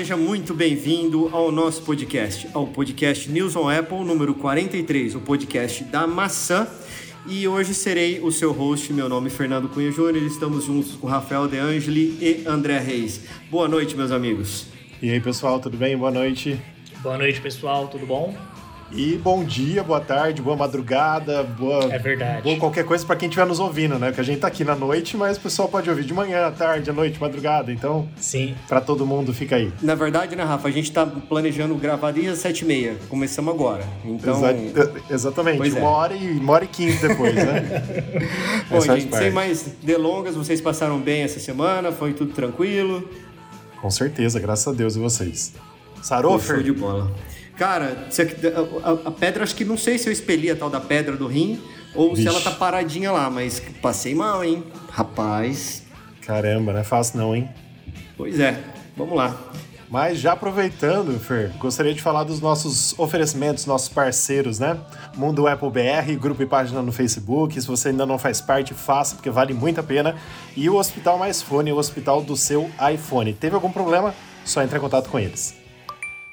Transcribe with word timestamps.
Seja 0.00 0.16
muito 0.16 0.54
bem-vindo 0.54 1.28
ao 1.30 1.52
nosso 1.52 1.82
podcast, 1.82 2.48
ao 2.54 2.66
podcast 2.66 3.30
News 3.30 3.54
on 3.54 3.68
Apple 3.68 3.98
número 3.98 4.34
43, 4.34 5.14
o 5.14 5.20
podcast 5.20 5.84
da 5.84 6.06
maçã. 6.06 6.66
E 7.26 7.46
hoje 7.46 7.74
serei 7.74 8.18
o 8.18 8.32
seu 8.32 8.50
host, 8.50 8.94
meu 8.94 9.10
nome 9.10 9.26
é 9.26 9.30
Fernando 9.30 9.68
Cunha 9.68 9.92
Júnior, 9.92 10.24
estamos 10.24 10.64
juntos 10.64 10.92
com 10.92 11.06
Rafael 11.06 11.46
De 11.46 11.58
Angeli 11.58 12.16
e 12.18 12.44
André 12.48 12.78
Reis. 12.78 13.26
Boa 13.50 13.68
noite, 13.68 13.94
meus 13.94 14.10
amigos. 14.10 14.68
E 15.02 15.10
aí, 15.10 15.20
pessoal, 15.20 15.60
tudo 15.60 15.76
bem? 15.76 15.94
Boa 15.98 16.10
noite. 16.10 16.58
Boa 17.02 17.18
noite, 17.18 17.38
pessoal, 17.38 17.86
tudo 17.86 18.06
bom? 18.06 18.34
E 18.92 19.16
bom 19.16 19.44
dia, 19.44 19.84
boa 19.84 20.00
tarde, 20.00 20.42
boa 20.42 20.56
madrugada, 20.56 21.44
boa. 21.44 21.84
É 21.94 21.98
verdade. 21.98 22.42
Boa 22.42 22.56
qualquer 22.56 22.84
coisa 22.84 23.06
para 23.06 23.14
quem 23.14 23.28
estiver 23.28 23.46
nos 23.46 23.60
ouvindo, 23.60 23.98
né? 23.98 24.10
Que 24.10 24.20
a 24.20 24.24
gente 24.24 24.40
tá 24.40 24.48
aqui 24.48 24.64
na 24.64 24.74
noite, 24.74 25.16
mas 25.16 25.36
o 25.36 25.40
pessoal 25.40 25.68
pode 25.68 25.88
ouvir 25.88 26.04
de 26.04 26.12
manhã, 26.12 26.48
à 26.48 26.50
tarde, 26.50 26.90
à 26.90 26.92
noite, 26.92 27.20
madrugada. 27.20 27.72
Então, 27.72 28.08
sim. 28.16 28.54
Para 28.68 28.80
todo 28.80 29.06
mundo, 29.06 29.32
fica 29.32 29.56
aí. 29.56 29.72
Na 29.80 29.94
verdade, 29.94 30.34
né, 30.34 30.42
Rafa? 30.42 30.66
A 30.66 30.70
gente 30.72 30.90
tá 30.90 31.06
planejando 31.06 31.74
gravar 31.76 32.10
desde 32.10 32.32
as 32.32 32.38
sete 32.38 32.62
e 32.62 32.64
meia. 32.64 32.96
Começamos 33.08 33.54
agora. 33.54 33.84
Então. 34.04 34.34
Exa 34.34 34.92
exatamente. 35.08 35.58
Pois 35.58 35.72
uma, 35.72 35.80
é. 35.80 35.84
hora 35.84 36.14
e, 36.14 36.38
uma 36.38 36.52
hora 36.54 36.64
e 36.64 36.68
quinze 36.68 37.06
depois, 37.06 37.34
né? 37.34 37.82
bom, 38.68 38.80
gente, 38.80 39.14
sem 39.14 39.30
mais 39.30 39.76
delongas, 39.82 40.34
vocês 40.34 40.60
passaram 40.60 40.98
bem 40.98 41.22
essa 41.22 41.38
semana? 41.38 41.92
Foi 41.92 42.12
tudo 42.12 42.32
tranquilo? 42.32 43.08
Com 43.80 43.90
certeza, 43.90 44.40
graças 44.40 44.66
a 44.66 44.76
Deus 44.76 44.96
e 44.96 44.98
vocês. 44.98 45.54
Sarou, 46.02 46.40
Show 46.40 46.62
de 46.62 46.72
bola. 46.72 47.10
Cara, 47.60 48.08
a, 48.82 49.08
a, 49.08 49.10
pedra, 49.10 49.44
acho 49.44 49.54
que 49.54 49.66
não 49.66 49.76
sei 49.76 49.98
se 49.98 50.08
eu 50.08 50.12
expeli 50.14 50.50
a 50.50 50.56
tal 50.56 50.70
da 50.70 50.80
pedra 50.80 51.14
do 51.14 51.26
rim 51.26 51.60
ou 51.94 52.14
Vixe. 52.14 52.22
se 52.22 52.28
ela 52.28 52.40
tá 52.40 52.52
paradinha 52.52 53.12
lá, 53.12 53.28
mas 53.28 53.60
passei 53.82 54.14
mal, 54.14 54.42
hein? 54.42 54.64
Rapaz. 54.88 55.82
Caramba, 56.22 56.72
não 56.72 56.80
é 56.80 56.84
fácil 56.84 57.18
não, 57.18 57.36
hein? 57.36 57.50
Pois 58.16 58.40
é, 58.40 58.58
vamos 58.96 59.14
lá. 59.14 59.36
Mas 59.90 60.18
já 60.18 60.32
aproveitando, 60.32 61.20
Fer, 61.20 61.52
gostaria 61.58 61.92
de 61.92 62.00
falar 62.00 62.24
dos 62.24 62.40
nossos 62.40 62.98
oferecimentos, 62.98 63.66
nossos 63.66 63.90
parceiros, 63.90 64.58
né? 64.58 64.78
Mundo 65.14 65.46
Apple 65.46 65.68
BR, 65.68 66.16
grupo 66.18 66.42
e 66.42 66.46
página 66.46 66.80
no 66.80 66.92
Facebook. 66.92 67.60
Se 67.60 67.66
você 67.66 67.90
ainda 67.90 68.06
não 68.06 68.16
faz 68.16 68.40
parte, 68.40 68.72
faça, 68.72 69.16
porque 69.16 69.28
vale 69.28 69.52
muito 69.52 69.80
a 69.80 69.82
pena. 69.82 70.16
E 70.56 70.70
o 70.70 70.76
Hospital 70.76 71.18
Mais 71.18 71.42
Fone, 71.42 71.70
o 71.74 71.76
hospital 71.76 72.22
do 72.22 72.38
seu 72.38 72.70
iPhone. 72.90 73.34
Teve 73.34 73.54
algum 73.54 73.70
problema? 73.70 74.14
Só 74.46 74.62
entre 74.62 74.78
em 74.78 74.80
contato 74.80 75.10
com 75.10 75.18
eles. 75.18 75.59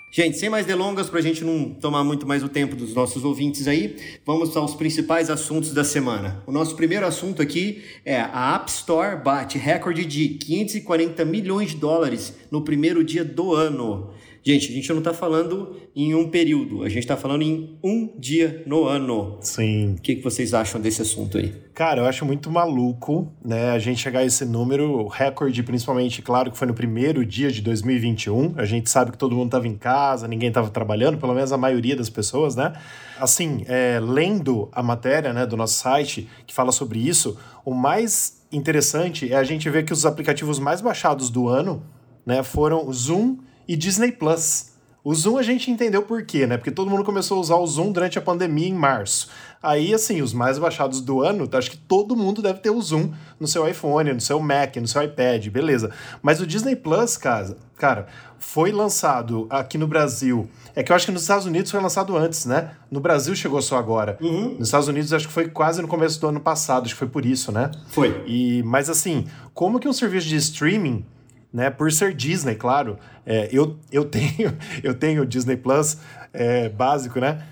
Gente, 0.10 0.38
sem 0.38 0.50
mais 0.50 0.66
delongas, 0.66 1.10
para 1.10 1.20
a 1.20 1.22
gente 1.22 1.44
não 1.44 1.70
tomar 1.70 2.02
muito 2.02 2.26
mais 2.26 2.42
o 2.42 2.48
tempo 2.48 2.78
dos 2.78 2.94
nossos 2.94 3.26
ouvintes 3.26 3.68
aí, 3.68 3.98
vamos 4.26 4.56
aos 4.56 4.74
principais 4.74 5.30
assuntos 5.30 5.74
da 5.74 5.84
semana. 5.84 6.42
O 6.48 6.52
nosso 6.52 6.78
primeiro 6.78 7.06
assunto 7.06 7.42
aqui 7.42 7.84
é 8.06 8.18
a 8.18 8.56
App 8.56 8.72
Store 8.72 9.22
bate 9.22 9.58
recorde 9.58 10.06
de 10.06 10.30
540 10.30 11.26
milhões 11.26 11.72
de 11.72 11.76
dólares 11.76 12.34
no 12.50 12.62
primeiro 12.62 13.04
dia 13.04 13.26
do 13.26 13.54
ano. 13.54 14.12
Gente, 14.44 14.72
a 14.72 14.74
gente 14.74 14.90
não 14.90 15.00
está 15.00 15.14
falando 15.14 15.76
em 15.96 16.16
um 16.16 16.30
período, 16.30 16.84
a 16.84 16.90
gente 16.90 17.00
está 17.00 17.18
falando 17.18 17.42
em 17.42 17.78
um 17.84 18.18
dia 18.18 18.64
no 18.66 18.86
ano. 18.86 19.38
Sim. 19.42 19.96
O 19.98 20.02
que, 20.02 20.16
que 20.16 20.24
vocês 20.24 20.54
acham 20.54 20.80
desse 20.80 21.02
assunto 21.02 21.38
aí? 21.38 21.54
Cara, 21.74 22.02
eu 22.02 22.06
acho 22.06 22.26
muito 22.26 22.50
maluco, 22.50 23.32
né, 23.44 23.70
a 23.70 23.78
gente 23.78 24.02
chegar 24.02 24.22
a 24.22 24.26
esse 24.26 24.44
número, 24.46 25.08
recorde, 25.08 25.62
principalmente, 25.62 26.22
claro, 26.22 26.50
que 26.50 26.58
foi 26.58 26.67
no 26.67 26.73
primeiro 26.73 27.23
dia 27.26 27.52
de 27.52 27.61
2021. 27.61 28.54
A 28.58 28.66
gente 28.66 28.89
sabe 28.89 29.11
que 29.11 29.17
todo 29.17 29.36
mundo 29.36 29.50
estava 29.50 29.67
em 29.67 29.76
casa, 29.76 30.28
ninguém 30.28 30.50
estava 30.50 30.70
trabalhando, 30.70 31.20
pelo 31.20 31.36
menos 31.36 31.52
a 31.52 31.58
maioria 31.58 31.95
das 31.95 32.10
pessoas, 32.10 32.56
né? 32.56 32.73
Assim, 33.20 33.64
é, 33.67 34.00
lendo 34.02 34.70
a 34.72 34.82
matéria 34.82 35.34
né, 35.34 35.45
do 35.45 35.56
nosso 35.56 35.76
site 35.76 36.28
que 36.48 36.54
fala 36.54 36.72
sobre 36.72 37.00
isso, 37.00 37.38
o 37.64 37.73
mais 37.73 38.42
interessante 38.52 39.32
é 39.32 39.36
a 39.36 39.44
gente 39.44 39.70
ver 39.70 39.84
que 39.84 39.94
os 39.94 40.06
aplicativos 40.06 40.58
mais 40.58 40.82
baixados 40.82 41.30
do 41.30 41.48
ano 41.48 41.84
né, 42.26 42.44
foram 42.44 42.92
Zoom 42.92 43.38
e 43.67 43.76
Disney 43.76 44.11
Plus. 44.11 44.78
O 45.04 45.16
Zoom 45.16 45.38
a 45.38 45.42
gente 45.42 45.72
entendeu 45.72 46.04
por 46.04 46.23
quê, 46.23 46.45
né? 46.45 46.58
Porque 46.58 46.70
todo 46.70 46.92
mundo 46.92 47.04
começou 47.04 47.38
a 47.38 47.39
usar 47.39 47.55
o 47.55 47.66
Zoom 47.66 47.94
durante 47.94 48.20
a 48.20 48.22
pandemia 48.22 48.67
em 48.67 48.73
março. 48.73 49.30
Aí, 49.64 49.94
assim, 49.94 50.22
os 50.22 50.33
mais 50.33 50.60
baixados 50.60 51.00
do 51.00 51.22
ano, 51.22 51.50
acho 51.54 51.72
que 51.72 51.78
todo 51.78 52.14
mundo 52.14 52.42
deve 52.42 52.60
ter 52.60 52.70
o 52.72 52.82
Zoom 52.82 53.14
no 53.39 53.48
seu 53.48 53.66
iPhone, 53.66 54.11
no 54.11 54.20
seu 54.20 54.38
Mac, 54.42 54.76
no 54.76 54.88
seu 54.88 55.02
iPad, 55.02 55.48
beleza. 55.48 55.92
Mas 56.22 56.42
o 56.42 56.45
Disney 56.45 56.76
Plus, 56.76 57.16
cara, 57.16 57.55
cara, 57.78 58.08
foi 58.38 58.73
lançado 58.73 59.48
aqui 59.50 59.78
no 59.78 59.88
Brasil. 59.88 60.49
É 60.76 60.84
que 60.84 60.92
eu 60.92 60.95
acho 60.95 61.05
que 61.05 61.11
nos 61.14 61.22
Estados 61.22 61.45
Unidos 61.45 61.72
foi 61.72 61.82
lançado 61.82 62.16
antes, 62.17 62.45
né? 62.45 62.72
No 62.92 62.99
Brasil 62.99 63.34
chegou 63.34 63.61
só 63.61 63.78
agora. 63.78 64.17
Uhum. 64.22 64.55
Nos 64.60 64.67
Estados 64.67 64.89
Unidos 64.89 65.14
acho 65.14 65.28
que 65.28 65.34
foi 65.34 65.48
quase 65.48 65.82
no 65.82 65.88
começo 65.88 66.20
do 66.20 66.28
ano 66.28 66.39
passado, 66.42 66.84
acho 66.84 66.94
que 66.94 66.99
foi 66.99 67.08
por 67.08 67.26
isso, 67.26 67.49
né? 67.52 67.72
Foi. 67.88 68.23
E, 68.28 68.61
mas 68.64 68.89
assim, 68.89 69.26
como 69.54 69.80
que 69.80 69.88
um 69.88 69.94
serviço 69.94 70.28
de 70.28 70.36
streaming 70.36 71.05
né? 71.54 71.70
Por 71.70 71.92
ser 71.92 72.14
Disney, 72.14 72.56
claro. 72.56 72.98
É, 73.26 73.50
eu, 73.52 73.78
eu 73.92 74.06
tenho 74.10 74.58
eu 74.84 74.94
tenho 74.94 75.26
Disney 75.26 75.58
Plus 75.58 75.98
é, 76.34 76.70
básico, 76.70 77.20
né? 77.20 77.44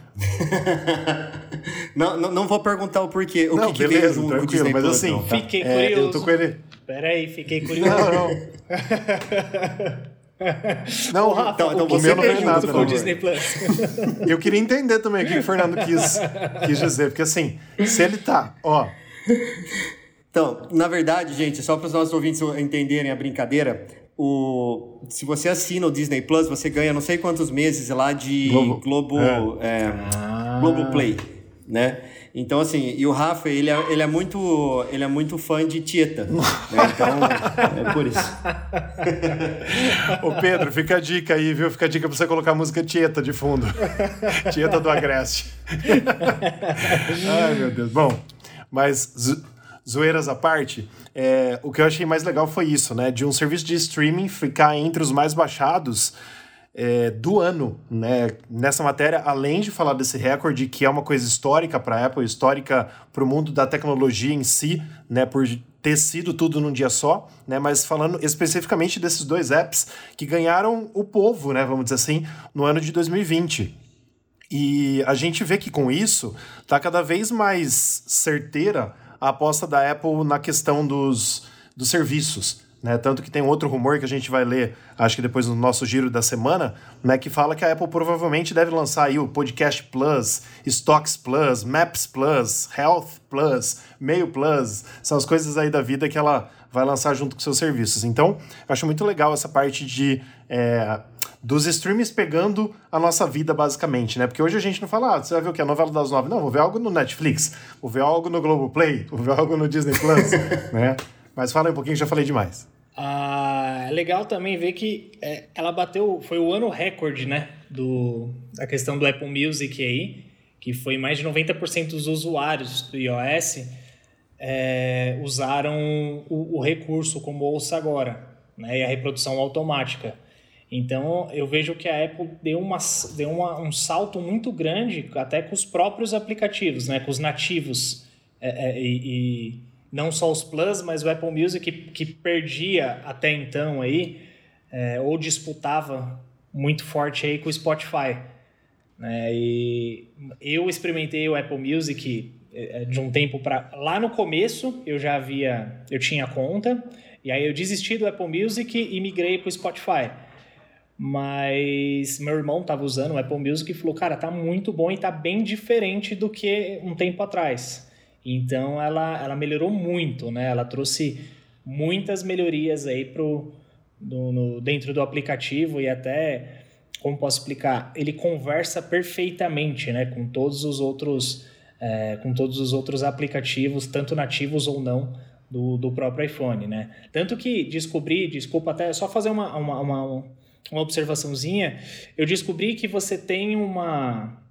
não, 1.96 2.18
não, 2.18 2.32
não, 2.32 2.48
vou 2.48 2.62
perguntar 2.62 3.02
o 3.02 3.10
porquê. 3.10 3.50
O 3.50 3.56
não, 3.56 3.74
que, 3.74 3.86
beleza, 3.86 4.14
que 4.14 4.28
veio 4.28 4.40
junto 4.40 4.48
Disney 4.48 4.72
mas 4.72 4.84
Plus, 4.84 4.98
assim... 4.98 5.12
não, 5.12 5.24
tá? 5.24 5.36
Fiquei 5.36 5.62
é, 5.62 5.90
curioso. 5.90 6.02
Eu 6.02 6.12
tô 6.12 6.22
com 6.22 6.30
ele... 6.30 6.58
Peraí, 6.88 7.28
fiquei 7.28 7.62
curioso. 7.62 7.90
Não, 7.90 8.14
não. 8.14 8.30
Não, 11.14 11.34
Rafa, 11.34 11.52
então, 11.52 11.74
então 11.74 11.88
você 11.88 12.14
não 12.14 12.22
veio 12.22 12.42
nada, 12.42 12.68
com 12.68 12.80
o 12.80 12.86
Disney 12.86 13.16
Plus. 13.16 13.40
Eu 14.28 14.38
queria 14.38 14.60
entender 14.60 15.00
também 15.00 15.24
o 15.24 15.28
que 15.28 15.40
o 15.40 15.44
Fernando 15.44 15.78
quis, 15.78 16.20
quis 16.66 16.80
dizer, 16.80 17.08
porque 17.08 17.22
assim, 17.22 17.58
se 17.86 18.04
ele 18.04 18.18
tá, 18.18 18.54
ó, 18.62 18.88
então, 20.36 20.68
na 20.70 20.90
verdade, 20.90 21.34
gente, 21.34 21.64
só 21.64 21.78
para 21.78 21.88
os 21.88 21.94
nossos 21.94 22.14
ouvintes 22.14 22.42
entenderem 22.58 23.10
a 23.10 23.16
brincadeira, 23.16 23.88
o, 24.18 25.00
se 25.08 25.24
você 25.24 25.48
assina 25.48 25.88
o 25.88 25.90
Disney 25.90 26.22
Plus, 26.22 26.50
você 26.50 26.70
ganha 26.70 26.92
não 26.92 27.00
sei 27.00 27.18
quantos 27.18 27.50
meses 27.50 27.88
lá 27.88 28.12
de 28.12 28.50
Globo, 28.50 28.82
Globo, 28.82 29.20
é. 29.62 29.66
É, 29.66 29.94
ah. 30.14 30.58
Globo 30.60 30.92
Play, 30.92 31.16
né? 31.66 32.02
Então, 32.36 32.60
assim, 32.60 32.96
e 32.98 33.08
o 33.08 33.14
Rafa, 33.14 33.48
ele 33.48 33.70
é, 33.70 33.80
ele 33.90 34.02
é, 34.02 34.08
muito, 34.08 34.86
ele 34.92 35.06
é 35.06 35.08
muito 35.08 35.38
fã 35.38 35.66
de 35.66 35.80
Tieta. 35.80 36.26
Né? 36.26 36.42
Então, 36.94 37.18
é 37.90 37.94
por 37.94 38.06
isso. 38.06 38.38
Ô, 40.22 40.34
Pedro, 40.42 40.70
fica 40.70 40.98
a 40.98 41.00
dica 41.00 41.36
aí, 41.36 41.54
viu? 41.54 41.72
Fica 41.72 41.86
a 41.86 41.88
dica 41.88 42.10
pra 42.10 42.18
você 42.18 42.28
colocar 42.28 42.52
a 42.52 42.56
música 42.56 42.84
Tieta 42.84 43.22
de 43.22 43.32
fundo. 43.32 43.66
Tieta 44.52 44.82
do 44.82 44.90
Agreste. 44.90 45.54
Ai, 47.26 47.56
meu 47.56 47.72
Deus. 47.72 47.90
Bom, 47.90 48.20
mas 48.70 49.14
zoeiras 49.88 50.28
à 50.28 50.36
parte, 50.36 50.90
é, 51.14 51.60
o 51.62 51.72
que 51.72 51.82
eu 51.82 51.86
achei 51.86 52.06
mais 52.06 52.24
legal 52.24 52.48
foi 52.48 52.66
isso, 52.66 52.96
né? 52.96 53.12
De 53.12 53.24
um 53.24 53.32
serviço 53.32 53.66
de 53.66 53.76
streaming 53.76 54.28
ficar 54.28 54.76
entre 54.76 55.02
os 55.02 55.12
mais 55.12 55.34
baixados 55.34 56.14
é, 56.74 57.12
do 57.12 57.40
ano, 57.40 57.80
né? 57.90 58.30
Nessa 58.50 58.84
matéria, 58.84 59.20
além 59.20 59.62
de 59.62 59.72
falar 59.72 59.94
desse 59.94 60.18
recorde, 60.18 60.68
que 60.68 60.84
é 60.84 60.90
uma 60.90 61.04
coisa 61.04 61.26
histórica 61.26 61.80
para 61.80 61.98
a 61.98 62.06
Apple, 62.06 62.26
histórica 62.26 62.90
para 63.14 63.24
o 63.24 63.28
mundo 63.28 63.52
da 63.52 63.68
tecnologia 63.68 64.34
em 64.34 64.44
si, 64.44 64.82
né? 65.10 65.26
Por 65.26 65.48
ter 65.82 65.98
sido 65.98 66.34
tudo 66.34 66.60
num 66.60 66.74
dia 66.74 66.90
só, 66.90 67.30
né? 67.48 67.60
Mas 67.60 67.86
falando 67.86 68.20
especificamente 68.26 69.00
desses 69.00 69.24
dois 69.24 69.52
apps 69.52 69.88
que 70.18 70.26
ganharam 70.26 70.90
o 70.96 71.04
povo, 71.04 71.54
né? 71.54 71.64
Vamos 71.64 71.86
dizer 71.86 71.96
assim, 71.96 72.26
no 72.56 72.66
ano 72.66 72.82
de 72.82 72.92
2020. 72.92 73.78
E 74.50 75.04
a 75.08 75.14
gente 75.14 75.44
vê 75.44 75.58
que 75.58 75.70
com 75.70 75.92
isso 75.92 76.36
tá 76.68 76.80
cada 76.80 77.02
vez 77.02 77.32
mais 77.32 78.04
certeira 78.06 78.94
a 79.26 79.30
aposta 79.30 79.66
da 79.66 79.90
Apple 79.90 80.24
na 80.24 80.38
questão 80.38 80.86
dos, 80.86 81.48
dos 81.76 81.90
serviços. 81.90 82.62
Né? 82.84 82.96
Tanto 83.00 83.24
que 83.24 83.32
tem 83.32 83.42
outro 83.42 83.68
rumor 83.68 83.98
que 83.98 84.06
a 84.06 84.08
gente 84.08 84.30
vai 84.30 84.46
ler, 84.46 84.78
acho 84.96 85.16
que 85.16 85.22
depois 85.24 85.48
no 85.48 85.56
nosso 85.56 85.84
giro 85.84 86.12
da 86.12 86.22
semana, 86.22 86.76
né? 87.04 87.18
que 87.18 87.32
fala 87.32 87.56
que 87.56 87.66
a 87.66 87.72
Apple 87.72 87.88
provavelmente 87.88 88.54
deve 88.54 88.70
lançar 88.70 89.06
aí 89.06 89.18
o 89.18 89.28
Podcast 89.28 89.82
Plus, 89.86 90.44
Stocks 90.68 91.18
Plus, 91.18 91.64
Maps 91.64 92.06
Plus, 92.06 92.70
Health 92.78 93.20
Plus, 93.28 93.80
Mail 94.00 94.28
Plus, 94.28 94.86
são 95.02 95.18
as 95.18 95.26
coisas 95.26 95.58
aí 95.58 95.72
da 95.72 95.82
vida 95.82 96.08
que 96.08 96.20
ela 96.20 96.52
vai 96.72 96.86
lançar 96.86 97.16
junto 97.16 97.36
com 97.36 97.42
seus 97.42 97.58
serviços. 97.58 98.04
Então, 98.04 98.38
eu 98.70 98.74
acho 98.74 98.86
muito 98.86 99.04
legal 99.04 99.34
essa 99.34 99.50
parte 99.50 99.84
de 99.84 100.22
é, 100.48 101.00
dos 101.46 101.68
streams 101.68 102.12
pegando 102.12 102.76
a 102.92 103.00
nossa 103.00 103.28
vida, 103.28 103.54
basicamente, 103.54 104.18
né? 104.18 104.26
Porque 104.26 104.42
hoje 104.42 104.58
a 104.58 104.60
gente 104.60 104.82
não 104.82 104.88
fala, 104.88 105.16
ah, 105.16 105.24
você 105.24 105.32
vai 105.36 105.44
ver 105.44 105.50
o 105.50 105.54
que? 105.54 105.62
A 105.62 105.66
novela 105.66 105.92
das 105.92 106.10
nove. 106.10 106.28
Não, 106.28 106.40
vou 106.42 106.50
ver 106.50 106.58
algo 106.58 106.80
no 106.80 106.90
Netflix, 106.90 107.56
vou 107.80 107.92
ver 107.92 108.02
algo 108.02 108.32
no 108.32 108.42
Globoplay, 108.42 109.06
vou 109.12 109.20
ver 109.20 109.38
algo 109.38 109.56
no 109.56 109.70
Disney 109.70 109.94
Plus, 109.94 110.32
né? 110.74 110.98
Mas 111.36 111.52
fala 111.52 111.70
um 111.70 111.74
pouquinho, 111.74 111.96
já 111.96 112.08
falei 112.08 112.26
demais. 112.26 112.68
Ah, 112.98 113.86
é 113.88 113.92
legal 113.92 114.26
também 114.26 114.58
ver 114.58 114.72
que 114.72 115.12
é, 115.22 115.44
ela 115.54 115.72
bateu, 115.72 116.20
foi 116.24 116.40
o 116.40 116.52
ano 116.52 116.68
recorde, 116.68 117.28
né? 117.28 117.50
Do, 117.70 118.34
da 118.56 118.66
questão 118.66 118.98
do 118.98 119.06
Apple 119.06 119.30
Music 119.30 119.84
aí, 119.84 120.26
que 120.60 120.74
foi 120.74 120.98
mais 120.98 121.20
de 121.20 121.24
90% 121.26 121.90
dos 121.90 122.08
usuários 122.08 122.82
do 122.90 122.98
iOS 122.98 123.68
é, 124.40 125.20
usaram 125.22 126.24
o, 126.28 126.58
o 126.58 126.62
recurso 126.64 127.22
como 127.22 127.46
ouça 127.46 127.78
agora, 127.78 128.28
né? 128.58 128.80
E 128.80 128.84
a 128.84 128.88
reprodução 128.88 129.38
automática. 129.38 130.25
Então 130.72 131.30
eu 131.32 131.46
vejo 131.46 131.76
que 131.76 131.88
a 131.88 132.06
Apple 132.06 132.30
deu, 132.42 132.60
uma, 132.60 132.78
deu 133.16 133.30
uma, 133.30 133.62
um 133.62 133.72
salto 133.72 134.20
muito 134.20 134.52
grande 134.52 135.10
até 135.16 135.42
com 135.42 135.54
os 135.54 135.64
próprios 135.64 136.14
aplicativos, 136.14 136.88
né? 136.88 137.00
com 137.00 137.12
os 137.12 137.20
nativos. 137.20 138.06
É, 138.42 138.72
é, 138.72 138.82
e, 138.82 139.60
não 139.92 140.12
só 140.12 140.30
os 140.30 140.44
Plus, 140.44 140.82
mas 140.82 141.04
o 141.04 141.10
Apple 141.10 141.32
Music 141.32 141.72
que, 141.72 141.92
que 141.92 142.06
perdia 142.06 143.02
até 143.06 143.32
então 143.32 143.82
aí 143.82 144.20
é, 144.70 145.00
ou 145.00 145.18
disputava 145.18 146.20
muito 146.54 146.84
forte 146.84 147.26
aí 147.26 147.38
com 147.38 147.48
o 147.48 147.54
Spotify. 147.54 148.18
Né? 149.00 149.34
E 149.34 150.08
eu 150.42 150.68
experimentei 150.68 151.30
o 151.30 151.36
Apple 151.36 151.58
Music 151.58 152.32
é, 152.54 152.84
de 152.84 153.00
um 153.00 153.10
tempo 153.10 153.40
para 153.40 153.70
lá 153.74 154.00
no 154.00 154.10
começo 154.10 154.82
eu 154.86 154.98
já 154.98 155.16
havia 155.16 155.82
eu 155.92 156.00
tinha 156.00 156.26
conta 156.26 156.82
e 157.24 157.32
aí 157.32 157.46
eu 157.46 157.54
desisti 157.54 157.98
do 157.98 158.08
Apple 158.08 158.28
Music 158.28 158.78
e 158.78 159.02
migrei 159.02 159.38
para 159.38 159.50
o 159.50 159.52
Spotify 159.52 160.10
mas 160.98 162.20
meu 162.20 162.36
irmão 162.36 162.62
estava 162.62 162.84
usando 162.84 163.12
o 163.12 163.18
Apple 163.18 163.38
Music 163.38 163.70
e 163.70 163.74
falou 163.74 163.94
cara 163.94 164.16
tá 164.16 164.32
muito 164.32 164.72
bom 164.72 164.92
e 164.92 164.98
tá 164.98 165.12
bem 165.12 165.44
diferente 165.44 166.16
do 166.16 166.30
que 166.30 166.80
um 166.84 166.96
tempo 166.96 167.22
atrás. 167.22 167.92
Então 168.26 168.82
ela 168.82 169.22
ela 169.22 169.36
melhorou 169.36 169.70
muito 169.70 170.32
né? 170.32 170.50
Ela 170.50 170.64
trouxe 170.64 171.20
muitas 171.66 172.24
melhorias 172.24 172.88
aí 172.88 173.04
pro 173.06 173.52
do, 174.00 174.32
no, 174.32 174.62
dentro 174.62 174.94
do 174.94 175.02
aplicativo 175.02 175.82
e 175.82 175.90
até 175.90 176.64
como 177.02 177.18
posso 177.18 177.40
explicar 177.40 177.92
ele 177.96 178.14
conversa 178.14 178.82
perfeitamente 178.82 179.92
né? 179.92 180.06
Com 180.06 180.28
todos 180.28 180.64
os 180.64 180.80
outros 180.80 181.46
é, 181.80 182.18
com 182.18 182.34
todos 182.34 182.60
os 182.60 182.74
outros 182.74 183.04
aplicativos, 183.04 183.86
tanto 183.86 184.16
nativos 184.16 184.66
ou 184.68 184.82
não, 184.82 185.14
do, 185.50 185.78
do 185.78 185.92
próprio 185.92 186.26
iPhone, 186.26 186.68
né? 186.68 186.90
Tanto 187.12 187.38
que 187.38 187.64
descobri, 187.64 188.28
desculpa 188.28 188.72
até, 188.72 188.92
só 188.94 189.08
fazer 189.08 189.30
uma, 189.30 189.56
uma, 189.56 189.80
uma, 189.80 190.24
uma 190.72 190.82
observaçãozinha, 190.82 191.80
eu 192.18 192.26
descobri 192.26 192.76
que 192.76 192.88
você 192.88 193.18
tem 193.18 193.56
uma, 193.56 194.42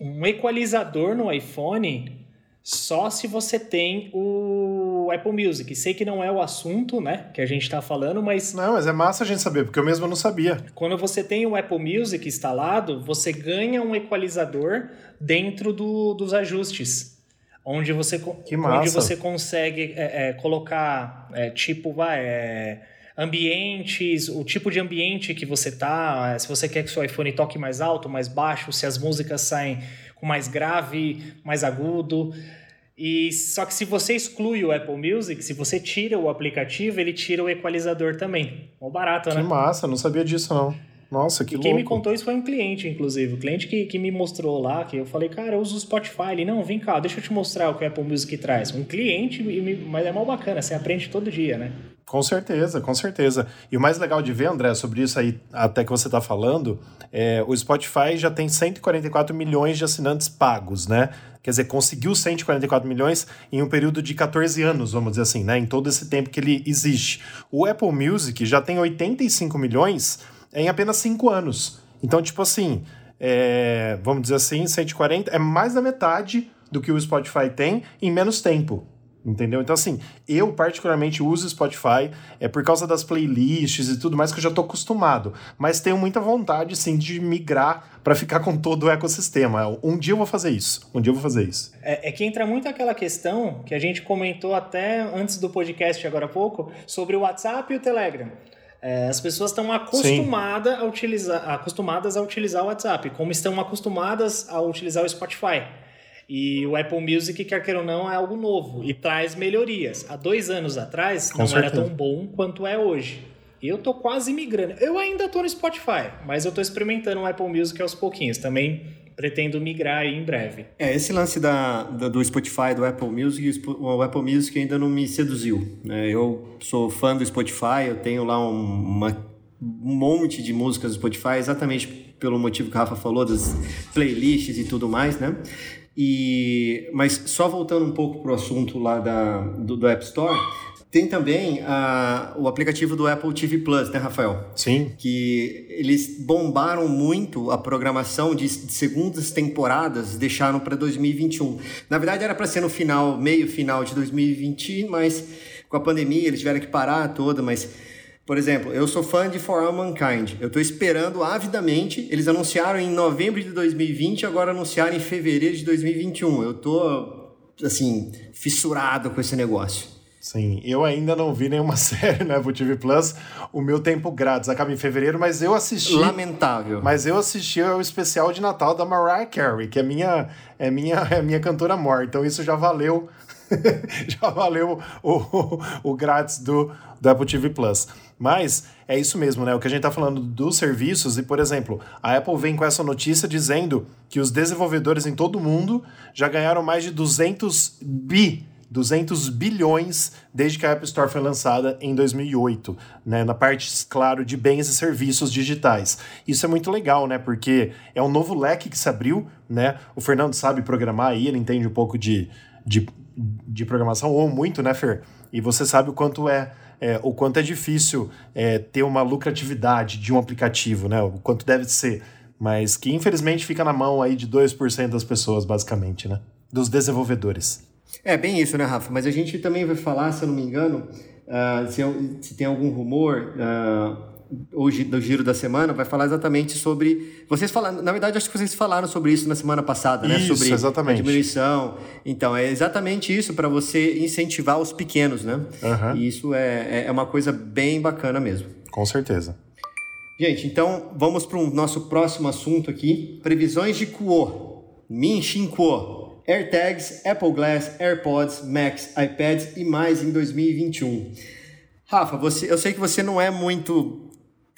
um 0.00 0.24
equalizador 0.26 1.14
no 1.14 1.32
iPhone 1.32 2.24
só 2.62 3.10
se 3.10 3.26
você 3.26 3.58
tem 3.58 4.10
o 4.14 5.10
Apple 5.14 5.32
Music. 5.32 5.74
Sei 5.74 5.92
que 5.92 6.02
não 6.02 6.24
é 6.24 6.32
o 6.32 6.40
assunto, 6.40 6.98
né, 6.98 7.26
que 7.34 7.42
a 7.42 7.46
gente 7.46 7.62
está 7.62 7.82
falando, 7.82 8.22
mas... 8.22 8.54
Não, 8.54 8.72
mas 8.72 8.86
é 8.86 8.92
massa 8.92 9.22
a 9.22 9.26
gente 9.26 9.42
saber, 9.42 9.64
porque 9.64 9.78
eu 9.78 9.84
mesmo 9.84 10.06
não 10.06 10.16
sabia. 10.16 10.56
Quando 10.74 10.96
você 10.96 11.22
tem 11.22 11.44
o 11.44 11.54
Apple 11.54 11.78
Music 11.78 12.26
instalado, 12.26 13.00
você 13.02 13.32
ganha 13.32 13.82
um 13.82 13.94
equalizador 13.94 14.88
dentro 15.20 15.74
do, 15.74 16.14
dos 16.14 16.32
ajustes. 16.32 17.22
Onde 17.62 17.92
você, 17.92 18.20
onde 18.24 18.90
você 18.90 19.16
consegue 19.16 19.94
é, 19.96 20.28
é, 20.28 20.32
colocar, 20.32 21.28
é, 21.34 21.50
tipo, 21.50 21.92
vai... 21.92 22.80
Ambientes, 23.16 24.28
o 24.28 24.42
tipo 24.42 24.70
de 24.70 24.80
ambiente 24.80 25.34
que 25.34 25.46
você 25.46 25.70
tá, 25.70 26.32
é, 26.34 26.38
se 26.38 26.48
você 26.48 26.68
quer 26.68 26.82
que 26.82 26.90
seu 26.90 27.04
iPhone 27.04 27.30
toque 27.32 27.56
mais 27.58 27.80
alto, 27.80 28.08
mais 28.08 28.26
baixo, 28.26 28.72
se 28.72 28.86
as 28.86 28.98
músicas 28.98 29.42
saem 29.42 29.78
com 30.16 30.26
mais 30.26 30.48
grave, 30.48 31.22
mais 31.44 31.62
agudo. 31.62 32.34
E 32.96 33.32
só 33.32 33.64
que 33.66 33.74
se 33.74 33.84
você 33.84 34.14
exclui 34.14 34.64
o 34.64 34.72
Apple 34.72 34.96
Music, 34.96 35.42
se 35.42 35.52
você 35.52 35.78
tira 35.78 36.18
o 36.18 36.28
aplicativo, 36.28 37.00
ele 37.00 37.12
tira 37.12 37.42
o 37.42 37.48
equalizador 37.48 38.16
também. 38.16 38.70
Mó 38.80 38.88
barato, 38.88 39.28
que 39.28 39.34
né? 39.34 39.42
Que 39.42 39.48
massa, 39.48 39.86
não 39.86 39.96
sabia 39.96 40.24
disso 40.24 40.54
não. 40.54 40.74
Nossa, 41.10 41.44
que 41.44 41.54
e 41.54 41.56
louco. 41.56 41.68
Quem 41.68 41.74
me 41.74 41.84
contou 41.84 42.12
isso 42.12 42.24
foi 42.24 42.34
um 42.34 42.42
cliente, 42.42 42.88
inclusive. 42.88 43.34
O 43.34 43.36
cliente 43.36 43.68
que, 43.68 43.84
que 43.86 43.98
me 43.98 44.10
mostrou 44.10 44.60
lá, 44.60 44.84
que 44.84 44.96
eu 44.96 45.06
falei, 45.06 45.28
cara, 45.28 45.54
eu 45.54 45.60
uso 45.60 45.76
o 45.76 45.80
Spotify. 45.80 46.32
Ele, 46.32 46.44
não, 46.44 46.64
vem 46.64 46.80
cá, 46.80 46.98
deixa 46.98 47.18
eu 47.18 47.22
te 47.22 47.32
mostrar 47.32 47.70
o 47.70 47.74
que 47.74 47.84
o 47.84 47.86
Apple 47.86 48.02
Music 48.02 48.36
traz. 48.38 48.72
Um 48.72 48.82
cliente, 48.82 49.42
mas 49.86 50.06
é 50.06 50.10
mal 50.10 50.24
bacana, 50.24 50.60
você 50.60 50.74
aprende 50.74 51.08
todo 51.08 51.30
dia, 51.30 51.56
né? 51.56 51.72
Com 52.06 52.22
certeza, 52.22 52.80
com 52.80 52.94
certeza. 52.94 53.46
E 53.72 53.76
o 53.76 53.80
mais 53.80 53.98
legal 53.98 54.20
de 54.20 54.32
ver, 54.32 54.46
André, 54.46 54.74
sobre 54.74 55.02
isso 55.02 55.18
aí, 55.18 55.40
até 55.52 55.82
que 55.82 55.90
você 55.90 56.06
está 56.06 56.20
falando, 56.20 56.78
é, 57.10 57.42
o 57.46 57.56
Spotify 57.56 58.16
já 58.16 58.30
tem 58.30 58.48
144 58.48 59.34
milhões 59.34 59.78
de 59.78 59.84
assinantes 59.84 60.28
pagos, 60.28 60.86
né? 60.86 61.10
Quer 61.42 61.50
dizer, 61.50 61.64
conseguiu 61.64 62.14
144 62.14 62.88
milhões 62.88 63.26
em 63.50 63.62
um 63.62 63.68
período 63.68 64.02
de 64.02 64.14
14 64.14 64.62
anos, 64.62 64.92
vamos 64.92 65.12
dizer 65.12 65.22
assim, 65.22 65.44
né? 65.44 65.58
Em 65.58 65.66
todo 65.66 65.88
esse 65.88 66.08
tempo 66.08 66.30
que 66.30 66.38
ele 66.38 66.62
existe. 66.66 67.22
O 67.50 67.66
Apple 67.66 67.90
Music 67.90 68.44
já 68.44 68.60
tem 68.60 68.78
85 68.78 69.58
milhões 69.58 70.20
em 70.54 70.68
apenas 70.68 70.98
5 70.98 71.30
anos. 71.30 71.80
Então, 72.02 72.22
tipo 72.22 72.42
assim, 72.42 72.84
é, 73.18 73.98
vamos 74.02 74.22
dizer 74.22 74.34
assim, 74.34 74.66
140 74.66 75.30
é 75.30 75.38
mais 75.38 75.74
da 75.74 75.80
metade 75.80 76.50
do 76.70 76.80
que 76.80 76.92
o 76.92 77.00
Spotify 77.00 77.48
tem 77.54 77.82
em 78.00 78.10
menos 78.10 78.42
tempo. 78.42 78.86
Entendeu? 79.24 79.62
Então, 79.62 79.72
assim, 79.72 79.98
eu 80.28 80.52
particularmente 80.52 81.22
uso 81.22 81.48
Spotify 81.48 82.10
é 82.38 82.46
por 82.46 82.62
causa 82.62 82.86
das 82.86 83.02
playlists 83.02 83.88
e 83.88 83.98
tudo 83.98 84.16
mais 84.16 84.30
que 84.30 84.38
eu 84.38 84.42
já 84.42 84.50
tô 84.50 84.60
acostumado. 84.60 85.32
Mas 85.56 85.80
tenho 85.80 85.96
muita 85.96 86.20
vontade, 86.20 86.76
sim, 86.76 86.98
de 86.98 87.18
migrar 87.18 88.00
para 88.04 88.14
ficar 88.14 88.40
com 88.40 88.54
todo 88.54 88.84
o 88.84 88.90
ecossistema. 88.90 89.78
Um 89.82 89.96
dia 89.96 90.12
eu 90.12 90.18
vou 90.18 90.26
fazer 90.26 90.50
isso. 90.50 90.90
Um 90.92 91.00
dia 91.00 91.10
eu 91.10 91.14
vou 91.14 91.22
fazer 91.22 91.48
isso. 91.48 91.72
É, 91.82 92.08
é, 92.08 92.12
que 92.12 92.22
entra 92.22 92.46
muito 92.46 92.68
aquela 92.68 92.94
questão 92.94 93.62
que 93.64 93.74
a 93.74 93.78
gente 93.78 94.02
comentou 94.02 94.54
até 94.54 95.00
antes 95.00 95.38
do 95.38 95.48
podcast, 95.48 96.06
agora 96.06 96.26
há 96.26 96.28
pouco, 96.28 96.70
sobre 96.86 97.16
o 97.16 97.20
WhatsApp 97.20 97.72
e 97.72 97.76
o 97.76 97.80
Telegram. 97.80 98.30
É, 98.82 99.08
as 99.08 99.18
pessoas 99.18 99.50
estão 99.50 99.72
acostumadas 99.72 100.78
a, 100.78 100.84
utilizar, 100.84 101.48
acostumadas 101.48 102.18
a 102.18 102.20
utilizar 102.20 102.62
o 102.62 102.66
WhatsApp, 102.66 103.08
como 103.08 103.32
estão 103.32 103.58
acostumadas 103.58 104.46
a 104.50 104.60
utilizar 104.60 105.02
o 105.02 105.08
Spotify. 105.08 105.62
E 106.28 106.66
o 106.66 106.76
Apple 106.76 107.00
Music, 107.00 107.44
quer 107.44 107.62
queira 107.62 107.80
ou 107.80 107.84
não, 107.84 108.10
é 108.10 108.14
algo 108.16 108.36
novo 108.36 108.82
e 108.82 108.94
traz 108.94 109.34
melhorias. 109.34 110.06
Há 110.08 110.16
dois 110.16 110.50
anos 110.50 110.78
atrás 110.78 111.30
Com 111.30 111.40
não 111.40 111.46
certeza. 111.46 111.76
era 111.76 111.84
tão 111.84 111.94
bom 111.94 112.26
quanto 112.28 112.66
é 112.66 112.78
hoje. 112.78 113.22
Eu 113.62 113.78
tô 113.78 113.94
quase 113.94 114.32
migrando. 114.32 114.74
Eu 114.80 114.98
ainda 114.98 115.28
tô 115.28 115.42
no 115.42 115.48
Spotify, 115.48 116.10
mas 116.26 116.44
eu 116.44 116.52
tô 116.52 116.60
experimentando 116.60 117.20
o 117.20 117.26
Apple 117.26 117.48
Music 117.48 117.80
aos 117.80 117.94
pouquinhos. 117.94 118.36
Também 118.36 118.82
pretendo 119.16 119.60
migrar 119.60 120.00
aí 120.00 120.14
em 120.14 120.24
breve. 120.24 120.66
É, 120.78 120.94
esse 120.94 121.12
lance 121.12 121.38
da, 121.38 121.84
da, 121.84 122.08
do 122.08 122.22
Spotify, 122.22 122.74
do 122.76 122.84
Apple 122.84 123.08
Music, 123.08 123.62
o 123.66 124.02
Apple 124.02 124.22
Music 124.22 124.58
ainda 124.58 124.78
não 124.78 124.88
me 124.88 125.06
seduziu. 125.06 125.78
Né? 125.84 126.10
Eu 126.10 126.56
sou 126.60 126.90
fã 126.90 127.16
do 127.16 127.24
Spotify, 127.24 127.86
eu 127.88 127.96
tenho 127.96 128.24
lá 128.24 128.38
um, 128.38 128.52
uma, 128.52 129.10
um 129.62 129.94
monte 129.94 130.42
de 130.42 130.52
músicas 130.52 130.92
do 130.92 130.96
Spotify, 130.96 131.38
exatamente 131.38 131.86
pelo 132.18 132.38
motivo 132.38 132.70
que 132.70 132.76
o 132.76 132.78
Rafa 132.78 132.96
falou, 132.96 133.24
das 133.24 133.54
playlists 133.92 134.58
e 134.58 134.64
tudo 134.64 134.88
mais, 134.88 135.18
né? 135.18 135.36
E, 135.96 136.90
mas 136.92 137.22
só 137.26 137.48
voltando 137.48 137.84
um 137.84 137.92
pouco 137.92 138.20
para 138.20 138.32
o 138.32 138.34
assunto 138.34 138.78
lá 138.78 138.98
da, 138.98 139.40
do, 139.40 139.76
do, 139.76 139.86
App 139.86 140.02
Store, 140.04 140.36
tem 140.90 141.06
também 141.06 141.60
a, 141.62 142.34
o 142.36 142.48
aplicativo 142.48 142.96
do 142.96 143.06
Apple 143.06 143.32
TV 143.32 143.58
Plus, 143.58 143.90
né, 143.90 143.98
Rafael? 143.98 144.44
Sim. 144.56 144.92
Que 144.98 145.66
eles 145.70 146.18
bombaram 146.18 146.88
muito 146.88 147.50
a 147.52 147.58
programação 147.58 148.34
de, 148.34 148.46
de 148.46 148.72
segundas 148.72 149.30
temporadas, 149.30 150.16
deixaram 150.16 150.58
para 150.58 150.74
2021. 150.74 151.58
Na 151.88 151.98
verdade, 151.98 152.24
era 152.24 152.34
para 152.34 152.46
ser 152.46 152.60
no 152.60 152.68
final, 152.68 153.16
meio 153.16 153.46
final 153.46 153.84
de 153.84 153.94
2020, 153.94 154.86
mas 154.88 155.24
com 155.68 155.76
a 155.76 155.80
pandemia 155.80 156.26
eles 156.26 156.40
tiveram 156.40 156.58
que 156.58 156.66
parar 156.66 157.08
toda, 157.08 157.40
mas 157.40 157.68
por 158.26 158.38
exemplo, 158.38 158.72
eu 158.72 158.88
sou 158.88 159.02
fã 159.02 159.28
de 159.28 159.38
For 159.38 159.62
All 159.62 159.72
Mankind. 159.72 160.34
Eu 160.40 160.46
estou 160.46 160.60
esperando 160.60 161.22
avidamente. 161.22 162.08
Eles 162.10 162.26
anunciaram 162.26 162.80
em 162.80 162.90
novembro 162.90 163.42
de 163.42 163.50
2020, 163.50 164.24
agora 164.24 164.52
anunciaram 164.52 164.96
em 164.96 165.00
fevereiro 165.00 165.54
de 165.56 165.64
2021. 165.64 166.42
Eu 166.42 166.54
tô 166.54 167.32
assim 167.62 168.12
fissurado 168.32 169.10
com 169.10 169.20
esse 169.20 169.36
negócio. 169.36 169.94
Sim, 170.24 170.62
eu 170.64 170.86
ainda 170.86 171.14
não 171.14 171.34
vi 171.34 171.50
nenhuma 171.50 171.76
série 171.76 172.24
na 172.24 172.36
Apple 172.36 172.54
TV 172.54 172.76
Plus. 172.76 173.14
O 173.52 173.60
meu 173.60 173.78
tempo 173.78 174.10
grátis 174.10 174.48
acaba 174.48 174.72
em 174.72 174.76
fevereiro, 174.76 175.18
mas 175.18 175.42
eu 175.42 175.52
assisti. 175.52 175.92
Lamentável. 175.92 176.80
Mas 176.82 177.04
eu 177.04 177.18
assisti 177.18 177.60
o 177.60 177.78
especial 177.78 178.32
de 178.32 178.40
Natal 178.40 178.74
da 178.74 178.86
Mariah 178.86 179.26
Carey, 179.26 179.68
que 179.68 179.78
é 179.78 179.82
minha, 179.82 180.30
é 180.58 180.70
minha, 180.70 180.96
é 181.10 181.20
minha 181.20 181.40
cantora 181.40 181.76
morta. 181.76 182.04
Então 182.04 182.24
isso 182.24 182.42
já 182.42 182.56
valeu. 182.56 183.06
já 184.08 184.30
valeu 184.30 184.80
o, 185.02 185.12
o, 185.12 185.60
o 185.82 185.94
grátis 185.94 186.38
do, 186.38 186.70
do 187.00 187.08
Apple 187.08 187.26
TV 187.26 187.50
Plus. 187.50 187.88
Mas 188.18 188.64
é 188.86 188.98
isso 188.98 189.18
mesmo, 189.18 189.44
né? 189.44 189.54
O 189.54 189.58
que 189.58 189.66
a 189.66 189.70
gente 189.70 189.78
está 189.78 189.90
falando 189.90 190.20
dos 190.20 190.56
serviços, 190.56 191.18
e 191.18 191.22
por 191.22 191.38
exemplo, 191.38 191.80
a 192.02 192.16
Apple 192.16 192.36
vem 192.36 192.56
com 192.56 192.64
essa 192.64 192.82
notícia 192.82 193.28
dizendo 193.28 193.86
que 194.08 194.20
os 194.20 194.30
desenvolvedores 194.30 195.06
em 195.06 195.14
todo 195.14 195.36
o 195.36 195.40
mundo 195.40 195.82
já 196.12 196.28
ganharam 196.28 196.62
mais 196.62 196.84
de 196.84 196.90
200 196.90 197.78
bi 197.82 198.46
200 198.74 199.28
bilhões 199.28 200.12
desde 200.32 200.58
que 200.58 200.66
a 200.66 200.70
App 200.70 200.84
Store 200.84 201.08
foi 201.08 201.20
lançada 201.20 201.78
em 201.80 201.94
2008, 201.94 202.76
né, 203.06 203.22
na 203.22 203.32
parte, 203.32 203.86
claro, 203.86 204.24
de 204.24 204.36
bens 204.36 204.68
e 204.68 204.74
serviços 204.74 205.32
digitais. 205.32 205.98
Isso 206.26 206.44
é 206.44 206.48
muito 206.48 206.72
legal, 206.72 207.06
né, 207.06 207.16
porque 207.16 207.70
é 207.94 208.02
um 208.02 208.08
novo 208.08 208.34
leque 208.34 208.68
que 208.68 208.76
se 208.76 208.88
abriu, 208.88 209.28
né, 209.48 209.78
o 209.94 210.00
Fernando 210.00 210.34
sabe 210.34 210.60
programar 210.62 211.12
aí, 211.12 211.28
ele 211.28 211.38
entende 211.38 211.64
um 211.68 211.72
pouco 211.72 211.96
de, 211.96 212.28
de, 212.64 212.86
de 213.16 213.64
programação, 213.64 214.10
ou 214.10 214.28
muito, 214.28 214.62
né, 214.62 214.74
Fer? 214.74 215.02
E 215.32 215.40
você 215.40 215.66
sabe 215.66 215.90
o 215.90 215.92
quanto 215.92 216.28
é 216.28 216.52
é, 216.80 217.00
o 217.02 217.12
quanto 217.14 217.38
é 217.38 217.42
difícil 217.42 218.10
é, 218.34 218.58
ter 218.58 218.82
uma 218.82 219.00
lucratividade 219.00 219.98
de 219.98 220.12
um 220.12 220.18
aplicativo, 220.18 220.88
né? 220.88 221.00
O 221.00 221.12
quanto 221.12 221.46
deve 221.46 221.64
ser. 221.64 222.02
Mas 222.38 222.76
que 222.76 222.92
infelizmente 222.92 223.46
fica 223.46 223.64
na 223.64 223.72
mão 223.72 224.02
aí 224.02 224.14
de 224.14 224.28
2% 224.28 224.88
das 224.88 225.04
pessoas, 225.04 225.44
basicamente, 225.44 226.08
né? 226.08 226.20
Dos 226.52 226.68
desenvolvedores. 226.68 227.66
É 228.04 228.16
bem 228.16 228.40
isso, 228.40 228.58
né, 228.58 228.64
Rafa? 228.64 228.92
Mas 228.92 229.06
a 229.06 229.10
gente 229.10 229.38
também 229.38 229.64
vai 229.64 229.76
falar, 229.76 230.12
se 230.12 230.24
eu 230.24 230.28
não 230.28 230.34
me 230.34 230.42
engano, 230.42 230.88
uh, 231.26 231.70
se, 231.70 231.82
se, 232.20 232.34
tem 232.34 232.46
algum 232.46 232.70
rumor. 232.70 233.34
Uh 233.36 234.13
hoje 234.52 234.84
do 234.84 235.00
giro 235.00 235.22
da 235.22 235.34
semana 235.34 235.72
vai 235.72 235.84
falar 235.84 236.06
exatamente 236.06 236.52
sobre 236.52 237.24
vocês 237.28 237.50
falaram 237.50 237.82
na 237.82 237.92
verdade 237.92 238.16
acho 238.16 238.30
que 238.30 238.38
vocês 238.38 238.54
falaram 238.54 238.88
sobre 238.88 239.12
isso 239.12 239.28
na 239.28 239.34
semana 239.34 239.62
passada 239.62 240.06
né 240.06 240.18
isso, 240.18 240.36
sobre 240.36 240.52
exatamente. 240.52 241.00
a 241.00 241.02
diminuição 241.02 241.76
então 242.04 242.36
é 242.36 242.48
exatamente 242.48 243.16
isso 243.16 243.34
para 243.34 243.48
você 243.48 243.98
incentivar 243.98 244.58
os 244.58 244.72
pequenos 244.72 245.24
né 245.24 245.34
uhum. 245.34 245.96
e 245.96 246.06
isso 246.06 246.34
é, 246.34 246.84
é 246.86 246.90
uma 246.90 247.06
coisa 247.06 247.32
bem 247.32 247.80
bacana 247.80 248.20
mesmo 248.20 248.48
Com 248.74 248.84
certeza. 248.84 249.36
Gente, 250.18 250.48
então 250.48 250.90
vamos 250.96 251.24
para 251.24 251.38
o 251.38 251.48
nosso 251.48 251.82
próximo 251.82 252.28
assunto 252.28 252.70
aqui. 252.70 253.20
Previsões 253.22 253.76
de 253.76 253.86
Kuo, 253.86 254.64
Min 254.88 255.20
Shin 255.22 255.48
Kuo, 255.48 256.22
AirTags, 256.26 257.04
Apple 257.04 257.32
Glass, 257.32 257.80
AirPods, 257.80 258.42
Macs, 258.44 258.90
iPads 258.96 259.56
e 259.56 259.64
mais 259.64 260.02
em 260.02 260.10
2021. 260.10 261.12
Rafa, 261.86 262.16
você, 262.16 262.50
eu 262.50 262.56
sei 262.56 262.72
que 262.72 262.80
você 262.80 263.02
não 263.02 263.20
é 263.20 263.30
muito 263.30 264.03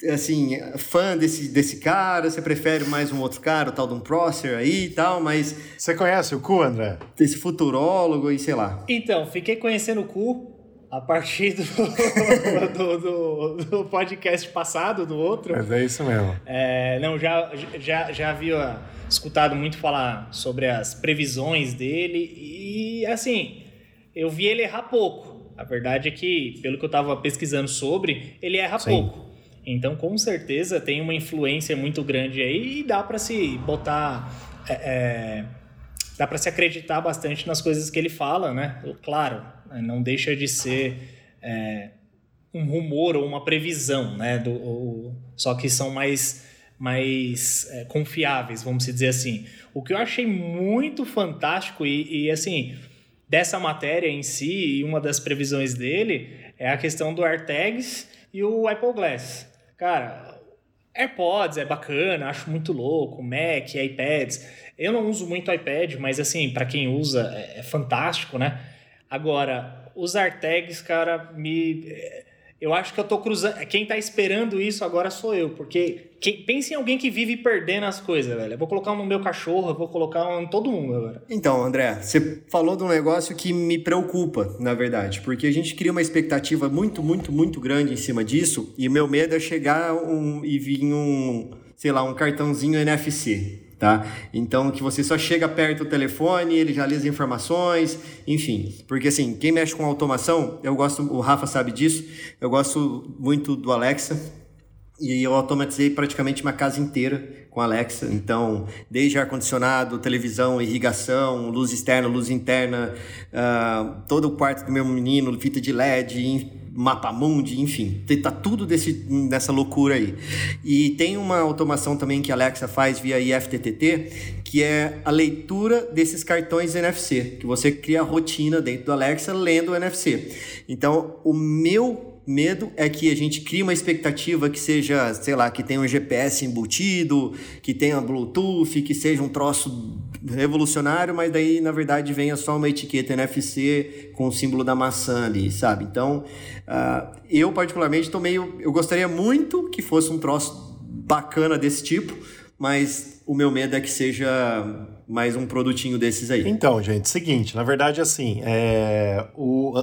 assim, 0.05 0.59
fã 0.77 1.17
desse, 1.17 1.47
desse 1.49 1.79
cara, 1.79 2.29
você 2.29 2.41
prefere 2.41 2.85
mais 2.85 3.11
um 3.11 3.19
outro 3.19 3.41
cara, 3.41 3.69
o 3.69 3.71
tal 3.71 3.87
de 3.87 3.93
um 3.95 3.99
Prosser 3.99 4.57
aí 4.57 4.85
e 4.85 4.89
tal, 4.89 5.21
mas... 5.21 5.55
Você 5.77 5.95
conhece 5.95 6.35
o 6.35 6.39
Ku, 6.39 6.61
André? 6.61 6.97
Desse 7.15 7.37
futurólogo 7.37 8.29
e 8.29 8.37
sei 8.37 8.53
lá. 8.53 8.83
Então, 8.87 9.25
fiquei 9.25 9.55
conhecendo 9.55 10.01
o 10.01 10.05
Ku 10.05 10.53
a 10.89 11.01
partir 11.01 11.53
do, 11.53 11.63
do, 12.73 12.97
do, 12.97 13.65
do, 13.65 13.85
podcast 13.85 14.47
passado, 14.49 15.05
do 15.05 15.17
outro. 15.17 15.53
Mas 15.55 15.69
é 15.71 15.83
isso 15.83 16.03
mesmo. 16.03 16.35
É, 16.45 16.99
não, 16.99 17.17
já, 17.17 17.51
já, 17.79 18.11
já 18.11 18.29
havia 18.29 18.77
escutado 19.09 19.55
muito 19.55 19.77
falar 19.77 20.29
sobre 20.31 20.67
as 20.67 20.93
previsões 20.93 21.73
dele 21.73 22.33
e, 22.37 23.05
assim, 23.07 23.63
eu 24.15 24.29
vi 24.29 24.45
ele 24.45 24.61
errar 24.61 24.83
pouco. 24.83 25.51
A 25.57 25.63
verdade 25.63 26.07
é 26.07 26.11
que, 26.11 26.59
pelo 26.61 26.77
que 26.77 26.85
eu 26.85 26.87
estava 26.87 27.17
pesquisando 27.17 27.67
sobre, 27.67 28.37
ele 28.41 28.57
erra 28.57 28.79
Sim. 28.79 28.89
pouco. 28.91 29.27
Então, 29.69 29.97
com 29.97 30.17
certeza, 30.17 30.79
tem 30.79 31.01
uma 31.01 31.13
influência 31.13 31.75
muito 31.75 32.01
grande 32.01 32.41
aí 32.41 32.79
e 32.79 32.83
dá 32.83 33.03
para 33.03 33.19
se 33.19 33.57
botar... 33.57 34.33
É, 34.69 34.73
é, 34.73 35.45
dá 36.17 36.25
para 36.25 36.37
se 36.37 36.47
acreditar 36.47 37.01
bastante 37.01 37.45
nas 37.45 37.61
coisas 37.61 37.89
que 37.89 37.99
ele 37.99 38.07
fala, 38.07 38.53
né? 38.53 38.81
Claro, 39.03 39.43
né? 39.69 39.81
não 39.81 40.01
deixa 40.01 40.33
de 40.33 40.47
ser 40.47 40.97
é, 41.41 41.89
um 42.53 42.65
rumor 42.65 43.17
ou 43.17 43.25
uma 43.25 43.43
previsão, 43.43 44.15
né? 44.15 44.39
Do, 44.39 44.51
ou, 44.51 45.15
só 45.35 45.53
que 45.53 45.69
são 45.69 45.91
mais, 45.91 46.45
mais 46.79 47.67
é, 47.71 47.83
confiáveis, 47.83 48.63
vamos 48.63 48.85
dizer 48.85 49.09
assim. 49.09 49.45
O 49.73 49.83
que 49.83 49.91
eu 49.91 49.97
achei 49.97 50.25
muito 50.25 51.03
fantástico 51.03 51.85
e, 51.85 52.23
e 52.23 52.31
assim 52.31 52.73
dessa 53.27 53.59
matéria 53.59 54.07
em 54.07 54.23
si 54.23 54.77
e 54.77 54.83
uma 54.85 55.01
das 55.01 55.19
previsões 55.19 55.73
dele 55.73 56.29
é 56.57 56.69
a 56.69 56.77
questão 56.77 57.13
do 57.13 57.25
AirTags 57.25 58.07
e 58.33 58.41
o 58.41 58.65
Apple 58.65 58.93
Glass. 58.93 59.56
Cara, 59.77 60.41
AirPods 60.95 61.57
é 61.57 61.65
bacana, 61.65 62.29
acho 62.29 62.49
muito 62.49 62.73
louco, 62.73 63.21
Mac, 63.21 63.75
iPads. 63.75 64.73
Eu 64.77 64.91
não 64.91 65.07
uso 65.07 65.27
muito 65.27 65.51
iPad, 65.51 65.95
mas 65.95 66.19
assim, 66.19 66.49
para 66.49 66.65
quem 66.65 66.87
usa 66.87 67.31
é, 67.35 67.59
é, 67.59 67.63
fantástico, 67.63 68.39
né? 68.39 68.59
Agora, 69.07 69.91
os 69.95 70.15
AirTags, 70.15 70.81
cara, 70.81 71.31
me 71.33 71.83
eu 72.59 72.73
acho 72.73 72.93
que 72.93 72.99
eu 72.99 73.03
tô 73.03 73.19
cruzando. 73.19 73.55
Quem 73.67 73.85
tá 73.85 73.97
esperando 73.97 74.59
isso 74.59 74.83
agora 74.83 75.11
sou 75.11 75.33
eu, 75.33 75.51
porque 75.51 76.09
quem... 76.19 76.43
pense 76.43 76.73
em 76.73 76.75
alguém 76.75 76.97
que 76.97 77.09
vive 77.09 77.37
perdendo 77.37 77.85
as 77.85 77.99
coisas, 77.99 78.35
velho. 78.35 78.53
Eu 78.53 78.57
vou 78.57 78.67
colocar 78.67 78.91
um 78.93 78.97
no 78.97 79.05
meu 79.05 79.19
cachorro, 79.19 79.69
eu 79.69 79.75
vou 79.75 79.87
colocar 79.87 80.27
um 80.27 80.41
em 80.41 80.47
todo 80.47 80.71
mundo 80.71 80.95
agora. 80.95 81.23
Então, 81.29 81.63
André, 81.63 81.99
você 82.01 82.41
falou 82.49 82.75
de 82.75 82.83
um 82.83 82.87
negócio 82.87 83.35
que 83.35 83.53
me 83.53 83.77
preocupa, 83.77 84.55
na 84.59 84.73
verdade, 84.73 85.21
porque 85.21 85.45
a 85.45 85.51
gente 85.51 85.75
cria 85.75 85.91
uma 85.91 86.01
expectativa 86.01 86.67
muito, 86.67 87.03
muito, 87.03 87.31
muito 87.31 87.59
grande 87.59 87.93
em 87.93 87.97
cima 87.97 88.23
disso, 88.23 88.73
e 88.77 88.89
meu 88.89 89.07
medo 89.07 89.35
é 89.35 89.39
chegar 89.39 89.93
um... 89.93 90.43
e 90.43 90.57
vir 90.57 90.83
um, 90.83 91.51
sei 91.75 91.91
lá, 91.91 92.03
um 92.03 92.13
cartãozinho 92.13 92.79
NFC 92.79 93.66
tá? 93.77 94.05
Então 94.33 94.71
que 94.71 94.81
você 94.81 95.03
só 95.03 95.17
chega 95.17 95.47
perto 95.47 95.83
do 95.83 95.89
telefone, 95.89 96.55
ele 96.55 96.73
já 96.73 96.85
lê 96.85 96.95
as 96.95 97.05
informações, 97.05 97.99
enfim. 98.25 98.73
Porque 98.87 99.07
assim, 99.07 99.35
quem 99.35 99.51
mexe 99.51 99.75
com 99.75 99.85
automação, 99.85 100.59
eu 100.63 100.75
gosto, 100.75 101.01
o 101.03 101.19
Rafa 101.19 101.45
sabe 101.45 101.71
disso, 101.71 102.03
eu 102.41 102.49
gosto 102.49 103.15
muito 103.19 103.55
do 103.55 103.71
Alexa. 103.71 104.35
E 104.99 105.21
eu 105.21 105.33
automatizei 105.35 105.91
praticamente 105.91 106.41
uma 106.41 106.53
casa 106.53 106.79
inteira 106.79 107.46
com 107.57 107.61
Alexa. 107.61 108.05
Então, 108.05 108.67
desde 108.87 109.17
ar-condicionado, 109.17 109.97
televisão, 109.97 110.61
irrigação, 110.61 111.49
luz 111.49 111.73
externa, 111.73 112.07
luz 112.07 112.29
interna, 112.29 112.93
uh, 113.33 113.95
todo 114.07 114.25
o 114.25 114.31
quarto 114.33 114.63
do 114.63 114.71
meu 114.71 114.85
menino, 114.85 115.35
fita 115.39 115.59
de 115.59 115.71
LED, 115.71 116.51
mapa 116.71 117.11
mundi, 117.11 117.59
enfim, 117.59 118.03
tá 118.21 118.29
tudo 118.29 118.63
desse, 118.63 119.07
nessa 119.09 119.51
loucura 119.51 119.95
aí. 119.95 120.13
E 120.63 120.91
tem 120.91 121.17
uma 121.17 121.39
automação 121.39 121.97
também 121.97 122.21
que 122.21 122.31
a 122.31 122.35
Alexa 122.35 122.67
faz 122.67 122.99
via 122.99 123.19
IFTTT, 123.19 124.41
que 124.43 124.61
é 124.61 125.01
a 125.03 125.09
leitura 125.09 125.81
desses 125.91 126.23
cartões 126.23 126.75
NFC, 126.75 127.37
que 127.39 127.47
você 127.47 127.71
cria 127.71 128.01
a 128.01 128.03
rotina 128.03 128.61
dentro 128.61 128.85
do 128.85 128.91
Alexa 128.91 129.33
lendo 129.33 129.71
o 129.71 129.75
NFC. 129.75 130.31
Então, 130.69 131.15
o 131.23 131.33
meu 131.33 132.06
medo 132.27 132.69
é 132.75 132.89
que 132.89 133.09
a 133.09 133.15
gente 133.15 133.39
crie 133.39 133.63
uma 133.63 133.71
expectativa 133.71 134.49
que 134.49 134.59
seja, 134.59 135.13
sei 135.13 135.33
lá, 135.33 135.49
que 135.49 135.63
tenha 135.63 135.79
um 135.79 135.87
GPS 135.87 136.45
embutido, 136.45 137.33
que 137.61 137.73
tenha 137.73 138.01
Bluetooth, 138.01 138.81
que 138.81 138.93
seja 138.93 139.23
um 139.23 139.29
troço 139.29 139.97
revolucionário, 140.29 141.15
mas 141.15 141.31
daí 141.31 141.61
na 141.61 141.71
verdade 141.71 142.11
venha 142.11 142.35
só 142.35 142.57
uma 142.57 142.67
etiqueta 142.67 143.13
NFC 143.13 144.11
com 144.13 144.27
o 144.27 144.31
símbolo 144.31 144.63
da 144.65 144.75
maçã 144.75 145.25
ali, 145.25 145.49
sabe? 145.49 145.85
Então, 145.85 146.25
uh, 146.67 147.17
eu 147.29 147.53
particularmente 147.53 148.11
tô 148.11 148.19
meio. 148.19 148.55
Eu 148.59 148.73
gostaria 148.73 149.07
muito 149.07 149.69
que 149.69 149.81
fosse 149.81 150.11
um 150.11 150.19
troço 150.19 150.77
bacana 150.81 151.57
desse 151.57 151.81
tipo, 151.81 152.13
mas 152.59 153.21
o 153.25 153.33
meu 153.33 153.49
medo 153.49 153.73
é 153.73 153.79
que 153.79 153.89
seja 153.89 154.27
mais 155.07 155.37
um 155.37 155.45
produtinho 155.45 155.97
desses 155.97 156.29
aí. 156.29 156.45
Então, 156.45 156.83
gente, 156.83 157.07
seguinte, 157.07 157.55
na 157.55 157.63
verdade, 157.63 158.01
assim, 158.01 158.41
é, 158.43 159.25
o, 159.33 159.73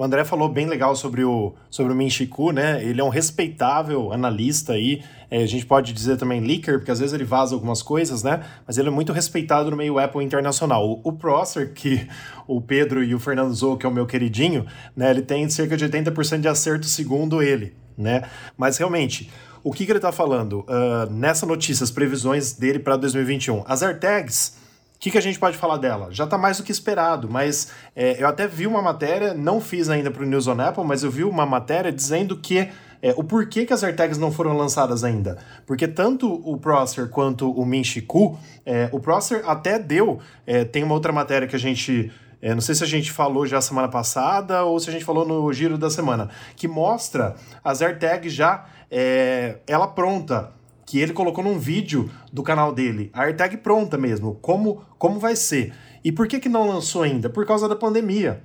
o 0.00 0.02
André 0.02 0.24
falou 0.24 0.48
bem 0.48 0.64
legal 0.64 0.96
sobre 0.96 1.22
o, 1.22 1.52
sobre 1.68 1.92
o 1.92 1.94
Min 1.94 2.08
né? 2.54 2.82
Ele 2.82 3.02
é 3.02 3.04
um 3.04 3.10
respeitável 3.10 4.14
analista 4.14 4.72
aí. 4.72 5.02
É, 5.30 5.42
a 5.42 5.46
gente 5.46 5.66
pode 5.66 5.92
dizer 5.92 6.16
também 6.16 6.40
leaker, 6.40 6.78
porque 6.78 6.90
às 6.90 7.00
vezes 7.00 7.12
ele 7.12 7.22
vaza 7.22 7.54
algumas 7.54 7.82
coisas, 7.82 8.22
né? 8.22 8.42
Mas 8.66 8.78
ele 8.78 8.88
é 8.88 8.90
muito 8.90 9.12
respeitado 9.12 9.70
no 9.70 9.76
meio 9.76 9.98
Apple 9.98 10.24
internacional. 10.24 10.88
O, 10.88 11.02
o 11.04 11.12
Prosser, 11.12 11.72
que 11.76 12.08
o 12.48 12.62
Pedro 12.62 13.04
e 13.04 13.14
o 13.14 13.20
Fernando 13.20 13.52
Zou, 13.52 13.76
que 13.76 13.84
é 13.84 13.88
o 13.90 13.92
meu 13.92 14.06
queridinho, 14.06 14.64
né? 14.96 15.10
Ele 15.10 15.20
tem 15.20 15.46
cerca 15.50 15.76
de 15.76 15.86
80% 15.86 16.40
de 16.40 16.48
acerto 16.48 16.86
segundo 16.86 17.42
ele, 17.42 17.74
né? 17.94 18.22
Mas 18.56 18.78
realmente, 18.78 19.30
o 19.62 19.70
que, 19.70 19.84
que 19.84 19.92
ele 19.92 19.98
está 19.98 20.10
falando? 20.10 20.60
Uh, 20.60 21.12
nessa 21.12 21.44
notícia, 21.44 21.84
as 21.84 21.90
previsões 21.90 22.54
dele 22.54 22.78
para 22.78 22.96
2021. 22.96 23.64
As 23.66 23.82
AirTags 23.82 24.59
que, 25.00 25.10
que 25.10 25.16
a 25.16 25.22
gente 25.22 25.38
pode 25.38 25.56
falar 25.56 25.78
dela? 25.78 26.08
Já 26.10 26.24
está 26.24 26.36
mais 26.36 26.58
do 26.58 26.62
que 26.62 26.70
esperado, 26.70 27.26
mas 27.28 27.72
é, 27.96 28.22
eu 28.22 28.28
até 28.28 28.46
vi 28.46 28.66
uma 28.66 28.82
matéria, 28.82 29.32
não 29.32 29.58
fiz 29.58 29.88
ainda 29.88 30.10
para 30.10 30.22
o 30.22 30.26
News 30.26 30.46
on 30.46 30.60
Apple, 30.60 30.84
mas 30.84 31.02
eu 31.02 31.10
vi 31.10 31.24
uma 31.24 31.46
matéria 31.46 31.90
dizendo 31.90 32.36
que 32.36 32.68
é, 33.02 33.14
o 33.16 33.24
porquê 33.24 33.64
que 33.64 33.72
as 33.72 33.82
AirTags 33.82 34.18
não 34.18 34.30
foram 34.30 34.54
lançadas 34.54 35.02
ainda. 35.02 35.38
Porque 35.66 35.88
tanto 35.88 36.30
o 36.30 36.58
Prosser 36.58 37.08
quanto 37.08 37.50
o 37.50 37.64
Minchiku, 37.64 38.38
é, 38.66 38.90
o 38.92 39.00
Prosser 39.00 39.42
até 39.48 39.78
deu, 39.78 40.20
é, 40.46 40.64
tem 40.64 40.84
uma 40.84 40.92
outra 40.92 41.12
matéria 41.12 41.48
que 41.48 41.56
a 41.56 41.58
gente... 41.58 42.12
É, 42.42 42.54
não 42.54 42.60
sei 42.60 42.74
se 42.74 42.84
a 42.84 42.86
gente 42.86 43.10
falou 43.10 43.46
já 43.46 43.60
semana 43.60 43.88
passada 43.88 44.64
ou 44.64 44.78
se 44.80 44.88
a 44.88 44.92
gente 44.92 45.04
falou 45.04 45.26
no 45.26 45.50
giro 45.52 45.76
da 45.76 45.90
semana, 45.90 46.30
que 46.56 46.66
mostra 46.66 47.36
as 47.62 47.82
AirTags 47.82 48.32
já 48.32 48.66
é, 48.90 49.58
ela 49.66 49.86
pronta 49.86 50.50
que 50.90 50.98
ele 50.98 51.12
colocou 51.12 51.44
num 51.44 51.56
vídeo 51.56 52.10
do 52.32 52.42
canal 52.42 52.74
dele, 52.74 53.12
a 53.12 53.22
AirTag 53.22 53.58
pronta 53.58 53.96
mesmo, 53.96 54.34
como, 54.42 54.82
como 54.98 55.20
vai 55.20 55.36
ser. 55.36 55.72
E 56.02 56.10
por 56.10 56.26
que, 56.26 56.40
que 56.40 56.48
não 56.48 56.66
lançou 56.66 57.04
ainda? 57.04 57.30
Por 57.30 57.46
causa 57.46 57.68
da 57.68 57.76
pandemia. 57.76 58.42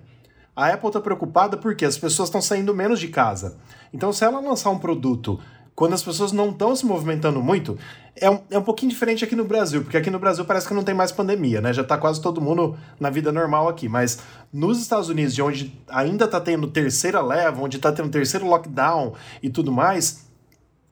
A 0.56 0.68
Apple 0.68 0.90
está 0.90 1.02
preocupada 1.02 1.58
porque 1.58 1.84
as 1.84 1.98
pessoas 1.98 2.30
estão 2.30 2.40
saindo 2.40 2.72
menos 2.72 3.00
de 3.00 3.08
casa. 3.08 3.58
Então, 3.92 4.14
se 4.14 4.24
ela 4.24 4.40
lançar 4.40 4.70
um 4.70 4.78
produto 4.78 5.40
quando 5.74 5.94
as 5.94 6.04
pessoas 6.04 6.32
não 6.32 6.52
estão 6.52 6.76
se 6.76 6.86
movimentando 6.86 7.42
muito, 7.42 7.80
é 8.16 8.30
um, 8.30 8.40
é 8.52 8.60
um 8.60 8.64
pouquinho 8.64 8.92
diferente 8.92 9.24
aqui 9.24 9.36
no 9.36 9.44
Brasil, 9.44 9.82
porque 9.82 9.98
aqui 9.98 10.12
no 10.12 10.20
Brasil 10.20 10.46
parece 10.46 10.68
que 10.68 10.74
não 10.76 10.84
tem 10.84 10.94
mais 10.94 11.12
pandemia, 11.12 11.60
né? 11.62 11.74
Já 11.74 11.82
está 11.82 11.98
quase 11.98 12.22
todo 12.22 12.40
mundo 12.40 12.78
na 13.00 13.10
vida 13.10 13.32
normal 13.32 13.68
aqui. 13.68 13.90
Mas 13.90 14.20
nos 14.54 14.80
Estados 14.80 15.10
Unidos, 15.10 15.34
de 15.34 15.42
onde 15.42 15.82
ainda 15.90 16.26
está 16.26 16.40
tendo 16.40 16.68
terceira 16.68 17.22
leva, 17.22 17.60
onde 17.60 17.78
está 17.78 17.92
tendo 17.92 18.10
terceiro 18.10 18.46
lockdown 18.46 19.16
e 19.42 19.50
tudo 19.50 19.72
mais, 19.72 20.26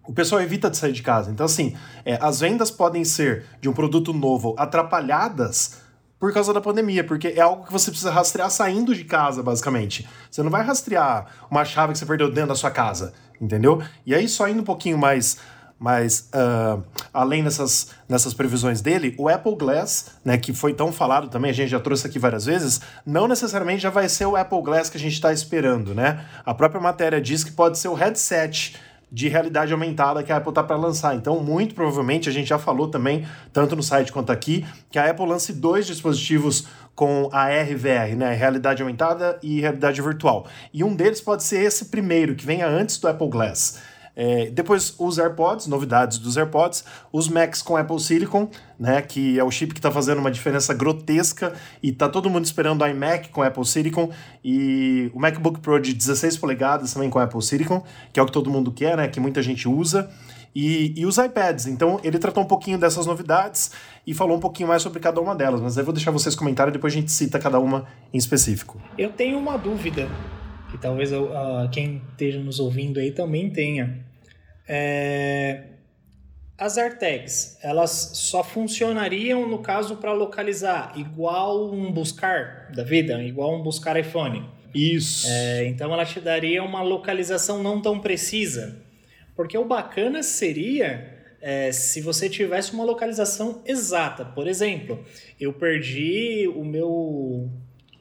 o 0.07 0.13
pessoal 0.13 0.41
evita 0.41 0.69
de 0.69 0.77
sair 0.77 0.91
de 0.91 1.01
casa. 1.01 1.31
Então, 1.31 1.45
assim, 1.45 1.75
é, 2.05 2.17
as 2.21 2.39
vendas 2.39 2.69
podem 2.69 3.03
ser 3.03 3.45
de 3.61 3.69
um 3.69 3.73
produto 3.73 4.13
novo 4.13 4.53
atrapalhadas 4.57 5.81
por 6.19 6.31
causa 6.33 6.53
da 6.53 6.61
pandemia, 6.61 7.03
porque 7.03 7.29
é 7.29 7.41
algo 7.41 7.65
que 7.65 7.71
você 7.71 7.91
precisa 7.91 8.09
rastrear 8.09 8.49
saindo 8.49 8.95
de 8.95 9.03
casa, 9.03 9.43
basicamente. 9.43 10.07
Você 10.31 10.41
não 10.41 10.49
vai 10.49 10.63
rastrear 10.63 11.27
uma 11.51 11.65
chave 11.65 11.93
que 11.93 11.99
você 11.99 12.05
perdeu 12.05 12.31
dentro 12.31 12.49
da 12.49 12.55
sua 12.55 12.71
casa, 12.71 13.13
entendeu? 13.41 13.81
E 14.05 14.15
aí, 14.15 14.27
só 14.29 14.47
indo 14.47 14.61
um 14.61 14.65
pouquinho 14.65 14.97
mais 14.97 15.37
mais 15.83 16.29
uh, 16.33 16.81
além 17.13 17.43
dessas, 17.43 17.89
nessas 18.07 18.33
previsões 18.33 18.79
dele, 18.79 19.13
o 19.17 19.27
Apple 19.27 19.53
Glass, 19.57 20.11
né, 20.23 20.37
que 20.37 20.53
foi 20.53 20.73
tão 20.73 20.93
falado 20.93 21.27
também, 21.27 21.51
a 21.51 21.53
gente 21.53 21.67
já 21.67 21.79
trouxe 21.79 22.07
aqui 22.07 22.17
várias 22.17 22.45
vezes, 22.45 22.79
não 23.05 23.27
necessariamente 23.27 23.81
já 23.81 23.89
vai 23.89 24.07
ser 24.07 24.25
o 24.25 24.37
Apple 24.37 24.61
Glass 24.61 24.89
que 24.89 24.95
a 24.95 24.99
gente 24.99 25.11
está 25.11 25.33
esperando, 25.33 25.93
né? 25.93 26.25
A 26.45 26.53
própria 26.53 26.79
matéria 26.79 27.19
diz 27.19 27.43
que 27.43 27.51
pode 27.51 27.77
ser 27.77 27.89
o 27.89 27.93
headset 27.93 28.77
de 29.13 29.27
realidade 29.27 29.71
aumentada 29.71 30.23
que 30.23 30.31
a 30.31 30.37
Apple 30.37 30.49
está 30.49 30.63
para 30.63 30.75
lançar. 30.75 31.15
Então, 31.15 31.39
muito 31.39 31.75
provavelmente, 31.75 32.27
a 32.27 32.31
gente 32.31 32.47
já 32.47 32.57
falou 32.57 32.87
também, 32.87 33.27
tanto 33.53 33.75
no 33.75 33.83
site 33.83 34.11
quanto 34.11 34.31
aqui, 34.31 34.65
que 34.89 34.97
a 34.97 35.07
Apple 35.07 35.27
lance 35.27 35.53
dois 35.53 35.85
dispositivos 35.85 36.65
com 36.95 37.29
a 37.31 37.47
RVR, 37.49 38.15
né? 38.17 38.33
Realidade 38.33 38.81
aumentada 38.81 39.37
e 39.43 39.61
realidade 39.61 40.01
virtual. 40.01 40.47
E 40.73 40.83
um 40.83 40.95
deles 40.95 41.21
pode 41.21 41.43
ser 41.43 41.63
esse 41.63 41.85
primeiro, 41.85 42.33
que 42.33 42.43
venha 42.43 42.67
antes 42.67 42.97
do 42.97 43.07
Apple 43.07 43.29
Glass. 43.29 43.79
É, 44.15 44.49
depois 44.51 44.93
os 44.99 45.17
AirPods, 45.17 45.67
novidades 45.67 46.19
dos 46.19 46.37
AirPods, 46.37 46.83
os 47.11 47.27
Macs 47.27 47.61
com 47.61 47.75
Apple 47.75 47.99
Silicon, 47.99 48.47
né, 48.79 49.01
que 49.01 49.39
é 49.39 49.43
o 49.43 49.49
chip 49.49 49.73
que 49.73 49.79
está 49.79 49.91
fazendo 49.91 50.19
uma 50.19 50.29
diferença 50.29 50.73
grotesca 50.73 51.53
e 51.81 51.91
tá 51.91 52.07
todo 52.07 52.29
mundo 52.29 52.45
esperando 52.45 52.83
o 52.83 52.87
iMac 52.87 53.29
com 53.29 53.41
Apple 53.41 53.65
Silicon 53.65 54.11
e 54.43 55.09
o 55.13 55.19
MacBook 55.19 55.59
Pro 55.59 55.79
de 55.79 55.93
16 55.93 56.37
polegadas 56.37 56.93
também 56.93 57.09
com 57.09 57.19
Apple 57.19 57.41
Silicon, 57.41 57.83
que 58.11 58.19
é 58.19 58.23
o 58.23 58.25
que 58.25 58.31
todo 58.31 58.49
mundo 58.49 58.71
quer, 58.71 58.97
né, 58.97 59.07
que 59.07 59.19
muita 59.19 59.41
gente 59.41 59.67
usa. 59.67 60.09
E, 60.55 60.93
e 60.95 61.03
os 61.07 61.17
iPads. 61.17 61.65
Então, 61.65 61.99
ele 62.03 62.19
tratou 62.19 62.43
um 62.43 62.45
pouquinho 62.45 62.77
dessas 62.77 63.07
novidades 63.07 63.71
e 64.05 64.13
falou 64.13 64.37
um 64.37 64.39
pouquinho 64.39 64.69
mais 64.69 64.83
sobre 64.83 64.99
cada 64.99 65.19
uma 65.19 65.35
delas. 65.35 65.59
Mas 65.59 65.77
eu 65.77 65.83
vou 65.83 65.91
deixar 65.91 66.11
vocês 66.11 66.35
comentarem 66.35 66.69
e 66.69 66.73
depois 66.73 66.93
a 66.93 66.95
gente 66.95 67.11
cita 67.11 67.39
cada 67.39 67.59
uma 67.59 67.87
em 68.13 68.19
específico. 68.19 68.79
Eu 68.95 69.09
tenho 69.09 69.39
uma 69.39 69.57
dúvida 69.57 70.07
que 70.73 70.77
talvez 70.79 71.11
uh, 71.11 71.69
quem 71.71 72.01
esteja 72.11 72.39
nos 72.39 72.59
ouvindo 72.59 72.99
aí 72.99 73.11
também 73.11 73.47
tenha. 73.51 74.03
É... 74.67 75.65
As 76.57 76.79
AirTags, 76.79 77.59
elas 77.61 77.91
só 78.15 78.43
funcionariam 78.43 79.47
no 79.47 79.59
caso 79.59 79.97
para 79.97 80.13
localizar, 80.13 80.93
igual 80.95 81.71
um 81.71 81.91
buscar 81.91 82.71
da 82.73 82.83
vida, 82.83 83.21
igual 83.21 83.55
um 83.55 83.61
buscar 83.61 83.99
iPhone. 83.99 84.49
Isso. 84.73 85.27
É, 85.29 85.67
então 85.67 85.93
ela 85.93 86.05
te 86.05 86.19
daria 86.19 86.63
uma 86.63 86.81
localização 86.81 87.61
não 87.61 87.79
tão 87.79 87.99
precisa. 87.99 88.81
Porque 89.35 89.55
o 89.55 89.65
bacana 89.65 90.23
seria 90.23 91.21
é, 91.39 91.71
se 91.71 92.01
você 92.01 92.27
tivesse 92.27 92.73
uma 92.73 92.83
localização 92.83 93.61
exata. 93.65 94.25
Por 94.25 94.47
exemplo, 94.47 95.03
eu 95.39 95.53
perdi 95.53 96.47
o 96.47 96.63
meu 96.63 97.51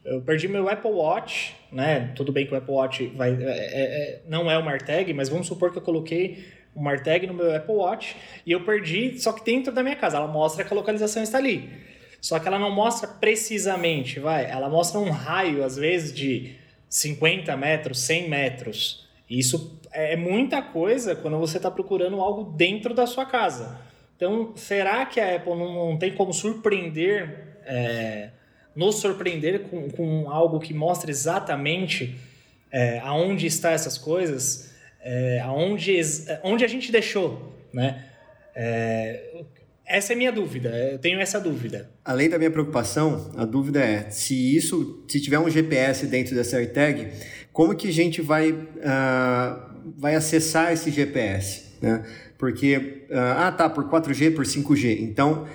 eu 0.04 0.20
perdi 0.20 0.48
meu 0.48 0.68
Apple 0.68 0.90
Watch, 0.90 1.54
né? 1.70 2.12
Tudo 2.16 2.32
bem 2.32 2.46
que 2.46 2.52
o 2.52 2.56
Apple 2.56 2.72
Watch 2.72 3.06
vai, 3.14 3.30
é, 3.30 3.34
é, 3.34 3.82
é 3.82 4.22
não 4.28 4.50
é 4.50 4.58
uma 4.58 4.72
AirTag, 4.72 5.12
mas 5.14 5.28
vamos 5.28 5.46
supor 5.46 5.70
que 5.70 5.78
eu 5.78 5.82
coloquei 5.82 6.44
uma 6.74 6.90
AirTag 6.90 7.26
no 7.26 7.34
meu 7.34 7.54
Apple 7.54 7.74
Watch 7.74 8.16
e 8.44 8.52
eu 8.52 8.64
perdi, 8.64 9.18
só 9.20 9.32
que 9.32 9.44
dentro 9.44 9.72
da 9.72 9.82
minha 9.82 9.94
casa. 9.94 10.16
Ela 10.16 10.26
mostra 10.26 10.64
que 10.64 10.72
a 10.72 10.76
localização 10.76 11.22
está 11.22 11.38
ali. 11.38 11.70
Só 12.20 12.38
que 12.38 12.48
ela 12.48 12.58
não 12.58 12.70
mostra 12.70 13.08
precisamente, 13.08 14.18
vai. 14.18 14.50
Ela 14.50 14.68
mostra 14.68 14.98
um 14.98 15.10
raio, 15.10 15.64
às 15.64 15.76
vezes, 15.76 16.12
de 16.12 16.56
50 16.88 17.56
metros, 17.56 18.00
100 18.00 18.28
metros. 18.28 19.08
Isso 19.28 19.80
é 19.92 20.16
muita 20.16 20.62
coisa 20.62 21.14
quando 21.14 21.38
você 21.38 21.56
está 21.56 21.70
procurando 21.70 22.20
algo 22.20 22.56
dentro 22.56 22.94
da 22.94 23.06
sua 23.06 23.26
casa. 23.26 23.80
Então, 24.16 24.52
será 24.56 25.04
que 25.04 25.20
a 25.20 25.36
Apple 25.36 25.54
não, 25.54 25.90
não 25.90 25.96
tem 25.96 26.12
como 26.12 26.32
surpreender... 26.32 27.60
É, 27.64 28.30
nos 28.74 28.96
surpreender 28.96 29.60
com, 29.62 29.88
com 29.90 30.30
algo 30.30 30.58
que 30.58 30.72
mostre 30.72 31.10
exatamente 31.10 32.18
é, 32.70 32.98
aonde 33.00 33.46
está 33.46 33.72
essas 33.72 33.98
coisas, 33.98 34.72
é, 35.02 35.40
aonde, 35.40 36.00
onde 36.42 36.64
a 36.64 36.68
gente 36.68 36.90
deixou, 36.90 37.54
né? 37.72 38.06
É, 38.54 39.44
essa 39.86 40.12
é 40.12 40.16
minha 40.16 40.32
dúvida, 40.32 40.70
eu 40.90 40.98
tenho 40.98 41.20
essa 41.20 41.38
dúvida. 41.38 41.90
Além 42.04 42.28
da 42.28 42.38
minha 42.38 42.50
preocupação, 42.50 43.30
a 43.36 43.44
dúvida 43.44 43.80
é 43.80 44.08
se 44.10 44.56
isso, 44.56 45.04
se 45.08 45.20
tiver 45.20 45.38
um 45.38 45.50
GPS 45.50 46.06
dentro 46.06 46.34
dessa 46.34 46.56
AirTag, 46.56 47.08
como 47.52 47.74
que 47.74 47.88
a 47.88 47.92
gente 47.92 48.22
vai, 48.22 48.52
uh, 48.52 49.92
vai 49.98 50.14
acessar 50.14 50.72
esse 50.72 50.90
GPS, 50.90 51.76
né? 51.82 52.04
Porque, 52.38 53.06
uh, 53.10 53.38
ah 53.38 53.52
tá, 53.52 53.68
por 53.68 53.88
4G, 53.88 54.34
por 54.34 54.44
5G, 54.44 55.00
então 55.00 55.46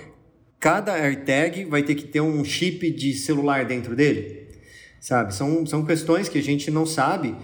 cada 0.60 0.94
AirTag 0.94 1.66
vai 1.66 1.84
ter 1.84 1.96
que 1.96 2.06
ter 2.06 2.22
um 2.22 2.44
chip 2.44 2.90
de 2.92 3.14
celular 3.14 3.66
dentro 3.66 3.96
dele, 3.96 4.48
sabe? 5.00 5.34
São, 5.34 5.66
são 5.66 5.86
questões 5.86 6.28
que 6.30 6.38
a 6.38 6.44
gente 6.44 6.72
não 6.72 6.86
sabe 6.86 7.36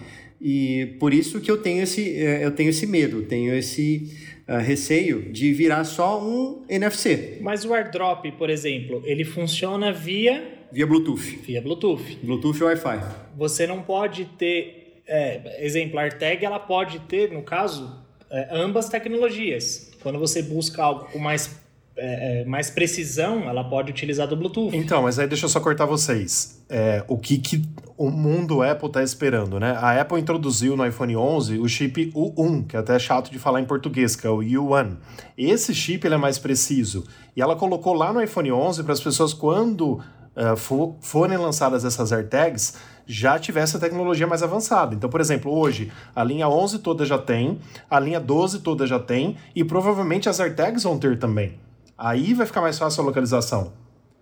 e 0.45 0.97
por 0.99 1.13
isso 1.13 1.39
que 1.39 1.49
eu 1.49 1.57
tenho 1.57 1.83
esse, 1.83 2.21
é, 2.21 2.43
eu 2.43 2.51
tenho 2.51 2.69
esse 2.69 2.85
medo, 2.85 3.21
tenho 3.21 3.55
esse 3.55 4.11
uh, 4.45 4.57
receio 4.57 5.31
de 5.31 5.53
virar 5.53 5.85
só 5.85 6.21
um 6.21 6.65
NFC. 6.67 7.37
Mas 7.39 7.63
o 7.63 7.73
AirDrop, 7.73 8.29
por 8.33 8.49
exemplo, 8.49 9.01
ele 9.05 9.23
funciona 9.23 9.93
via... 9.93 10.65
Via 10.69 10.85
Bluetooth. 10.85 11.37
Via 11.45 11.61
Bluetooth. 11.61 12.19
Bluetooth 12.21 12.59
e 12.59 12.63
Wi-Fi. 12.63 12.99
Você 13.37 13.65
não 13.65 13.81
pode 13.81 14.25
ter... 14.37 15.01
É, 15.07 15.65
exemplo, 15.65 15.97
a 15.97 16.03
AirTag, 16.03 16.45
ela 16.45 16.59
pode 16.59 16.99
ter, 16.99 17.31
no 17.31 17.41
caso, 17.41 18.03
é, 18.29 18.49
ambas 18.51 18.89
tecnologias. 18.89 19.91
Quando 20.01 20.19
você 20.19 20.41
busca 20.41 20.83
algo 20.83 21.05
com 21.05 21.19
mais 21.19 21.62
é, 21.95 22.41
é, 22.41 22.45
mais 22.45 22.71
precisão, 22.71 23.47
ela 23.47 23.63
pode 23.63 23.91
utilizar 23.91 24.27
do 24.27 24.35
Bluetooth. 24.35 24.75
Então, 24.75 25.03
mas 25.03 25.19
aí 25.19 25.27
deixa 25.27 25.45
eu 25.45 25.49
só 25.49 25.59
cortar 25.59 25.85
vocês. 25.85 26.63
É, 26.67 27.03
o 27.07 27.17
que, 27.17 27.37
que 27.37 27.63
o 27.95 28.09
mundo 28.09 28.63
Apple 28.63 28.87
está 28.87 29.03
esperando, 29.03 29.59
né? 29.59 29.77
A 29.79 30.01
Apple 30.01 30.19
introduziu 30.19 30.75
no 30.75 30.85
iPhone 30.85 31.15
11 31.15 31.59
o 31.59 31.67
chip 31.67 32.11
U1, 32.11 32.67
que 32.67 32.75
é 32.75 32.79
até 32.79 32.97
chato 32.97 33.29
de 33.29 33.37
falar 33.37 33.61
em 33.61 33.65
português, 33.65 34.15
que 34.15 34.25
é 34.25 34.29
o 34.29 34.39
U1. 34.39 34.97
Esse 35.37 35.73
chip 35.73 36.05
ele 36.05 36.15
é 36.15 36.17
mais 36.17 36.39
preciso. 36.39 37.05
E 37.35 37.41
ela 37.41 37.55
colocou 37.55 37.93
lá 37.93 38.11
no 38.11 38.21
iPhone 38.21 38.51
11 38.51 38.83
para 38.83 38.93
as 38.93 38.99
pessoas, 38.99 39.31
quando 39.31 40.01
uh, 40.35 40.57
for, 40.57 40.95
forem 40.99 41.37
lançadas 41.37 41.85
essas 41.85 42.11
AirTags, 42.11 42.75
já 43.05 43.37
tivesse 43.37 43.77
a 43.77 43.79
tecnologia 43.79 44.25
mais 44.25 44.41
avançada. 44.41 44.95
Então, 44.95 45.09
por 45.09 45.21
exemplo, 45.21 45.51
hoje 45.51 45.91
a 46.15 46.23
linha 46.23 46.49
11 46.49 46.79
toda 46.79 47.05
já 47.05 47.19
tem, 47.19 47.59
a 47.87 47.99
linha 47.99 48.19
12 48.19 48.61
toda 48.61 48.87
já 48.87 48.97
tem, 48.97 49.37
e 49.55 49.63
provavelmente 49.63 50.27
as 50.27 50.39
AirTags 50.39 50.83
vão 50.83 50.97
ter 50.97 51.19
também. 51.19 51.59
Aí 52.03 52.33
vai 52.33 52.45
ficar 52.45 52.59
mais 52.59 52.77
fácil 52.77 53.01
a 53.01 53.05
localização. 53.05 53.71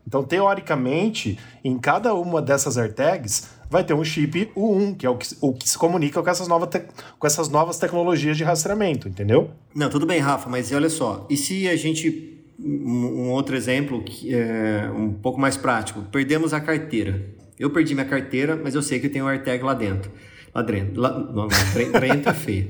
Então, 0.08 0.24
teoricamente, 0.24 1.40
em 1.64 1.80
cada 1.80 2.14
uma 2.14 2.40
dessas 2.40 2.78
AirTags 2.78 3.50
vai 3.72 3.84
ter 3.84 3.96
um 3.96 4.04
chip 4.04 4.52
U1, 4.56 4.98
que 4.98 5.06
é 5.06 5.10
o 5.10 5.18
que, 5.18 5.28
o 5.42 5.52
que 5.52 5.68
se 5.68 5.78
comunica 5.80 6.22
com 6.22 6.30
essas, 6.30 6.48
novas 6.48 6.70
com 7.18 7.26
essas 7.26 7.50
novas 7.50 7.80
tecnologias 7.80 8.38
de 8.38 8.44
rastreamento, 8.44 9.08
entendeu? 9.08 9.50
Não, 9.74 9.90
tudo 9.90 10.06
bem, 10.06 10.20
Rafa, 10.20 10.48
mas 10.48 10.72
olha 10.72 10.90
só. 10.90 11.26
E 11.28 11.36
se 11.36 11.68
a 11.68 11.76
gente. 11.76 12.30
Um, 12.60 13.24
um 13.26 13.30
outro 13.32 13.56
exemplo, 13.56 14.04
que 14.04 14.32
é 14.32 14.88
um 14.96 15.12
pouco 15.14 15.42
mais 15.42 15.58
prático. 15.58 16.04
Perdemos 16.12 16.54
a 16.54 16.62
carteira. 16.62 17.26
Eu 17.58 17.72
perdi 17.72 17.96
minha 17.96 18.06
carteira, 18.06 18.56
mas 18.56 18.76
eu 18.76 18.84
sei 18.84 19.00
que 19.00 19.10
tem 19.10 19.24
um 19.24 19.28
AirTag 19.28 19.64
lá 19.64 19.74
dentro. 19.74 20.12
Lá 20.54 20.62
dentro. 20.62 21.02
Lá, 21.02 21.18
não, 21.18 21.34
não, 21.34 21.48
dentro 21.48 22.34
feio. 22.36 22.70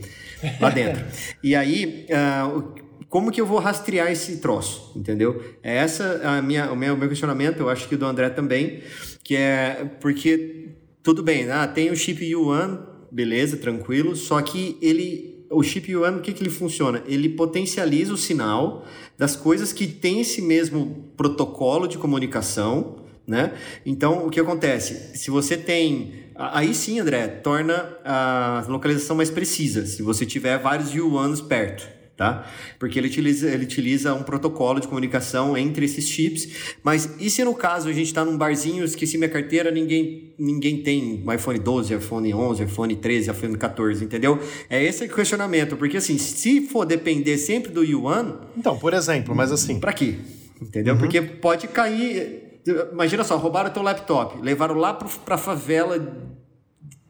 Lá 0.61 0.69
dentro. 0.69 1.03
E 1.43 1.53
aí, 1.53 2.07
uh, 2.09 2.80
como 3.09 3.31
que 3.31 3.41
eu 3.41 3.45
vou 3.45 3.59
rastrear 3.59 4.11
esse 4.11 4.37
troço, 4.37 4.91
entendeu? 4.95 5.43
É 5.63 5.77
essa 5.77 6.21
a 6.23 6.41
minha, 6.41 6.71
o 6.71 6.75
meu, 6.75 6.93
o 6.93 6.97
meu 6.97 7.09
questionamento, 7.09 7.59
eu 7.59 7.69
acho 7.69 7.87
que 7.87 7.95
do 7.95 8.05
André 8.05 8.29
também, 8.29 8.81
que 9.23 9.35
é 9.35 9.89
porque 9.99 10.69
tudo 11.03 11.23
bem, 11.23 11.49
ah, 11.49 11.67
tem 11.67 11.89
o 11.89 11.95
chip 11.95 12.23
U1, 12.23 12.79
beleza, 13.11 13.57
tranquilo, 13.57 14.15
só 14.15 14.41
que 14.41 14.77
ele, 14.81 15.45
o 15.49 15.63
chip 15.63 15.91
U1, 15.91 16.17
o 16.17 16.21
que, 16.21 16.33
que 16.33 16.43
ele 16.43 16.49
funciona? 16.49 17.01
Ele 17.07 17.29
potencializa 17.29 18.13
o 18.13 18.17
sinal 18.17 18.85
das 19.17 19.35
coisas 19.35 19.73
que 19.73 19.87
tem 19.87 20.21
esse 20.21 20.41
mesmo 20.41 21.11
protocolo 21.17 21.87
de 21.87 21.97
comunicação, 21.97 22.99
né? 23.25 23.53
Então, 23.85 24.25
o 24.25 24.29
que 24.29 24.39
acontece? 24.39 25.17
Se 25.17 25.29
você 25.29 25.55
tem 25.57 26.21
Aí 26.33 26.73
sim, 26.73 26.99
André, 26.99 27.27
torna 27.27 27.95
a 28.03 28.65
localização 28.67 29.15
mais 29.15 29.29
precisa, 29.29 29.85
se 29.85 30.01
você 30.01 30.25
tiver 30.25 30.57
vários 30.57 30.91
U1s 30.91 31.45
perto 31.45 32.00
tá? 32.21 32.45
Porque 32.77 32.99
ele 32.99 33.07
utiliza, 33.07 33.49
ele 33.49 33.63
utiliza 33.63 34.13
um 34.13 34.21
protocolo 34.21 34.79
de 34.79 34.87
comunicação 34.87 35.57
entre 35.57 35.85
esses 35.85 36.07
chips. 36.07 36.75
Mas 36.83 37.09
e 37.19 37.31
se 37.31 37.43
no 37.43 37.55
caso 37.55 37.89
a 37.89 37.93
gente 37.93 38.05
está 38.05 38.23
num 38.23 38.37
barzinho, 38.37 38.83
esqueci 38.85 39.17
minha 39.17 39.29
carteira, 39.29 39.71
ninguém, 39.71 40.35
ninguém 40.37 40.83
tem 40.83 41.23
iPhone 41.33 41.57
12, 41.57 41.95
iPhone 41.95 42.31
11, 42.31 42.63
iPhone 42.63 42.95
13, 42.95 43.31
iPhone 43.31 43.57
14, 43.57 44.05
entendeu? 44.05 44.39
É 44.69 44.83
esse 44.83 45.05
o 45.05 45.09
questionamento, 45.09 45.75
porque 45.75 45.97
assim, 45.97 46.19
se 46.19 46.61
for 46.67 46.85
depender 46.85 47.39
sempre 47.39 47.71
do 47.71 47.83
Yuan... 47.83 48.41
Então, 48.55 48.77
por 48.77 48.93
exemplo, 48.93 49.33
mas 49.33 49.51
assim... 49.51 49.79
Para 49.79 49.91
quê? 49.91 50.13
Entendeu? 50.61 50.93
Uhum. 50.93 50.99
Porque 50.99 51.19
pode 51.23 51.67
cair... 51.69 52.61
Imagina 52.91 53.23
só, 53.23 53.35
roubaram 53.35 53.71
teu 53.71 53.81
laptop, 53.81 54.39
levaram 54.39 54.75
lá 54.75 54.93
para 54.93 55.33
a 55.33 55.37
favela 55.39 55.97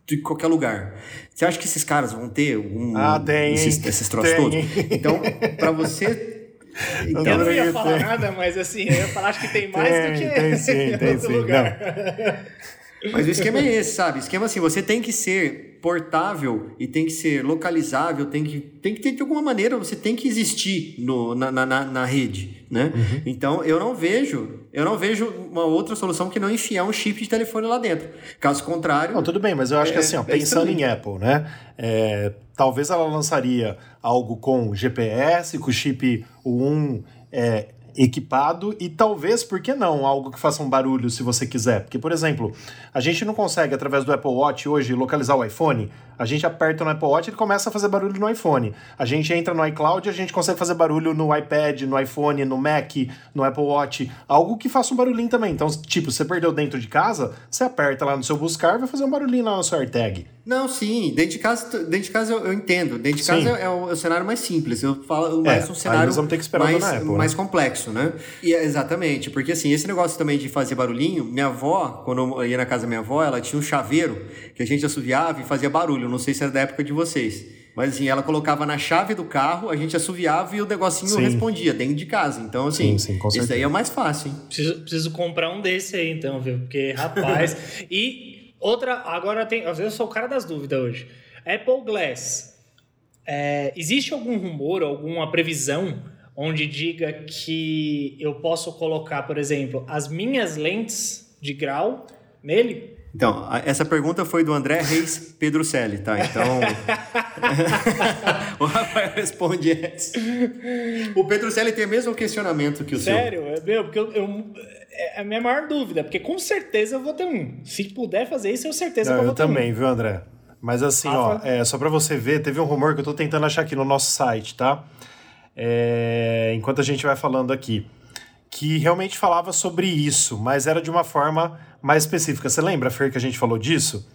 de 0.06 0.18
qualquer 0.18 0.48
lugar. 0.48 0.94
Você 1.34 1.46
acha 1.46 1.58
que 1.58 1.66
esses 1.66 1.84
caras 1.84 2.12
vão 2.12 2.30
ter 2.30 2.58
um, 2.58 2.96
ah, 2.96 3.20
tem, 3.20 3.54
esses, 3.54 3.84
esses 3.86 4.10
troços 4.10 4.34
todos? 4.36 4.58
Então, 4.92 5.22
para 5.58 5.72
você 5.72 6.42
então, 7.06 7.26
eu 7.26 7.38
não 7.38 7.52
ia 7.52 7.72
falar 7.74 8.00
nada, 8.00 8.32
mas 8.32 8.58
assim, 8.58 8.88
eu 8.88 8.94
ia 8.94 9.08
falar 9.10 9.30
acho 9.30 9.42
que 9.42 9.48
tem 9.50 9.70
mais 9.70 9.90
tem, 9.90 10.14
do 10.14 10.20
que 10.20 10.30
tem 10.30 10.58
sim, 10.58 10.98
tem 10.98 11.20
sim. 11.20 11.28
Lugar. 11.28 11.78
Mas 13.12 13.28
o 13.28 13.32
esquema 13.32 13.60
é 13.60 13.76
esse, 13.76 13.96
sabe? 13.96 14.20
O 14.20 14.22
esquema 14.22 14.46
é 14.46 14.48
assim, 14.48 14.60
você 14.60 14.82
tem 14.82 15.02
que 15.02 15.12
ser 15.12 15.80
portável 15.82 16.72
e 16.80 16.88
tem 16.88 17.06
que 17.06 17.12
ser 17.12 17.44
localizável, 17.44 18.28
tem 18.28 18.44
que, 18.44 18.60
tem 18.60 18.94
que 18.94 19.02
ter 19.02 19.14
de 19.14 19.22
alguma 19.22 19.42
maneira, 19.42 19.78
você 19.78 19.96
tem 19.96 20.16
que 20.16 20.28
existir 20.28 20.96
no, 21.00 21.34
na, 21.34 21.52
na, 21.52 21.66
na 21.66 22.06
rede, 22.06 22.64
né? 22.70 22.92
Uhum. 22.94 23.22
Então, 23.26 23.64
eu 23.64 23.80
não 23.80 23.96
vejo, 23.96 24.60
eu 24.72 24.86
não 24.86 24.98
vejo 24.98 25.26
uma 25.50 25.66
outra 25.66 25.96
solução 25.96 26.30
que 26.30 26.40
não 26.40 26.52
enfiar 26.52 26.84
um 26.84 26.94
chip 26.94 27.20
de 27.20 27.28
telefone 27.28 27.66
lá 27.66 27.80
dentro. 27.80 28.08
Caso 28.40 28.64
contrário... 28.64 29.16
Não, 29.16 29.24
tudo 29.24 29.40
bem, 29.40 29.56
mas 29.56 29.72
eu 29.72 29.80
acho 29.80 29.92
é, 29.92 29.94
que 29.94 30.00
assim, 30.00 30.18
ó, 30.18 30.22
é 30.22 30.26
pensando 30.26 30.70
em 30.70 30.84
Apple, 30.84 31.18
né? 31.18 31.52
É, 31.78 32.32
talvez 32.56 32.92
ela 32.92 33.06
lançaria 33.06 33.78
algo 34.04 34.38
com 34.38 34.76
GPS, 34.76 35.58
com 35.58 35.72
chip 35.72 36.24
1 36.46 37.04
é, 37.32 37.70
equipado 37.96 38.76
e 38.80 38.90
talvez, 38.90 39.44
por 39.44 39.62
que 39.62 39.74
não, 39.74 40.06
algo 40.06 40.32
que 40.32 40.40
faça 40.40 40.62
um 40.64 40.70
barulho 40.70 41.10
se 41.10 41.24
você 41.24 41.46
quiser. 41.46 41.82
Porque, 41.82 42.00
por 42.00 42.12
exemplo, 42.12 42.52
a 42.94 43.00
gente 43.00 43.24
não 43.26 43.34
consegue, 43.34 43.74
através 43.74 44.04
do 44.04 44.12
Apple 44.12 44.32
Watch 44.32 44.68
hoje, 44.68 44.94
localizar 44.94 45.36
o 45.36 45.44
iPhone. 45.44 45.90
A 46.18 46.26
gente 46.26 46.46
aperta 46.46 46.84
no 46.84 46.92
Apple 46.92 47.08
Watch 47.08 47.28
e 47.28 47.30
ele 47.32 47.38
começa 47.38 47.70
a 47.70 47.72
fazer 47.72 47.88
barulho 47.88 48.20
no 48.20 48.30
iPhone. 48.30 48.74
A 48.98 49.06
gente 49.06 49.34
entra 49.34 49.54
no 49.54 49.66
iCloud 49.66 50.08
e 50.08 50.10
a 50.12 50.14
gente 50.14 50.32
consegue 50.32 50.60
fazer 50.60 50.76
barulho 50.76 51.14
no 51.14 51.36
iPad, 51.36 51.82
no 51.82 52.00
iPhone, 52.00 52.46
no 52.46 52.58
Mac, 52.58 52.92
no 53.34 53.44
Apple 53.44 53.64
Watch. 53.64 54.12
Algo 54.28 54.56
que 54.58 54.70
faça 54.70 54.94
um 54.94 54.98
barulhinho 54.98 55.30
também. 55.30 55.52
Então, 55.52 55.68
tipo, 55.68 56.12
você 56.12 56.24
perdeu 56.24 56.52
dentro 56.52 56.80
de 56.80 56.88
casa, 56.88 57.34
você 57.50 57.64
aperta 57.64 58.06
lá 58.06 58.16
no 58.16 58.24
seu 58.24 58.38
buscar 58.38 58.78
vai 58.78 58.88
fazer 58.88 59.04
um 59.04 59.10
barulhinho 59.10 59.46
lá 59.46 59.58
no 59.58 59.64
seu 59.64 59.80
AirTag. 59.80 60.28
Não, 60.46 60.68
sim. 60.68 61.14
Dentro 61.16 61.32
de 61.32 61.40
casa, 61.40 61.84
dentro 61.84 62.06
de 62.08 62.12
casa 62.12 62.34
eu, 62.34 62.46
eu 62.46 62.54
entendo. 62.54 62.98
Dentro 62.98 63.20
de 63.20 63.26
casa 63.26 63.50
é 63.50 63.70
o, 63.70 63.90
é 63.90 63.94
o, 63.94 63.96
cenário 63.96 64.26
mais 64.26 64.40
simples. 64.40 64.82
Eu 64.82 65.04
falo 65.04 65.44
mais 65.44 65.68
é, 65.68 65.72
um 65.72 65.76
cenário 65.76 66.14
mais, 66.82 66.84
Apple, 66.84 67.12
né? 67.12 67.18
mais 67.18 67.34
complexo, 67.34 67.92
né? 67.92 68.14
E, 68.42 68.54
é 68.54 68.64
exatamente, 68.64 69.30
porque 69.30 69.52
assim, 69.52 69.72
esse 69.72 69.88
negócio 69.88 70.18
também 70.18 70.38
de 70.38 70.50
fazer 70.50 70.76
barulhinho, 70.76 71.24
minha 71.24 71.48
avó, 71.48 72.02
quando 72.06 72.42
eu 72.42 72.46
ia 72.46 72.58
na 72.58 72.66
casa 72.66 72.84
da 72.84 72.88
minha 72.88 73.00
avó, 73.00 73.24
ela 73.24 73.40
tinha 73.40 73.60
um 73.60 73.64
chaveiro 73.64 74.26
que 74.56 74.64
a 74.64 74.66
gente 74.66 74.86
assoviava 74.86 75.42
e 75.42 75.44
fazia 75.44 75.70
barulho. 75.70 76.10
Não 76.10 76.20
sei 76.20 76.34
se 76.34 76.44
era 76.44 76.52
da 76.52 76.62
época 76.62 76.84
de 76.84 76.92
vocês. 76.92 77.46
Mas 77.76 77.96
assim, 77.96 78.08
ela 78.10 78.22
colocava 78.22 78.66
na 78.66 78.78
chave 78.78 79.16
do 79.16 79.24
carro, 79.24 79.70
a 79.70 79.78
gente 79.78 79.96
assoviava 79.96 80.56
e 80.56 80.62
o 80.62 80.66
negocinho 80.66 81.12
sim. 81.12 81.22
respondia 81.22 81.74
dentro 81.74 81.96
de 81.96 82.06
casa. 82.06 82.42
Então, 82.42 82.68
assim, 82.68 82.98
sim, 82.98 83.18
sim, 83.18 83.40
isso 83.40 83.54
aí 83.54 83.62
é 83.62 83.68
mais 83.68 83.90
fácil, 83.90 84.30
hein? 84.30 84.36
Preciso, 84.48 84.82
preciso 84.82 85.12
comprar 85.12 85.50
um 85.52 85.62
desse 85.62 85.96
aí, 85.96 86.12
então, 86.12 86.42
viu? 86.42 86.60
Porque, 86.60 86.92
rapaz. 86.92 87.56
e 87.90 88.31
outra, 88.62 88.94
agora 89.06 89.46
tem. 89.46 89.64
Eu 89.64 89.92
sou 89.92 90.06
o 90.06 90.10
cara 90.10 90.28
das 90.28 90.46
dúvidas 90.46 90.80
hoje. 90.80 91.08
Apple 91.46 91.84
Glass. 91.84 92.52
É, 93.26 93.74
existe 93.76 94.14
algum 94.14 94.38
rumor, 94.38 94.82
alguma 94.84 95.30
previsão 95.30 96.02
onde 96.36 96.66
diga 96.66 97.12
que 97.28 98.18
eu 98.20 98.36
posso 98.36 98.74
colocar, 98.74 99.24
por 99.24 99.38
exemplo, 99.38 99.86
as 99.88 100.08
minhas 100.08 100.56
lentes 100.56 101.36
de 101.42 101.54
grau 101.54 102.08
nele? 102.42 102.98
Então, 103.14 103.48
essa 103.66 103.84
pergunta 103.84 104.24
foi 104.24 104.44
do 104.44 104.54
André 104.54 104.82
Reis 104.82 105.36
Pedrocelli, 105.38 105.98
tá? 106.00 106.18
Então. 106.20 106.62
o 108.60 108.66
Rafael 108.66 109.12
responde 109.14 109.72
antes. 109.72 110.14
O 111.16 111.26
Pedrocelli 111.26 111.72
tem 111.74 111.86
o 111.86 111.90
mesmo 111.90 112.16
questionamento 112.16 112.86
que 112.86 112.96
o 112.96 113.00
Sério? 113.00 113.42
seu. 113.42 113.50
Sério? 113.50 113.62
É 113.62 113.66
meu, 113.66 113.84
porque 113.84 114.00
eu, 114.00 114.12
eu, 114.14 114.54
é 115.18 115.22
a 115.22 115.24
minha 115.24 115.42
maior 115.42 115.68
dúvida, 115.68 116.04
porque 116.04 116.20
com 116.20 116.38
certeza 116.40 116.96
eu 116.96 117.04
vou 117.04 117.14
ter 117.14 117.26
um. 117.26 117.64
Se 117.64 117.84
puder 117.86 118.28
fazer 118.28 118.52
isso, 118.52 118.68
eu 118.68 118.74
certeza 118.74 119.12
Não, 119.12 119.18
que 119.18 119.22
eu 119.22 119.26
vou 119.28 119.36
ter 119.36 119.44
também, 119.44 119.72
um. 119.72 119.76
viu, 119.76 119.88
André? 119.88 120.24
Mas 120.62 120.84
assim, 120.84 121.10
Rafa? 121.10 121.42
ó, 121.44 121.48
é, 121.48 121.66
só 121.66 121.78
para 121.78 121.90
você 121.90 122.16
ver, 122.18 122.42
teve 122.42 122.60
um 122.60 122.66
rumor 122.66 122.94
que 122.94 123.02
eu 123.02 123.06
tô 123.06 123.14
tentando 123.14 123.46
achar 123.46 123.64
aqui 123.64 123.76
no 123.76 123.84
nosso 123.84 124.12
site, 124.12 124.56
tá? 124.56 124.84
É, 125.56 126.54
enquanto 126.56 126.80
a 126.80 126.84
gente 126.84 127.06
vai 127.06 127.16
falando 127.16 127.52
aqui, 127.52 127.86
que 128.50 128.78
realmente 128.78 129.18
falava 129.18 129.52
sobre 129.52 129.88
isso, 129.88 130.38
mas 130.38 130.68
era 130.68 130.82
de 130.82 130.92
uma 130.92 131.04
forma 131.04 131.60
mais 131.82 132.04
específica. 132.04 132.50
Você 132.50 132.62
lembra, 132.62 132.92
Fer, 132.92 133.12
que 133.12 133.18
a 133.18 133.22
gente 133.22 133.40
falou 133.40 133.58
disso? 133.58 134.08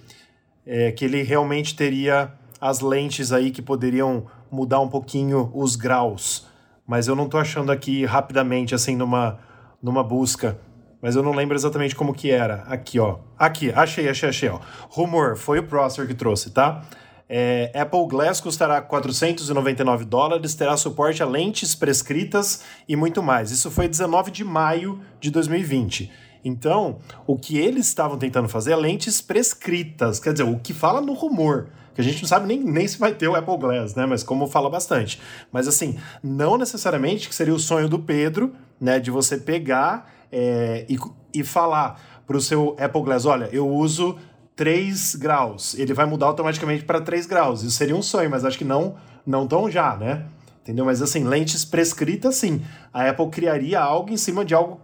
É, 0.65 0.93
que 0.93 1.05
ele 1.05 1.23
realmente 1.23 1.75
teria 1.75 2.33
as 2.61 2.81
lentes 2.81 3.33
aí 3.33 3.51
que 3.51 3.63
poderiam 3.63 4.27
mudar 4.51 4.81
um 4.81 4.89
pouquinho 4.89 5.51
os 5.55 5.75
graus. 5.75 6.47
Mas 6.87 7.09
eu 7.09 7.17
não 7.17 7.25
estou 7.25 7.41
achando 7.41 7.73
aqui 7.73 8.05
rapidamente, 8.05 8.75
assim, 8.75 8.95
numa, 8.95 9.39
numa 9.83 10.05
busca. 10.05 10.59
Mas 11.07 11.15
eu 11.15 11.23
não 11.23 11.31
lembro 11.31 11.55
exatamente 11.57 11.95
como 11.95 12.13
que 12.13 12.33
era. 12.33 12.65
Aqui, 12.67 12.99
ó. 12.99 13.19
Aqui, 13.39 13.71
achei, 13.71 14.09
achei, 14.09 14.29
achei, 14.29 14.49
ó. 14.49 14.59
Rumor, 14.91 15.37
foi 15.37 15.61
o 15.61 15.63
Prosser 15.63 16.05
que 16.05 16.15
trouxe, 16.15 16.51
tá? 16.51 16.83
É, 17.29 17.71
Apple 17.77 18.09
Glass 18.09 18.41
custará 18.41 18.83
499 18.83 20.05
dólares, 20.05 20.57
terá 20.57 20.77
suporte 20.77 21.23
a 21.23 21.27
lentes 21.27 21.77
prescritas 21.77 22.65
e 22.89 22.97
muito 22.97 23.23
mais. 23.23 23.53
Isso 23.53 23.71
foi 23.71 23.87
19 23.87 24.33
de 24.33 24.43
maio 24.43 25.01
de 25.21 25.31
2020. 25.31 26.11
Então, 26.45 26.99
o 27.25 27.39
que 27.39 27.57
eles 27.57 27.87
estavam 27.87 28.19
tentando 28.19 28.49
fazer 28.49 28.73
é 28.73 28.77
lentes 28.77 29.21
prescritas, 29.21 30.19
quer 30.19 30.33
dizer, 30.33 30.43
o 30.43 30.59
que 30.59 30.75
fala 30.75 31.01
no 31.01 31.13
rumor, 31.13 31.69
que 31.95 32.01
a 32.01 32.05
gente 32.05 32.21
não 32.21 32.29
sabe 32.29 32.49
nem, 32.49 32.59
nem 32.59 32.89
se 32.89 32.99
vai 32.99 33.15
ter 33.15 33.29
o 33.29 33.37
Apple 33.37 33.59
Glass, 33.59 33.95
né? 33.95 34.07
Mas 34.07 34.25
como 34.25 34.49
fala 34.49 34.69
bastante. 34.69 35.21
Mas 35.53 35.69
assim, 35.69 36.01
não 36.21 36.59
necessariamente 36.59 37.29
que 37.29 37.35
seria 37.35 37.55
o 37.55 37.61
sonho 37.61 37.89
do 37.89 38.01
Pedro, 38.01 38.57
né? 38.81 38.99
De 38.99 39.13
você 39.13 39.37
pegar 39.37 40.16
é, 40.31 40.87
e, 40.89 40.99
e 41.35 41.45
falar 41.45 42.23
para 42.27 42.37
o 42.37 42.41
seu 42.41 42.77
Apple 42.79 43.03
Glass: 43.03 43.25
olha, 43.25 43.49
eu 43.53 43.69
uso 43.69 44.19
3 44.57 45.17
graus. 45.17 45.75
Ele 45.75 45.93
vai 45.93 46.07
mudar 46.07 46.27
automaticamente 46.27 46.85
para 46.85 47.01
3 47.01 47.27
graus. 47.27 47.63
Isso 47.63 47.77
seria 47.77 47.95
um 47.95 48.03
sonho, 48.03 48.31
mas 48.31 48.45
acho 48.45 48.59
que 48.59 48.65
não, 48.65 48.97
não 49.25 49.47
tão 49.47 49.71
já, 49.71 49.97
né? 49.97 50.27
Entendeu? 50.63 50.85
Mas 50.85 51.01
assim, 51.01 51.23
lentes 51.23 51.65
prescritas, 51.65 52.37
sim. 52.37 52.63
A 52.93 53.09
Apple 53.09 53.29
criaria 53.29 53.81
algo 53.81 54.11
em 54.11 54.17
cima 54.17 54.45
de 54.45 54.55
algo 54.55 54.81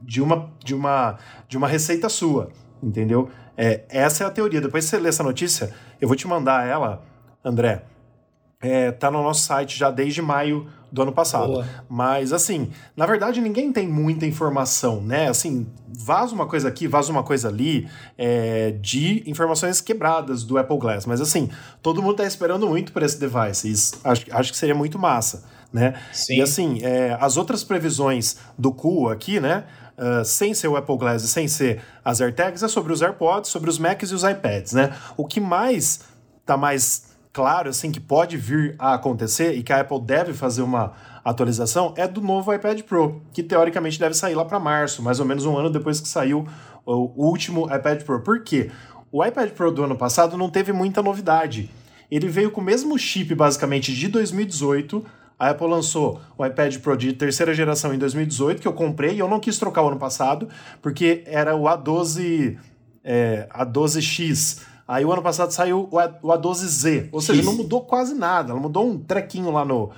de 0.00 0.20
uma, 0.20 0.50
de 0.62 0.74
uma, 0.74 1.18
de 1.48 1.56
uma 1.56 1.68
receita 1.68 2.08
sua, 2.08 2.50
entendeu? 2.82 3.30
É, 3.56 3.84
essa 3.88 4.24
é 4.24 4.26
a 4.26 4.30
teoria. 4.30 4.60
Depois 4.60 4.84
que 4.84 4.90
você 4.90 4.98
lê 4.98 5.08
essa 5.08 5.22
notícia, 5.22 5.72
eu 6.00 6.08
vou 6.08 6.16
te 6.16 6.26
mandar 6.26 6.66
ela, 6.66 7.02
André. 7.44 7.84
É, 8.60 8.92
tá 8.92 9.10
no 9.10 9.22
nosso 9.22 9.42
site 9.42 9.78
já 9.78 9.90
desde 9.90 10.20
maio 10.20 10.68
do 10.92 11.02
ano 11.02 11.12
passado. 11.12 11.54
Boa. 11.54 11.66
Mas, 11.88 12.32
assim, 12.32 12.70
na 12.94 13.06
verdade, 13.06 13.40
ninguém 13.40 13.72
tem 13.72 13.88
muita 13.88 14.26
informação, 14.26 15.00
né? 15.00 15.28
Assim, 15.28 15.66
vaza 15.88 16.34
uma 16.34 16.46
coisa 16.46 16.68
aqui, 16.68 16.86
vaza 16.86 17.10
uma 17.10 17.22
coisa 17.22 17.48
ali, 17.48 17.88
é, 18.18 18.72
de 18.72 19.24
informações 19.26 19.80
quebradas 19.80 20.44
do 20.44 20.58
Apple 20.58 20.76
Glass. 20.76 21.06
Mas, 21.06 21.20
assim, 21.22 21.48
todo 21.80 22.02
mundo 22.02 22.16
tá 22.16 22.24
esperando 22.24 22.68
muito 22.68 22.92
por 22.92 23.02
esse 23.02 23.18
device. 23.18 23.68
E 23.68 23.72
acho, 24.04 24.26
acho 24.30 24.52
que 24.52 24.58
seria 24.58 24.74
muito 24.74 24.98
massa, 24.98 25.44
né? 25.72 25.94
Sim. 26.12 26.36
E, 26.36 26.42
assim, 26.42 26.80
é, 26.82 27.16
as 27.18 27.38
outras 27.38 27.64
previsões 27.64 28.36
do 28.58 28.70
Cool 28.70 29.08
aqui, 29.08 29.40
né? 29.40 29.64
Uh, 29.96 30.24
sem 30.24 30.52
ser 30.52 30.68
o 30.68 30.76
Apple 30.76 30.96
Glass 30.96 31.22
e 31.22 31.28
sem 31.28 31.46
ser 31.46 31.80
as 32.04 32.20
AirTags, 32.20 32.62
é 32.62 32.68
sobre 32.68 32.92
os 32.92 33.02
AirPods, 33.02 33.50
sobre 33.50 33.70
os 33.70 33.78
Macs 33.78 34.10
e 34.10 34.14
os 34.14 34.24
iPads, 34.24 34.72
né? 34.72 34.94
O 35.16 35.26
que 35.26 35.38
mais 35.38 36.00
tá 36.44 36.56
mais 36.56 37.11
claro, 37.32 37.70
assim, 37.70 37.90
que 37.90 38.00
pode 38.00 38.36
vir 38.36 38.74
a 38.78 38.94
acontecer 38.94 39.54
e 39.54 39.62
que 39.62 39.72
a 39.72 39.80
Apple 39.80 40.00
deve 40.00 40.32
fazer 40.34 40.62
uma 40.62 40.92
atualização 41.24 41.94
é 41.96 42.06
do 42.06 42.20
novo 42.20 42.52
iPad 42.52 42.82
Pro, 42.82 43.22
que 43.32 43.42
teoricamente 43.42 43.98
deve 43.98 44.14
sair 44.14 44.34
lá 44.34 44.44
para 44.44 44.58
março, 44.58 45.02
mais 45.02 45.20
ou 45.20 45.26
menos 45.26 45.46
um 45.46 45.56
ano 45.56 45.70
depois 45.70 46.00
que 46.00 46.08
saiu 46.08 46.46
o 46.84 47.26
último 47.26 47.64
iPad 47.74 48.02
Pro. 48.02 48.20
Por 48.20 48.42
quê? 48.42 48.70
O 49.10 49.24
iPad 49.24 49.50
Pro 49.50 49.70
do 49.70 49.84
ano 49.84 49.96
passado 49.96 50.36
não 50.36 50.50
teve 50.50 50.72
muita 50.72 51.02
novidade. 51.02 51.70
Ele 52.10 52.28
veio 52.28 52.50
com 52.50 52.60
o 52.60 52.64
mesmo 52.64 52.98
chip, 52.98 53.34
basicamente, 53.34 53.94
de 53.94 54.08
2018, 54.08 55.04
a 55.38 55.50
Apple 55.50 55.66
lançou 55.66 56.20
o 56.36 56.44
iPad 56.44 56.76
Pro 56.78 56.96
de 56.96 57.12
terceira 57.12 57.54
geração 57.54 57.94
em 57.94 57.98
2018, 57.98 58.60
que 58.60 58.68
eu 58.68 58.72
comprei 58.72 59.14
e 59.14 59.18
eu 59.18 59.28
não 59.28 59.40
quis 59.40 59.58
trocar 59.58 59.82
o 59.82 59.88
ano 59.88 59.98
passado, 59.98 60.48
porque 60.80 61.24
era 61.26 61.56
o 61.56 61.62
A12, 61.64 62.58
é, 63.02 63.48
A12X. 63.52 64.60
Aí 64.86 65.04
o 65.04 65.12
ano 65.12 65.22
passado 65.22 65.52
saiu 65.52 65.88
o 65.90 65.96
A12Z, 65.96 67.08
ou 67.12 67.20
seja, 67.20 67.42
não 67.42 67.54
mudou 67.54 67.82
quase 67.82 68.14
nada, 68.14 68.52
ela 68.52 68.60
mudou 68.60 68.88
um 68.88 68.98
trequinho 68.98 69.50
lá 69.50 69.64
no, 69.64 69.90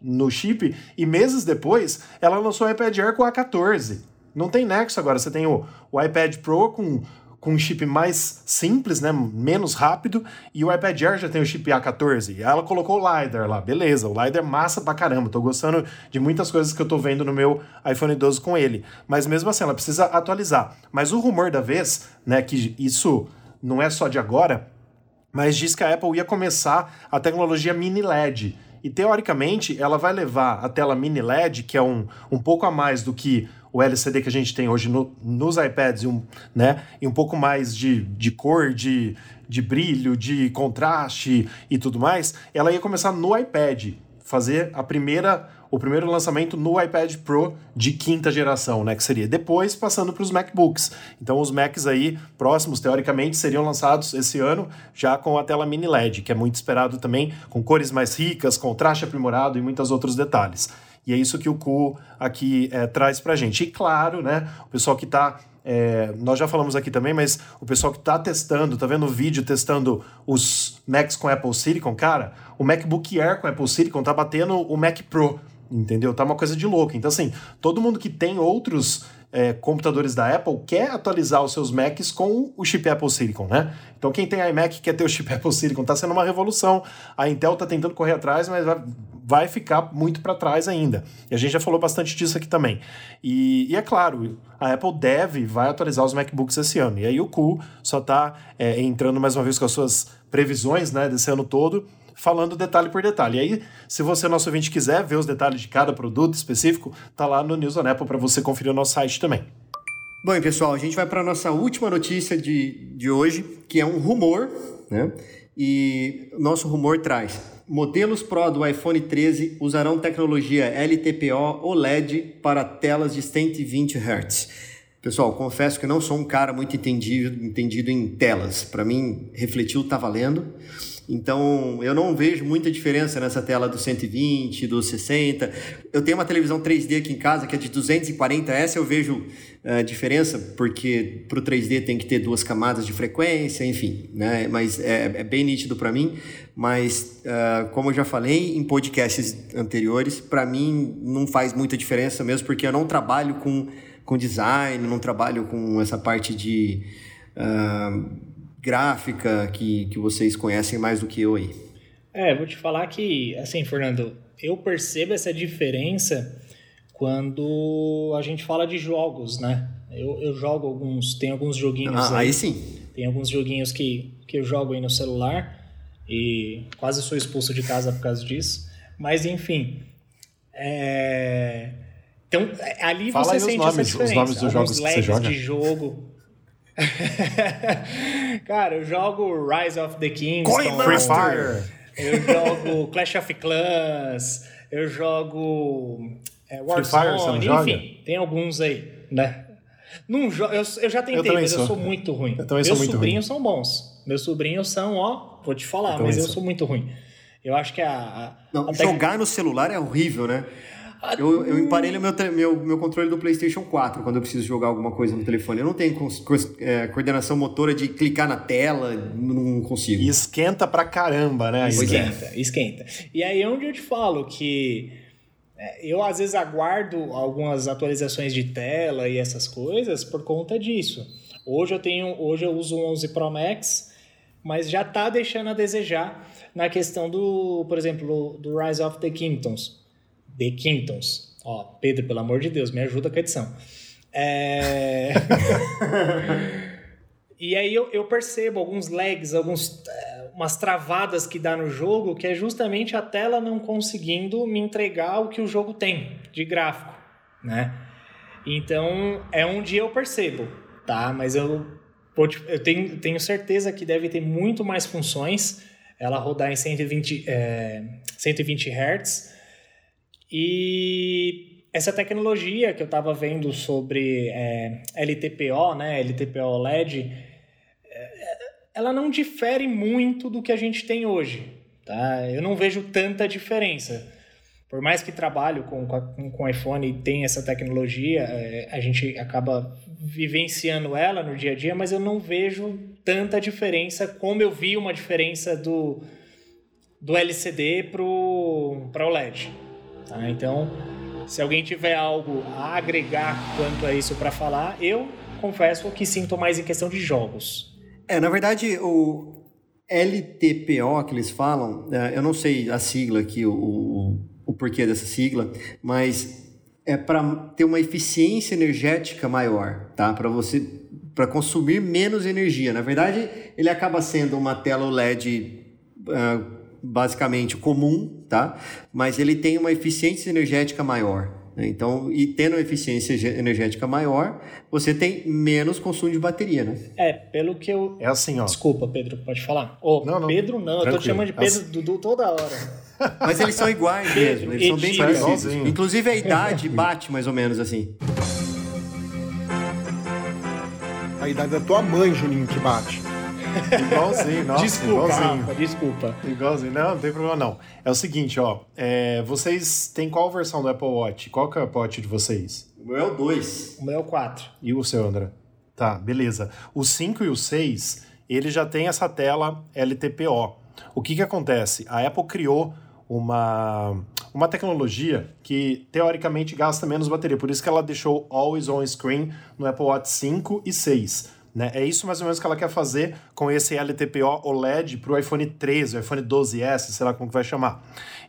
no 0.00 0.30
chip, 0.30 0.74
e 0.96 1.06
meses 1.06 1.44
depois 1.44 2.00
ela 2.20 2.38
lançou 2.38 2.66
o 2.66 2.70
iPad 2.70 2.96
Air 2.98 3.16
com 3.16 3.22
o 3.22 3.26
A14. 3.26 3.98
Não 4.34 4.48
tem 4.48 4.64
nexo 4.64 5.00
agora, 5.00 5.18
você 5.18 5.30
tem 5.30 5.46
o, 5.46 5.64
o 5.90 6.00
iPad 6.00 6.36
Pro 6.36 6.70
com 6.70 7.02
com 7.40 7.54
um 7.54 7.58
chip 7.58 7.86
mais 7.86 8.42
simples, 8.44 9.00
né, 9.00 9.12
menos 9.12 9.74
rápido, 9.74 10.24
e 10.52 10.64
o 10.64 10.72
iPad 10.72 11.00
Air 11.02 11.18
já 11.18 11.28
tem 11.28 11.40
o 11.40 11.46
chip 11.46 11.70
A14. 11.70 12.36
E 12.36 12.42
ela 12.42 12.62
colocou 12.62 13.00
o 13.00 13.22
LiDAR 13.22 13.48
lá, 13.48 13.60
beleza, 13.60 14.08
o 14.08 14.10
LiDAR 14.10 14.42
é 14.42 14.46
massa 14.46 14.80
pra 14.80 14.92
caramba, 14.94 15.28
tô 15.28 15.40
gostando 15.40 15.84
de 16.10 16.18
muitas 16.18 16.50
coisas 16.50 16.72
que 16.72 16.82
eu 16.82 16.88
tô 16.88 16.98
vendo 16.98 17.24
no 17.24 17.32
meu 17.32 17.60
iPhone 17.88 18.14
12 18.14 18.40
com 18.40 18.58
ele. 18.58 18.84
Mas 19.06 19.26
mesmo 19.26 19.48
assim, 19.48 19.62
ela 19.62 19.74
precisa 19.74 20.06
atualizar. 20.06 20.76
Mas 20.90 21.12
o 21.12 21.20
rumor 21.20 21.50
da 21.50 21.60
vez, 21.60 22.08
né, 22.26 22.42
que 22.42 22.74
isso 22.78 23.28
não 23.62 23.80
é 23.80 23.90
só 23.90 24.08
de 24.08 24.18
agora, 24.18 24.70
mas 25.32 25.56
diz 25.56 25.74
que 25.74 25.84
a 25.84 25.94
Apple 25.94 26.16
ia 26.16 26.24
começar 26.24 27.06
a 27.10 27.20
tecnologia 27.20 27.74
mini 27.74 28.02
LED. 28.02 28.56
E 28.82 28.88
teoricamente, 28.88 29.80
ela 29.80 29.98
vai 29.98 30.12
levar 30.12 30.64
a 30.64 30.68
tela 30.68 30.94
mini 30.94 31.20
LED, 31.20 31.64
que 31.64 31.76
é 31.76 31.82
um, 31.82 32.06
um 32.30 32.38
pouco 32.38 32.64
a 32.64 32.70
mais 32.70 33.02
do 33.02 33.12
que 33.12 33.48
o 33.72 33.82
LCD 33.82 34.22
que 34.22 34.28
a 34.28 34.32
gente 34.32 34.54
tem 34.54 34.68
hoje 34.68 34.88
no, 34.88 35.12
nos 35.22 35.56
iPads, 35.56 36.04
um, 36.04 36.22
né, 36.54 36.82
e 37.00 37.06
um 37.06 37.12
pouco 37.12 37.36
mais 37.36 37.76
de, 37.76 38.02
de 38.02 38.30
cor, 38.30 38.72
de, 38.72 39.16
de 39.48 39.60
brilho, 39.60 40.16
de 40.16 40.50
contraste 40.50 41.48
e 41.70 41.78
tudo 41.78 41.98
mais, 41.98 42.34
ela 42.54 42.72
ia 42.72 42.80
começar 42.80 43.12
no 43.12 43.36
iPad, 43.36 43.94
fazer 44.28 44.70
a 44.74 44.82
primeira 44.82 45.48
o 45.70 45.78
primeiro 45.78 46.10
lançamento 46.10 46.56
no 46.56 46.80
iPad 46.80 47.16
Pro 47.16 47.54
de 47.76 47.92
quinta 47.92 48.30
geração, 48.30 48.82
né, 48.82 48.94
que 48.94 49.02
seria 49.02 49.28
depois 49.28 49.76
passando 49.76 50.14
para 50.14 50.22
os 50.22 50.30
MacBooks. 50.30 50.92
Então 51.20 51.38
os 51.38 51.50
Macs 51.50 51.86
aí 51.86 52.18
próximos 52.38 52.80
teoricamente 52.80 53.36
seriam 53.36 53.62
lançados 53.62 54.14
esse 54.14 54.38
ano 54.38 54.66
já 54.94 55.18
com 55.18 55.36
a 55.36 55.44
tela 55.44 55.66
mini 55.66 55.86
LED, 55.86 56.22
que 56.22 56.32
é 56.32 56.34
muito 56.34 56.54
esperado 56.54 56.96
também, 56.98 57.34
com 57.50 57.62
cores 57.62 57.90
mais 57.90 58.18
ricas, 58.18 58.56
contraste 58.56 59.04
aprimorado 59.04 59.58
e 59.58 59.62
muitos 59.62 59.90
outros 59.90 60.14
detalhes. 60.14 60.70
E 61.06 61.12
é 61.12 61.16
isso 61.16 61.38
que 61.38 61.48
o 61.48 61.54
Cu 61.54 61.98
aqui 62.18 62.68
é, 62.70 62.86
traz 62.86 63.18
para 63.18 63.34
gente. 63.34 63.64
E 63.64 63.66
claro, 63.66 64.22
né, 64.22 64.48
o 64.66 64.68
pessoal 64.68 64.96
que 64.96 65.06
está 65.06 65.38
é, 65.64 66.14
nós 66.18 66.38
já 66.38 66.48
falamos 66.48 66.74
aqui 66.74 66.90
também, 66.90 67.12
mas 67.12 67.38
o 67.60 67.66
pessoal 67.66 67.92
que 67.92 67.98
está 67.98 68.18
testando, 68.18 68.74
está 68.74 68.86
vendo 68.86 69.06
o 69.06 69.08
vídeo 69.08 69.42
testando 69.44 70.04
os 70.26 70.80
Macs 70.86 71.16
com 71.16 71.28
Apple 71.28 71.54
Silicon, 71.54 71.94
cara, 71.94 72.32
o 72.58 72.64
MacBook 72.64 73.20
Air 73.20 73.40
com 73.40 73.46
Apple 73.46 73.68
Silicon 73.68 74.02
tá 74.02 74.14
batendo 74.14 74.60
o 74.60 74.76
Mac 74.76 75.00
Pro 75.10 75.40
entendeu? 75.70 76.14
Tá 76.14 76.24
uma 76.24 76.34
coisa 76.34 76.56
de 76.56 76.66
louco. 76.66 76.96
Então, 76.96 77.10
assim, 77.10 77.30
todo 77.60 77.78
mundo 77.78 77.98
que 77.98 78.08
tem 78.08 78.38
outros 78.38 79.04
é, 79.30 79.52
computadores 79.52 80.14
da 80.14 80.34
Apple 80.34 80.58
quer 80.66 80.90
atualizar 80.90 81.42
os 81.42 81.52
seus 81.52 81.70
Macs 81.70 82.10
com 82.10 82.52
o 82.56 82.64
chip 82.64 82.88
Apple 82.88 83.10
Silicon, 83.10 83.46
né? 83.46 83.74
Então 83.98 84.10
quem 84.10 84.26
tem 84.26 84.40
iMac 84.48 84.80
quer 84.80 84.94
ter 84.94 85.04
o 85.04 85.08
chip 85.08 85.30
Apple 85.32 85.52
Silicon, 85.52 85.84
tá 85.84 85.94
sendo 85.94 86.12
uma 86.12 86.24
revolução. 86.24 86.82
A 87.16 87.28
Intel 87.28 87.56
tá 87.56 87.66
tentando 87.66 87.94
correr 87.94 88.12
atrás, 88.12 88.48
mas 88.48 88.64
vai, 88.64 88.80
vai 89.28 89.46
ficar 89.46 89.92
muito 89.92 90.22
para 90.22 90.34
trás 90.34 90.66
ainda. 90.66 91.04
E 91.30 91.34
a 91.34 91.38
gente 91.38 91.50
já 91.50 91.60
falou 91.60 91.78
bastante 91.78 92.16
disso 92.16 92.38
aqui 92.38 92.48
também. 92.48 92.80
E, 93.22 93.70
e, 93.70 93.76
é 93.76 93.82
claro, 93.82 94.38
a 94.58 94.72
Apple 94.72 94.94
deve, 94.94 95.44
vai 95.44 95.68
atualizar 95.68 96.02
os 96.02 96.14
MacBooks 96.14 96.56
esse 96.56 96.78
ano. 96.78 96.98
E 96.98 97.04
aí 97.04 97.20
o 97.20 97.26
Cu 97.26 97.60
só 97.82 98.00
tá 98.00 98.34
é, 98.58 98.80
entrando 98.80 99.20
mais 99.20 99.36
uma 99.36 99.44
vez 99.44 99.58
com 99.58 99.66
as 99.66 99.72
suas 99.72 100.08
previsões, 100.30 100.92
né, 100.92 101.10
desse 101.10 101.30
ano 101.30 101.44
todo 101.44 101.86
falando 102.14 102.56
detalhe 102.56 102.88
por 102.88 103.00
detalhe. 103.00 103.36
E 103.36 103.40
aí, 103.40 103.62
se 103.86 104.02
você, 104.02 104.26
nosso 104.26 104.48
ouvinte, 104.48 104.72
quiser 104.72 105.04
ver 105.04 105.16
os 105.16 105.26
detalhes 105.26 105.60
de 105.60 105.68
cada 105.68 105.92
produto 105.92 106.34
específico, 106.34 106.92
tá 107.14 107.26
lá 107.26 107.44
no 107.44 107.54
News 107.54 107.76
on 107.76 107.86
Apple 107.86 108.06
para 108.06 108.18
você 108.18 108.42
conferir 108.42 108.72
o 108.72 108.74
nosso 108.74 108.94
site 108.94 109.20
também. 109.20 109.44
Bom, 110.24 110.40
pessoal, 110.40 110.74
a 110.74 110.78
gente 110.78 110.96
vai 110.96 111.06
para 111.06 111.20
a 111.20 111.24
nossa 111.24 111.52
última 111.52 111.88
notícia 111.88 112.36
de, 112.36 112.92
de 112.96 113.08
hoje, 113.08 113.44
que 113.68 113.78
é 113.78 113.86
um 113.86 114.00
rumor, 114.00 114.50
né? 114.90 115.12
E 115.56 116.30
nosso 116.36 116.66
rumor 116.66 116.98
traz: 117.00 117.57
modelos 117.68 118.22
Pro 118.22 118.50
do 118.50 118.66
iPhone 118.66 119.00
13 119.00 119.58
usarão 119.60 119.98
tecnologia 119.98 120.66
LTPO 120.66 121.60
OLED 121.62 122.36
para 122.42 122.64
telas 122.64 123.14
de 123.14 123.20
120 123.20 123.98
Hz. 123.98 124.67
Pessoal, 125.00 125.32
confesso 125.34 125.78
que 125.78 125.86
não 125.86 126.00
sou 126.00 126.18
um 126.18 126.24
cara 126.24 126.52
muito 126.52 126.74
entendido, 126.74 127.44
entendido 127.44 127.88
em 127.88 128.08
telas. 128.08 128.64
Para 128.64 128.84
mim, 128.84 129.30
refletiu 129.32 129.84
tá 129.84 129.96
valendo. 129.96 130.54
Então, 131.08 131.78
eu 131.82 131.94
não 131.94 132.14
vejo 132.14 132.44
muita 132.44 132.70
diferença 132.70 133.18
nessa 133.18 133.40
tela 133.40 133.68
do 133.68 133.78
120, 133.78 134.66
do 134.66 134.82
60. 134.82 135.50
Eu 135.92 136.02
tenho 136.02 136.18
uma 136.18 136.24
televisão 136.24 136.60
3D 136.60 136.98
aqui 136.98 137.12
em 137.12 137.16
casa 137.16 137.46
que 137.46 137.54
é 137.54 137.58
de 137.58 137.68
240. 137.68 138.52
Essa 138.52 138.78
eu 138.78 138.84
vejo 138.84 139.24
uh, 139.64 139.82
diferença, 139.84 140.36
porque 140.56 141.24
para 141.28 141.38
o 141.38 141.42
3D 141.42 141.86
tem 141.86 141.96
que 141.96 142.04
ter 142.04 142.18
duas 142.18 142.42
camadas 142.42 142.84
de 142.84 142.92
frequência, 142.92 143.64
enfim. 143.64 144.10
Né? 144.12 144.48
Mas 144.48 144.80
é, 144.80 145.12
é 145.18 145.24
bem 145.24 145.44
nítido 145.44 145.76
para 145.76 145.92
mim. 145.92 146.18
Mas, 146.54 147.22
uh, 147.24 147.70
como 147.70 147.90
eu 147.90 147.94
já 147.94 148.04
falei 148.04 148.56
em 148.56 148.64
podcasts 148.64 149.34
anteriores, 149.54 150.20
para 150.20 150.44
mim 150.44 150.98
não 151.00 151.24
faz 151.26 151.54
muita 151.54 151.76
diferença 151.76 152.24
mesmo, 152.24 152.46
porque 152.46 152.66
eu 152.66 152.72
não 152.72 152.84
trabalho 152.84 153.36
com, 153.36 153.68
com 154.08 154.16
design, 154.16 154.88
não 154.88 154.98
trabalho 154.98 155.44
com 155.44 155.82
essa 155.82 155.98
parte 155.98 156.34
de. 156.34 156.82
Uh, 157.36 158.26
gráfica 158.58 159.46
que, 159.52 159.84
que 159.84 159.98
vocês 159.98 160.34
conhecem 160.34 160.78
mais 160.78 161.00
do 161.00 161.06
que 161.06 161.20
eu 161.20 161.34
aí? 161.34 161.54
É, 162.14 162.34
vou 162.34 162.46
te 162.46 162.56
falar 162.56 162.86
que, 162.86 163.36
assim, 163.36 163.64
Fernando, 163.66 164.16
eu 164.42 164.56
percebo 164.56 165.12
essa 165.12 165.32
diferença 165.32 166.42
quando 166.94 168.14
a 168.18 168.22
gente 168.22 168.44
fala 168.44 168.66
de 168.66 168.78
jogos, 168.78 169.38
né? 169.38 169.68
Eu, 169.92 170.18
eu 170.22 170.34
jogo 170.34 170.66
alguns, 170.66 171.14
tem 171.14 171.30
alguns 171.30 171.54
joguinhos 171.54 172.10
ah, 172.10 172.18
aí, 172.18 172.28
aí 172.28 172.32
sim. 172.32 172.80
Tem 172.94 173.04
alguns 173.04 173.28
joguinhos 173.28 173.72
que, 173.72 174.14
que 174.26 174.38
eu 174.38 174.42
jogo 174.42 174.72
aí 174.72 174.80
no 174.80 174.90
celular 174.90 175.70
e 176.08 176.64
quase 176.78 177.02
sou 177.02 177.16
expulso 177.16 177.52
de 177.52 177.62
casa 177.62 177.92
por 177.92 178.00
causa 178.00 178.24
disso. 178.24 178.68
Mas 178.98 179.26
enfim, 179.26 179.82
é... 180.54 181.87
então 182.28 182.48
ali 182.80 183.10
Fala 183.10 183.24
você 183.24 183.40
sente 183.40 183.56
nomes, 183.56 183.74
essa 183.78 183.84
diferença. 183.84 184.12
Os 184.12 184.16
nomes 184.16 184.40
dos 184.40 184.52
jogos 184.52 184.78
que 184.78 184.82
você 184.88 185.02
joga. 185.02 185.20
de 185.28 185.34
jogo 185.34 186.08
Cara, 188.46 188.76
eu 188.76 188.84
jogo 188.84 189.48
Rise 189.48 189.80
of 189.80 189.96
the 189.96 190.10
Kings. 190.10 190.44
Coin 190.50 190.76
Free 190.78 191.00
Fire. 191.00 191.64
Eu 191.96 192.22
jogo 192.22 192.86
Clash 192.88 193.14
of 193.16 193.34
Clans. 193.34 194.44
Eu 194.70 194.88
jogo 194.88 196.18
é, 196.48 196.62
Warzone. 196.62 197.46
Enfim, 197.48 198.00
tem 198.04 198.16
alguns 198.16 198.60
aí, 198.60 198.92
né? 199.10 199.44
Num 200.06 200.30
jo 200.30 200.44
eu, 200.44 200.62
eu 200.82 200.90
já 200.90 201.02
tentei, 201.02 201.30
eu 201.30 201.34
mas 201.34 201.50
sou. 201.50 201.60
eu 201.60 201.66
sou 201.66 201.76
muito 201.76 202.12
ruim. 202.12 202.36
Eu 202.38 202.46
Meus 202.54 202.66
sou 202.68 202.76
muito 202.76 202.92
sobrinhos 202.92 203.28
ruim. 203.28 203.36
são 203.36 203.42
bons. 203.42 204.02
Meus 204.06 204.22
sobrinhos 204.22 204.70
são, 204.70 204.96
ó, 204.96 205.40
vou 205.44 205.54
te 205.54 205.66
falar, 205.66 205.98
eu 205.98 206.04
mas 206.04 206.16
eu 206.16 206.24
sou. 206.24 206.34
sou 206.34 206.44
muito 206.44 206.64
ruim. 206.64 206.90
Eu 207.44 207.56
acho 207.56 207.72
que 207.72 207.80
a. 207.80 207.90
a, 207.92 208.32
Não, 208.52 208.68
a 208.68 208.72
jogar 208.72 209.18
no 209.18 209.26
celular 209.26 209.70
é 209.70 209.78
horrível, 209.78 210.26
né? 210.26 210.44
Eu, 211.16 211.46
eu 211.46 211.58
emparelho 211.58 212.00
meu, 212.00 212.12
meu, 212.32 212.56
meu 212.56 212.78
controle 212.78 213.08
do 213.08 213.18
PlayStation 213.18 213.62
4 213.62 214.02
quando 214.02 214.16
eu 214.16 214.22
preciso 214.22 214.44
jogar 214.44 214.66
alguma 214.66 214.90
coisa 214.90 215.14
no 215.14 215.24
telefone. 215.24 215.60
Eu 215.60 215.66
não 215.66 215.72
tenho 215.72 215.96
é, 216.58 216.88
coordenação 216.88 217.36
motora 217.36 217.72
de 217.72 217.88
clicar 217.88 218.28
na 218.28 218.36
tela, 218.36 218.94
não 219.14 219.60
consigo. 219.62 220.02
E 220.02 220.08
esquenta 220.08 220.66
pra 220.66 220.84
caramba, 220.84 221.52
né? 221.52 221.68
Esquenta, 221.68 222.24
é. 222.26 222.40
esquenta. 222.40 222.86
E 223.14 223.22
aí 223.22 223.40
é 223.40 223.48
onde 223.48 223.66
eu 223.66 223.72
te 223.72 223.80
falo 223.80 224.26
que 224.26 224.92
é, 225.56 225.86
eu 225.86 226.02
às 226.02 226.18
vezes 226.18 226.34
aguardo 226.34 227.12
algumas 227.12 227.68
atualizações 227.68 228.34
de 228.34 228.44
tela 228.44 229.08
e 229.08 229.18
essas 229.18 229.46
coisas 229.46 230.02
por 230.02 230.24
conta 230.24 230.58
disso. 230.58 231.06
Hoje 231.46 231.74
eu 231.74 231.78
tenho, 231.78 232.20
hoje 232.20 232.44
eu 232.44 232.52
uso 232.52 232.76
o 232.76 232.90
11 232.92 233.08
Pro 233.08 233.30
Max, 233.30 233.92
mas 234.42 234.68
já 234.68 234.84
tá 234.84 235.08
deixando 235.08 235.50
a 235.50 235.54
desejar 235.54 236.28
na 236.54 236.68
questão 236.68 237.08
do, 237.08 237.64
por 237.68 237.78
exemplo, 237.78 238.36
do 238.40 238.58
Rise 238.58 238.82
of 238.82 238.98
the 238.98 239.10
Kingdoms. 239.10 239.78
The 240.38 240.52
Kingdoms. 240.52 241.36
Ó, 241.44 241.64
Pedro, 241.80 242.06
pelo 242.06 242.20
amor 242.20 242.40
de 242.40 242.50
Deus, 242.50 242.70
me 242.70 242.80
ajuda 242.80 243.10
com 243.10 243.16
a 243.16 243.20
edição. 243.20 243.54
É... 244.12 245.12
e 247.38 247.56
aí 247.56 247.74
eu, 247.74 247.90
eu, 247.92 248.04
percebo 248.04 248.58
alguns 248.58 248.88
lags, 248.88 249.34
alguns, 249.34 249.82
é, 249.86 250.30
umas 250.34 250.56
travadas 250.56 251.26
que 251.26 251.38
dá 251.38 251.56
no 251.56 251.68
jogo, 251.68 252.14
que 252.14 252.26
é 252.26 252.34
justamente 252.34 252.96
a 252.96 253.02
tela 253.02 253.40
não 253.40 253.58
conseguindo 253.58 254.46
me 254.46 254.58
entregar 254.58 255.20
o 255.20 255.28
que 255.28 255.40
o 255.40 255.46
jogo 255.46 255.74
tem 255.74 256.18
de 256.32 256.44
gráfico, 256.44 256.94
né? 257.42 257.74
Então 258.46 259.22
é 259.32 259.44
onde 259.44 259.76
eu 259.76 259.90
percebo, 259.90 260.48
tá? 260.86 261.12
Mas 261.12 261.34
eu, 261.34 261.66
eu 262.46 262.62
tenho, 262.62 262.96
tenho 262.98 263.20
certeza 263.20 263.72
que 263.72 263.84
deve 263.84 264.08
ter 264.08 264.20
muito 264.20 264.64
mais 264.64 264.86
funções 264.86 265.62
ela 266.00 266.18
rodar 266.18 266.50
em 266.52 266.56
120, 266.56 267.24
é, 267.26 267.82
120 268.16 268.70
Hz 268.70 269.37
e 270.30 271.64
essa 271.72 271.92
tecnologia 271.92 272.72
que 272.74 272.82
eu 272.82 272.86
estava 272.86 273.14
vendo 273.14 273.52
sobre 273.52 274.28
é, 274.28 274.82
LTPO, 274.96 275.74
né, 275.74 276.00
LTPO 276.00 276.58
LED, 276.58 277.12
é, 277.90 278.34
ela 278.74 278.92
não 278.92 279.10
difere 279.10 279.66
muito 279.66 280.28
do 280.28 280.42
que 280.42 280.52
a 280.52 280.56
gente 280.56 280.86
tem 280.86 281.06
hoje. 281.06 281.46
Tá? 281.84 282.28
Eu 282.30 282.42
não 282.42 282.54
vejo 282.54 282.82
tanta 282.84 283.26
diferença. 283.26 284.12
Por 284.68 284.82
mais 284.82 285.02
que 285.02 285.10
trabalho 285.10 285.64
com, 285.64 285.86
com, 285.86 286.30
com 286.30 286.48
iPhone 286.48 286.86
e 286.86 286.92
tenha 286.92 287.24
essa 287.24 287.42
tecnologia, 287.42 288.20
é, 288.20 288.68
a 288.70 288.80
gente 288.80 289.18
acaba 289.18 289.74
vivenciando 289.98 290.94
ela 290.94 291.22
no 291.22 291.34
dia 291.34 291.52
a 291.52 291.54
dia, 291.54 291.74
mas 291.74 291.90
eu 291.90 291.98
não 291.98 292.18
vejo 292.18 292.78
tanta 293.04 293.40
diferença 293.40 294.06
como 294.06 294.42
eu 294.42 294.50
vi 294.50 294.76
uma 294.76 294.92
diferença 294.92 295.56
do, 295.56 296.02
do 297.00 297.16
LCD 297.16 297.84
para 297.84 298.02
o 298.02 298.90
OLED. 298.94 299.50
Tá? 300.08 300.28
Então, 300.30 300.70
se 301.26 301.42
alguém 301.42 301.62
tiver 301.62 301.94
algo 301.94 302.42
a 302.56 302.76
agregar 302.76 303.36
quanto 303.56 303.84
a 303.84 303.92
isso 303.92 304.14
para 304.14 304.30
falar, 304.30 304.82
eu 304.82 305.08
confesso 305.40 305.90
que 305.90 306.06
sinto 306.06 306.36
mais 306.36 306.58
em 306.58 306.64
questão 306.64 306.88
de 306.88 306.98
jogos. 306.98 307.78
É, 308.08 308.18
na 308.18 308.30
verdade, 308.30 308.78
o 308.78 309.44
LTPO 309.88 311.04
que 311.06 311.14
eles 311.14 311.30
falam, 311.30 311.88
é, 311.92 312.16
eu 312.16 312.22
não 312.22 312.32
sei 312.32 312.70
a 312.70 312.78
sigla 312.78 313.20
aqui, 313.20 313.44
o, 313.44 313.52
o, 313.52 314.18
o 314.46 314.54
porquê 314.54 314.86
dessa 314.86 315.04
sigla, 315.04 315.52
mas 315.82 316.48
é 316.86 316.96
para 316.96 317.22
ter 317.54 317.64
uma 317.64 317.78
eficiência 317.78 318.54
energética 318.54 319.28
maior, 319.28 319.92
tá? 319.94 320.12
Para 320.14 320.28
você 320.28 320.66
para 321.14 321.26
consumir 321.26 321.80
menos 321.80 322.24
energia. 322.24 322.72
Na 322.72 322.80
verdade, 322.80 323.28
ele 323.56 323.68
acaba 323.68 324.00
sendo 324.00 324.38
uma 324.38 324.54
tela 324.54 324.86
OLED 324.86 325.66
uh, 326.06 326.57
basicamente 326.82 327.56
comum, 327.56 328.24
tá? 328.28 328.58
Mas 328.92 329.18
ele 329.18 329.36
tem 329.36 329.58
uma 329.58 329.72
eficiência 329.72 330.30
energética 330.30 330.82
maior. 330.84 331.30
Né? 331.58 331.66
Então, 331.66 332.10
e 332.12 332.26
tendo 332.28 332.52
uma 332.52 332.60
eficiência 332.60 333.14
energética 333.36 333.84
maior, 333.84 334.40
você 334.70 334.94
tem 334.94 335.26
menos 335.26 335.80
consumo 335.80 336.12
de 336.12 336.18
bateria, 336.18 336.62
né? 336.62 336.78
É, 336.96 337.12
pelo 337.12 337.56
que 337.56 337.68
eu. 337.68 337.96
É 337.98 338.06
assim, 338.06 338.38
ó. 338.38 338.44
Desculpa, 338.44 338.86
Pedro, 338.86 339.16
pode 339.18 339.44
falar. 339.44 339.76
Oh, 339.82 340.04
não, 340.06 340.20
não. 340.20 340.28
Pedro, 340.28 340.60
não, 340.60 340.82
Tranquilo. 340.82 340.88
eu 340.88 340.92
tô 340.92 340.98
te 340.98 341.06
chamando 341.06 341.26
de 341.26 341.32
Pedro 341.32 341.48
assim... 341.48 341.70
Dudu 341.72 341.98
toda 341.98 342.30
hora. 342.30 342.88
Mas 343.20 343.40
eles 343.40 343.56
são 343.56 343.68
iguais 343.68 344.14
mesmo, 344.14 344.52
eles 344.52 344.68
são 344.68 344.76
bem 344.76 344.96
parecidos. 344.96 345.52
Inclusive 345.52 346.10
a 346.10 346.16
idade 346.16 346.68
bate 346.68 347.10
mais 347.10 347.26
ou 347.26 347.32
menos 347.32 347.58
assim. 347.58 347.96
A 351.20 351.28
idade 351.28 351.50
da 351.50 351.60
tua 351.60 351.82
mãe, 351.82 352.14
Juninho, 352.14 352.46
que 352.46 352.58
bate. 352.60 353.02
Igualzinho, 353.86 354.44
nossa, 354.44 354.64
desculpa, 354.64 354.92
igualzinho. 354.92 355.40
Rafa, 355.40 355.54
desculpa. 355.54 356.16
Igualzinho, 356.24 356.72
não, 356.72 356.90
não 356.90 356.98
tem 356.98 357.12
problema 357.12 357.36
não. 357.36 357.58
É 357.84 357.90
o 357.90 357.94
seguinte, 357.94 358.38
ó, 358.40 358.60
é, 358.76 359.22
vocês 359.22 359.88
têm 359.88 360.08
qual 360.08 360.30
versão 360.30 360.62
do 360.62 360.68
Apple 360.68 360.88
Watch? 360.88 361.30
Qual 361.30 361.50
que 361.50 361.58
é 361.58 361.62
o 361.62 361.64
Apple 361.64 361.80
Watch 361.80 362.00
de 362.00 362.08
vocês? 362.08 362.72
O 362.78 362.86
meu 362.86 362.96
é 362.96 363.04
o 363.04 363.14
2. 363.14 363.78
O 363.80 363.84
meu 363.84 363.94
é 363.96 363.98
o 363.98 364.04
4. 364.04 364.44
E 364.62 364.72
o 364.72 364.84
seu, 364.84 365.06
André? 365.06 365.30
Tá, 365.74 365.94
beleza. 365.98 366.50
O 366.74 366.84
5 366.84 367.24
e 367.24 367.28
o 367.28 367.36
6, 367.36 368.06
ele 368.28 368.50
já 368.50 368.66
tem 368.66 368.88
essa 368.88 369.08
tela 369.08 369.64
LTPO. 369.74 370.56
O 370.94 371.02
que 371.02 371.14
que 371.14 371.22
acontece? 371.22 371.86
A 371.88 372.06
Apple 372.06 372.24
criou 372.24 372.74
uma, 373.08 374.04
uma 374.34 374.48
tecnologia 374.48 375.34
que 375.42 375.88
teoricamente 375.90 376.54
gasta 376.54 376.86
menos 376.86 377.08
bateria, 377.08 377.36
por 377.36 377.50
isso 377.50 377.62
que 377.62 377.68
ela 377.68 377.82
deixou 377.82 378.26
Always 378.30 378.68
On 378.68 378.84
Screen 378.86 379.32
no 379.56 379.66
Apple 379.66 379.86
Watch 379.86 380.10
5 380.10 380.62
e 380.66 380.72
6. 380.72 381.37
Né? 381.54 381.70
É 381.74 381.84
isso 381.84 382.06
mais 382.06 382.20
ou 382.20 382.26
menos 382.26 382.38
que 382.38 382.46
ela 382.46 382.56
quer 382.56 382.68
fazer 382.68 383.16
com 383.34 383.50
esse 383.50 383.76
LTPO 383.76 384.42
OLED 384.44 384.98
para 384.98 385.12
o 385.12 385.18
iPhone 385.18 385.44
13, 385.46 385.96
o 385.96 386.00
iPhone 386.00 386.22
12S, 386.22 386.78
sei 386.78 387.04
lá 387.04 387.14
como 387.14 387.28
que 387.28 387.34
vai 387.34 387.44
chamar. 387.44 387.82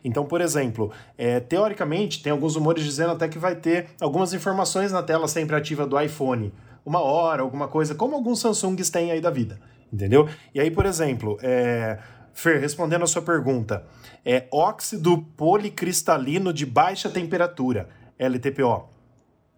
Então, 0.04 0.24
por 0.24 0.40
exemplo, 0.40 0.90
é, 1.16 1.40
teoricamente, 1.40 2.22
tem 2.22 2.32
alguns 2.32 2.56
rumores 2.56 2.82
dizendo 2.82 3.12
até 3.12 3.28
que 3.28 3.38
vai 3.38 3.54
ter 3.54 3.88
algumas 4.00 4.32
informações 4.32 4.90
na 4.90 5.02
tela 5.02 5.28
sempre 5.28 5.54
ativa 5.54 5.86
do 5.86 6.00
iPhone. 6.00 6.52
Uma 6.84 7.00
hora, 7.00 7.42
alguma 7.42 7.68
coisa, 7.68 7.94
como 7.94 8.16
alguns 8.16 8.40
Samsungs 8.40 8.90
têm 8.90 9.10
aí 9.10 9.20
da 9.20 9.30
vida. 9.30 9.60
Entendeu? 9.92 10.28
E 10.54 10.60
aí, 10.60 10.70
por 10.70 10.86
exemplo, 10.86 11.38
é, 11.42 11.98
Fer, 12.32 12.60
respondendo 12.60 13.02
a 13.02 13.06
sua 13.06 13.22
pergunta, 13.22 13.84
é 14.24 14.46
óxido 14.52 15.18
policristalino 15.36 16.52
de 16.52 16.64
baixa 16.64 17.10
temperatura, 17.10 17.88
LTPO. 18.18 18.88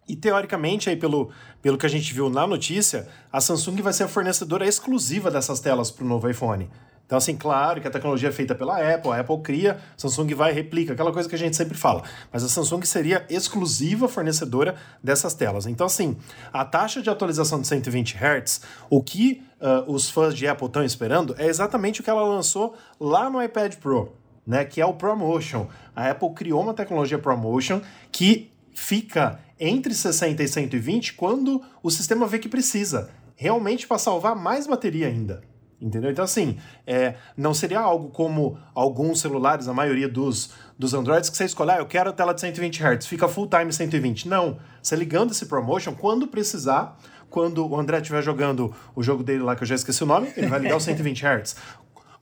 E 0.09 0.17
teoricamente, 0.17 0.91
aí 0.91 0.97
pelo, 0.97 1.31
pelo 1.61 1.79
que 1.79 1.87
a 1.87 1.89
gente 1.89 2.13
viu 2.13 2.29
na 2.29 2.47
notícia, 2.47 3.09
a 3.33 3.41
Samsung 3.41 3.81
vai 3.83 3.93
ser 3.93 4.05
a 4.05 4.09
fornecedora 4.09 4.67
exclusiva 4.67 5.31
dessas 5.31 5.61
telas 5.61 5.91
para 5.91 6.05
o 6.05 6.09
novo 6.09 6.29
iPhone. 6.29 6.69
Então, 7.13 7.19
assim, 7.19 7.37
claro 7.37 7.79
que 7.79 7.87
a 7.87 7.91
tecnologia 7.91 8.31
é 8.31 8.33
feita 8.33 8.55
pela 8.55 8.77
Apple, 8.95 9.11
a 9.11 9.21
Apple 9.21 9.39
cria, 9.43 9.73
a 9.75 9.99
Samsung 9.99 10.35
vai 10.35 10.51
e 10.51 10.55
replica, 10.55 10.95
aquela 10.95 11.13
coisa 11.13 11.29
que 11.29 11.35
a 11.35 11.39
gente 11.39 11.55
sempre 11.55 11.77
fala. 11.77 12.03
Mas 12.33 12.43
a 12.43 12.49
Samsung 12.49 12.83
seria 12.85 13.27
exclusiva 13.29 14.09
fornecedora 14.09 14.77
dessas 15.05 15.35
telas. 15.35 15.67
Então, 15.67 15.87
assim, 15.87 16.17
a 16.51 16.65
taxa 16.65 17.03
de 17.03 17.11
atualização 17.11 17.61
de 17.61 17.67
120 17.67 18.17
Hz, 18.17 18.63
o 18.89 19.03
que 19.03 19.43
uh, 19.61 19.93
os 19.93 20.09
fãs 20.09 20.35
de 20.35 20.47
Apple 20.47 20.69
estão 20.69 20.83
esperando 20.83 21.35
é 21.39 21.47
exatamente 21.49 22.01
o 22.01 22.05
que 22.05 22.09
ela 22.09 22.23
lançou 22.23 22.75
lá 22.99 23.29
no 23.29 23.43
iPad 23.43 23.75
Pro, 23.75 24.17
né? 24.47 24.65
Que 24.65 24.81
é 24.81 24.87
o 24.87 24.95
ProMotion. 24.95 25.69
A 25.95 26.09
Apple 26.09 26.31
criou 26.33 26.63
uma 26.63 26.73
tecnologia 26.73 27.19
ProMotion 27.19 27.83
que 28.11 28.51
fica 28.75 29.39
entre 29.65 29.95
60 29.95 30.43
e 30.43 30.49
120 30.49 31.15
quando 31.15 31.63
o 31.81 31.89
sistema 31.89 32.27
vê 32.27 32.41
que 32.41 32.49
precisa, 32.49 33.11
realmente 33.37 33.87
para 33.87 33.97
salvar 33.97 34.35
mais 34.35 34.67
bateria 34.67 35.07
ainda. 35.07 35.41
Entendeu? 35.81 36.11
Então, 36.11 36.25
assim, 36.25 36.59
é, 36.87 37.15
não 37.37 37.55
seria 37.55 37.81
algo 37.81 38.11
como 38.11 38.59
alguns 38.75 39.21
celulares, 39.21 39.69
a 39.69 39.75
maioria 39.75 40.09
dos, 40.09 40.53
dos 40.79 40.95
Androids, 40.95 41.31
que 41.31 41.37
você 41.37 41.45
escolhe, 41.45 41.71
ah, 41.71 41.79
eu 41.79 41.87
quero 41.87 42.11
a 42.11 42.13
tela 42.13 42.33
de 42.33 42.41
120 42.41 42.83
Hz, 42.83 43.07
fica 43.07 43.29
full 43.29 43.49
time 43.49 43.73
120. 43.73 44.29
Não. 44.29 44.59
Você 44.83 44.97
ligando 44.97 45.31
esse 45.31 45.47
promotion, 45.47 45.95
quando 45.95 46.27
precisar, 46.27 46.99
quando 47.31 47.67
o 47.67 47.79
André 47.79 47.99
estiver 47.99 48.23
jogando 48.23 48.73
o 48.95 49.03
jogo 49.03 49.23
dele 49.23 49.43
lá, 49.43 49.57
que 49.57 49.63
eu 49.63 49.67
já 49.67 49.75
esqueci 49.77 50.03
o 50.03 50.07
nome, 50.07 50.33
ele 50.37 50.49
vai 50.49 50.59
ligar 50.59 50.77
o 50.77 50.81
120 50.81 51.25
Hz. 51.25 51.57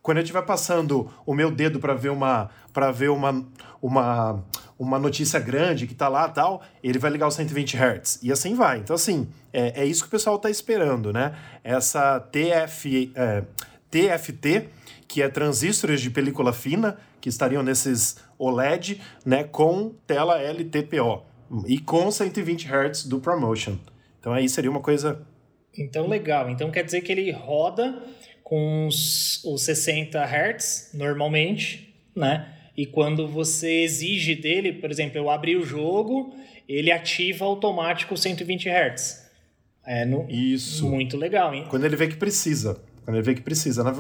Quando 0.03 0.19
eu 0.19 0.23
estiver 0.23 0.43
passando 0.43 1.11
o 1.27 1.35
meu 1.35 1.51
dedo 1.51 1.79
para 1.79 1.93
ver 1.95 2.11
uma 2.11 2.49
para 2.73 2.91
ver 2.91 3.11
uma, 3.11 3.45
uma 3.83 4.43
uma 4.81 4.99
notícia 4.99 5.39
grande 5.39 5.87
que 5.87 5.95
tá 5.95 6.09
lá 6.09 6.27
tal, 6.27 6.63
ele 6.83 6.99
vai 6.99 7.11
ligar 7.11 7.27
o 7.27 7.31
120 7.31 7.77
Hz. 7.77 8.19
E 8.23 8.33
assim 8.33 8.55
vai. 8.55 8.79
Então, 8.79 8.97
assim, 8.97 9.29
é, 9.53 9.83
é 9.83 9.85
isso 9.85 10.03
que 10.03 10.09
o 10.09 10.11
pessoal 10.11 10.39
tá 10.39 10.49
esperando, 10.49 11.13
né? 11.13 11.37
Essa 11.63 12.19
TF, 12.19 13.13
é, 13.15 13.45
TFT, 13.91 14.69
que 15.07 15.21
é 15.21 15.29
transistores 15.29 16.01
de 16.01 16.09
película 16.09 16.51
fina, 16.55 16.97
que 17.21 17.29
estariam 17.29 17.63
nesses 17.63 18.17
OLED, 18.39 19.03
né, 19.23 19.45
com 19.45 19.93
tela 20.07 20.41
LTPO 20.41 21.25
e 21.67 21.79
com 21.79 22.11
120 22.11 22.67
Hz 22.67 23.05
do 23.05 23.21
ProMotion. 23.21 23.77
Então 24.19 24.33
aí 24.33 24.49
seria 24.49 24.71
uma 24.71 24.81
coisa. 24.81 25.21
Então 25.77 26.09
legal. 26.09 26.49
Então 26.49 26.71
quer 26.71 26.85
dizer 26.85 27.03
que 27.03 27.13
ele 27.13 27.31
roda 27.33 28.03
com 28.43 28.87
os, 28.87 29.45
os 29.45 29.63
60 29.63 30.19
Hz 30.25 30.93
normalmente, 30.95 31.95
né? 32.17 32.60
E 32.77 32.87
quando 32.87 33.27
você 33.29 33.83
exige 33.83 34.35
dele, 34.35 34.73
por 34.75 34.91
exemplo, 34.91 35.19
eu 35.19 35.29
abri 35.29 35.57
o 35.57 35.65
jogo, 35.65 36.35
ele 36.69 36.91
ativa 36.91 37.45
automático 37.45 38.17
120 38.17 38.69
Hz. 38.69 39.31
É 39.85 40.05
no... 40.05 40.27
Isso. 40.31 40.89
Muito 40.89 41.17
legal, 41.17 41.55
hein? 41.55 41.67
Quando 41.69 41.85
ele 41.85 41.97
vê 41.97 42.09
que 42.09 42.17
precisa. 42.17 42.81
Quando 43.05 43.17
ele 43.17 43.25
vê 43.25 43.35
que 43.35 43.41
precisa. 43.41 43.83
Na, 43.83 43.93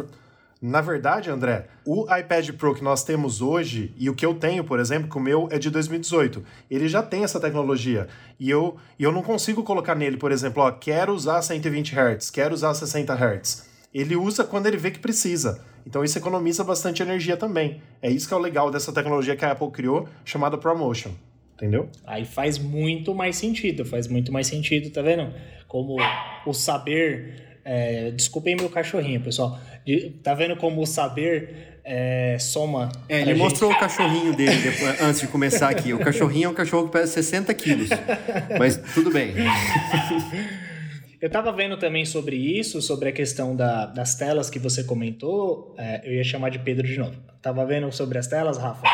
na 0.62 0.82
verdade, 0.82 1.30
André, 1.30 1.68
o 1.86 2.04
iPad 2.14 2.50
Pro 2.50 2.74
que 2.74 2.84
nós 2.84 3.02
temos 3.02 3.40
hoje 3.40 3.94
e 3.96 4.10
o 4.10 4.14
que 4.14 4.26
eu 4.26 4.34
tenho, 4.34 4.62
por 4.62 4.78
exemplo, 4.78 5.08
que 5.08 5.16
o 5.16 5.20
meu 5.20 5.48
é 5.50 5.58
de 5.58 5.70
2018, 5.70 6.44
ele 6.70 6.86
já 6.86 7.02
tem 7.02 7.24
essa 7.24 7.40
tecnologia. 7.40 8.08
E 8.38 8.50
eu, 8.50 8.76
e 8.98 9.02
eu 9.02 9.10
não 9.10 9.22
consigo 9.22 9.62
colocar 9.62 9.94
nele, 9.94 10.18
por 10.18 10.30
exemplo, 10.30 10.62
ó, 10.62 10.70
quero 10.70 11.14
usar 11.14 11.40
120 11.40 11.94
Hz, 11.94 12.30
quero 12.30 12.54
usar 12.54 12.74
60 12.74 13.14
Hz. 13.14 13.70
Ele 13.92 14.14
usa 14.14 14.44
quando 14.44 14.66
ele 14.66 14.76
vê 14.76 14.90
que 14.90 14.98
precisa. 14.98 15.64
Então 15.86 16.04
isso 16.04 16.18
economiza 16.18 16.62
bastante 16.64 17.02
energia 17.02 17.36
também. 17.36 17.80
É 18.02 18.10
isso 18.10 18.28
que 18.28 18.34
é 18.34 18.36
o 18.36 18.40
legal 18.40 18.70
dessa 18.70 18.92
tecnologia 18.92 19.36
que 19.36 19.44
a 19.44 19.52
Apple 19.52 19.70
criou, 19.70 20.08
chamada 20.24 20.56
ProMotion. 20.56 21.10
Entendeu? 21.54 21.88
Aí 22.06 22.24
faz 22.24 22.58
muito 22.58 23.14
mais 23.14 23.36
sentido, 23.36 23.84
faz 23.84 24.06
muito 24.06 24.32
mais 24.32 24.46
sentido, 24.46 24.90
tá 24.90 25.02
vendo? 25.02 25.32
Como 25.68 25.96
o 26.46 26.54
saber. 26.54 27.48
É, 27.62 28.10
desculpem 28.12 28.56
meu 28.56 28.70
cachorrinho, 28.70 29.20
pessoal. 29.20 29.58
Tá 30.22 30.32
vendo 30.32 30.56
como 30.56 30.80
o 30.80 30.86
saber 30.86 31.80
é, 31.84 32.38
soma. 32.38 32.90
É, 33.08 33.20
ele 33.20 33.34
mostrou 33.34 33.70
o 33.70 33.78
cachorrinho 33.78 34.34
dele 34.34 34.56
depois, 34.56 35.00
antes 35.02 35.20
de 35.20 35.26
começar 35.26 35.68
aqui. 35.68 35.92
O 35.92 35.98
cachorrinho 35.98 36.46
é 36.46 36.48
um 36.48 36.54
cachorro 36.54 36.86
que 36.86 36.92
pesa 36.92 37.12
60 37.12 37.52
quilos. 37.52 37.90
Mas 38.58 38.78
tudo 38.94 39.10
bem. 39.10 39.34
Eu 41.20 41.26
estava 41.26 41.52
vendo 41.52 41.76
também 41.76 42.04
sobre 42.06 42.36
isso, 42.36 42.80
sobre 42.80 43.10
a 43.10 43.12
questão 43.12 43.54
da, 43.54 43.86
das 43.86 44.14
telas 44.14 44.48
que 44.48 44.58
você 44.58 44.82
comentou. 44.82 45.74
É, 45.76 46.00
eu 46.04 46.14
ia 46.14 46.24
chamar 46.24 46.48
de 46.50 46.58
Pedro 46.58 46.86
de 46.86 46.98
novo. 46.98 47.20
Tava 47.42 47.64
vendo 47.66 47.90
sobre 47.92 48.18
as 48.18 48.26
telas, 48.26 48.56
Rafa. 48.56 48.86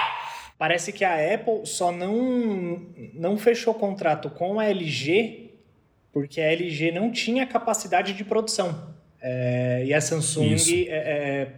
Parece 0.59 0.93
que 0.93 1.05
a 1.05 1.35
Apple 1.35 1.67
só 1.67 1.93
não, 1.93 2.83
não 3.15 3.37
fechou 3.37 3.75
contrato 3.75 4.29
com 4.31 4.59
a 4.59 4.65
LG 4.65 5.47
porque 6.13 6.41
a 6.41 6.51
LG 6.51 6.93
não 6.93 7.13
tinha 7.13 7.47
capacidade 7.47 8.15
de 8.15 8.25
produção. 8.25 8.89
É, 9.21 9.83
e 9.85 9.93
a 9.93 10.01
Samsung 10.01 10.57
é, 10.89 10.97
é, 10.97 11.49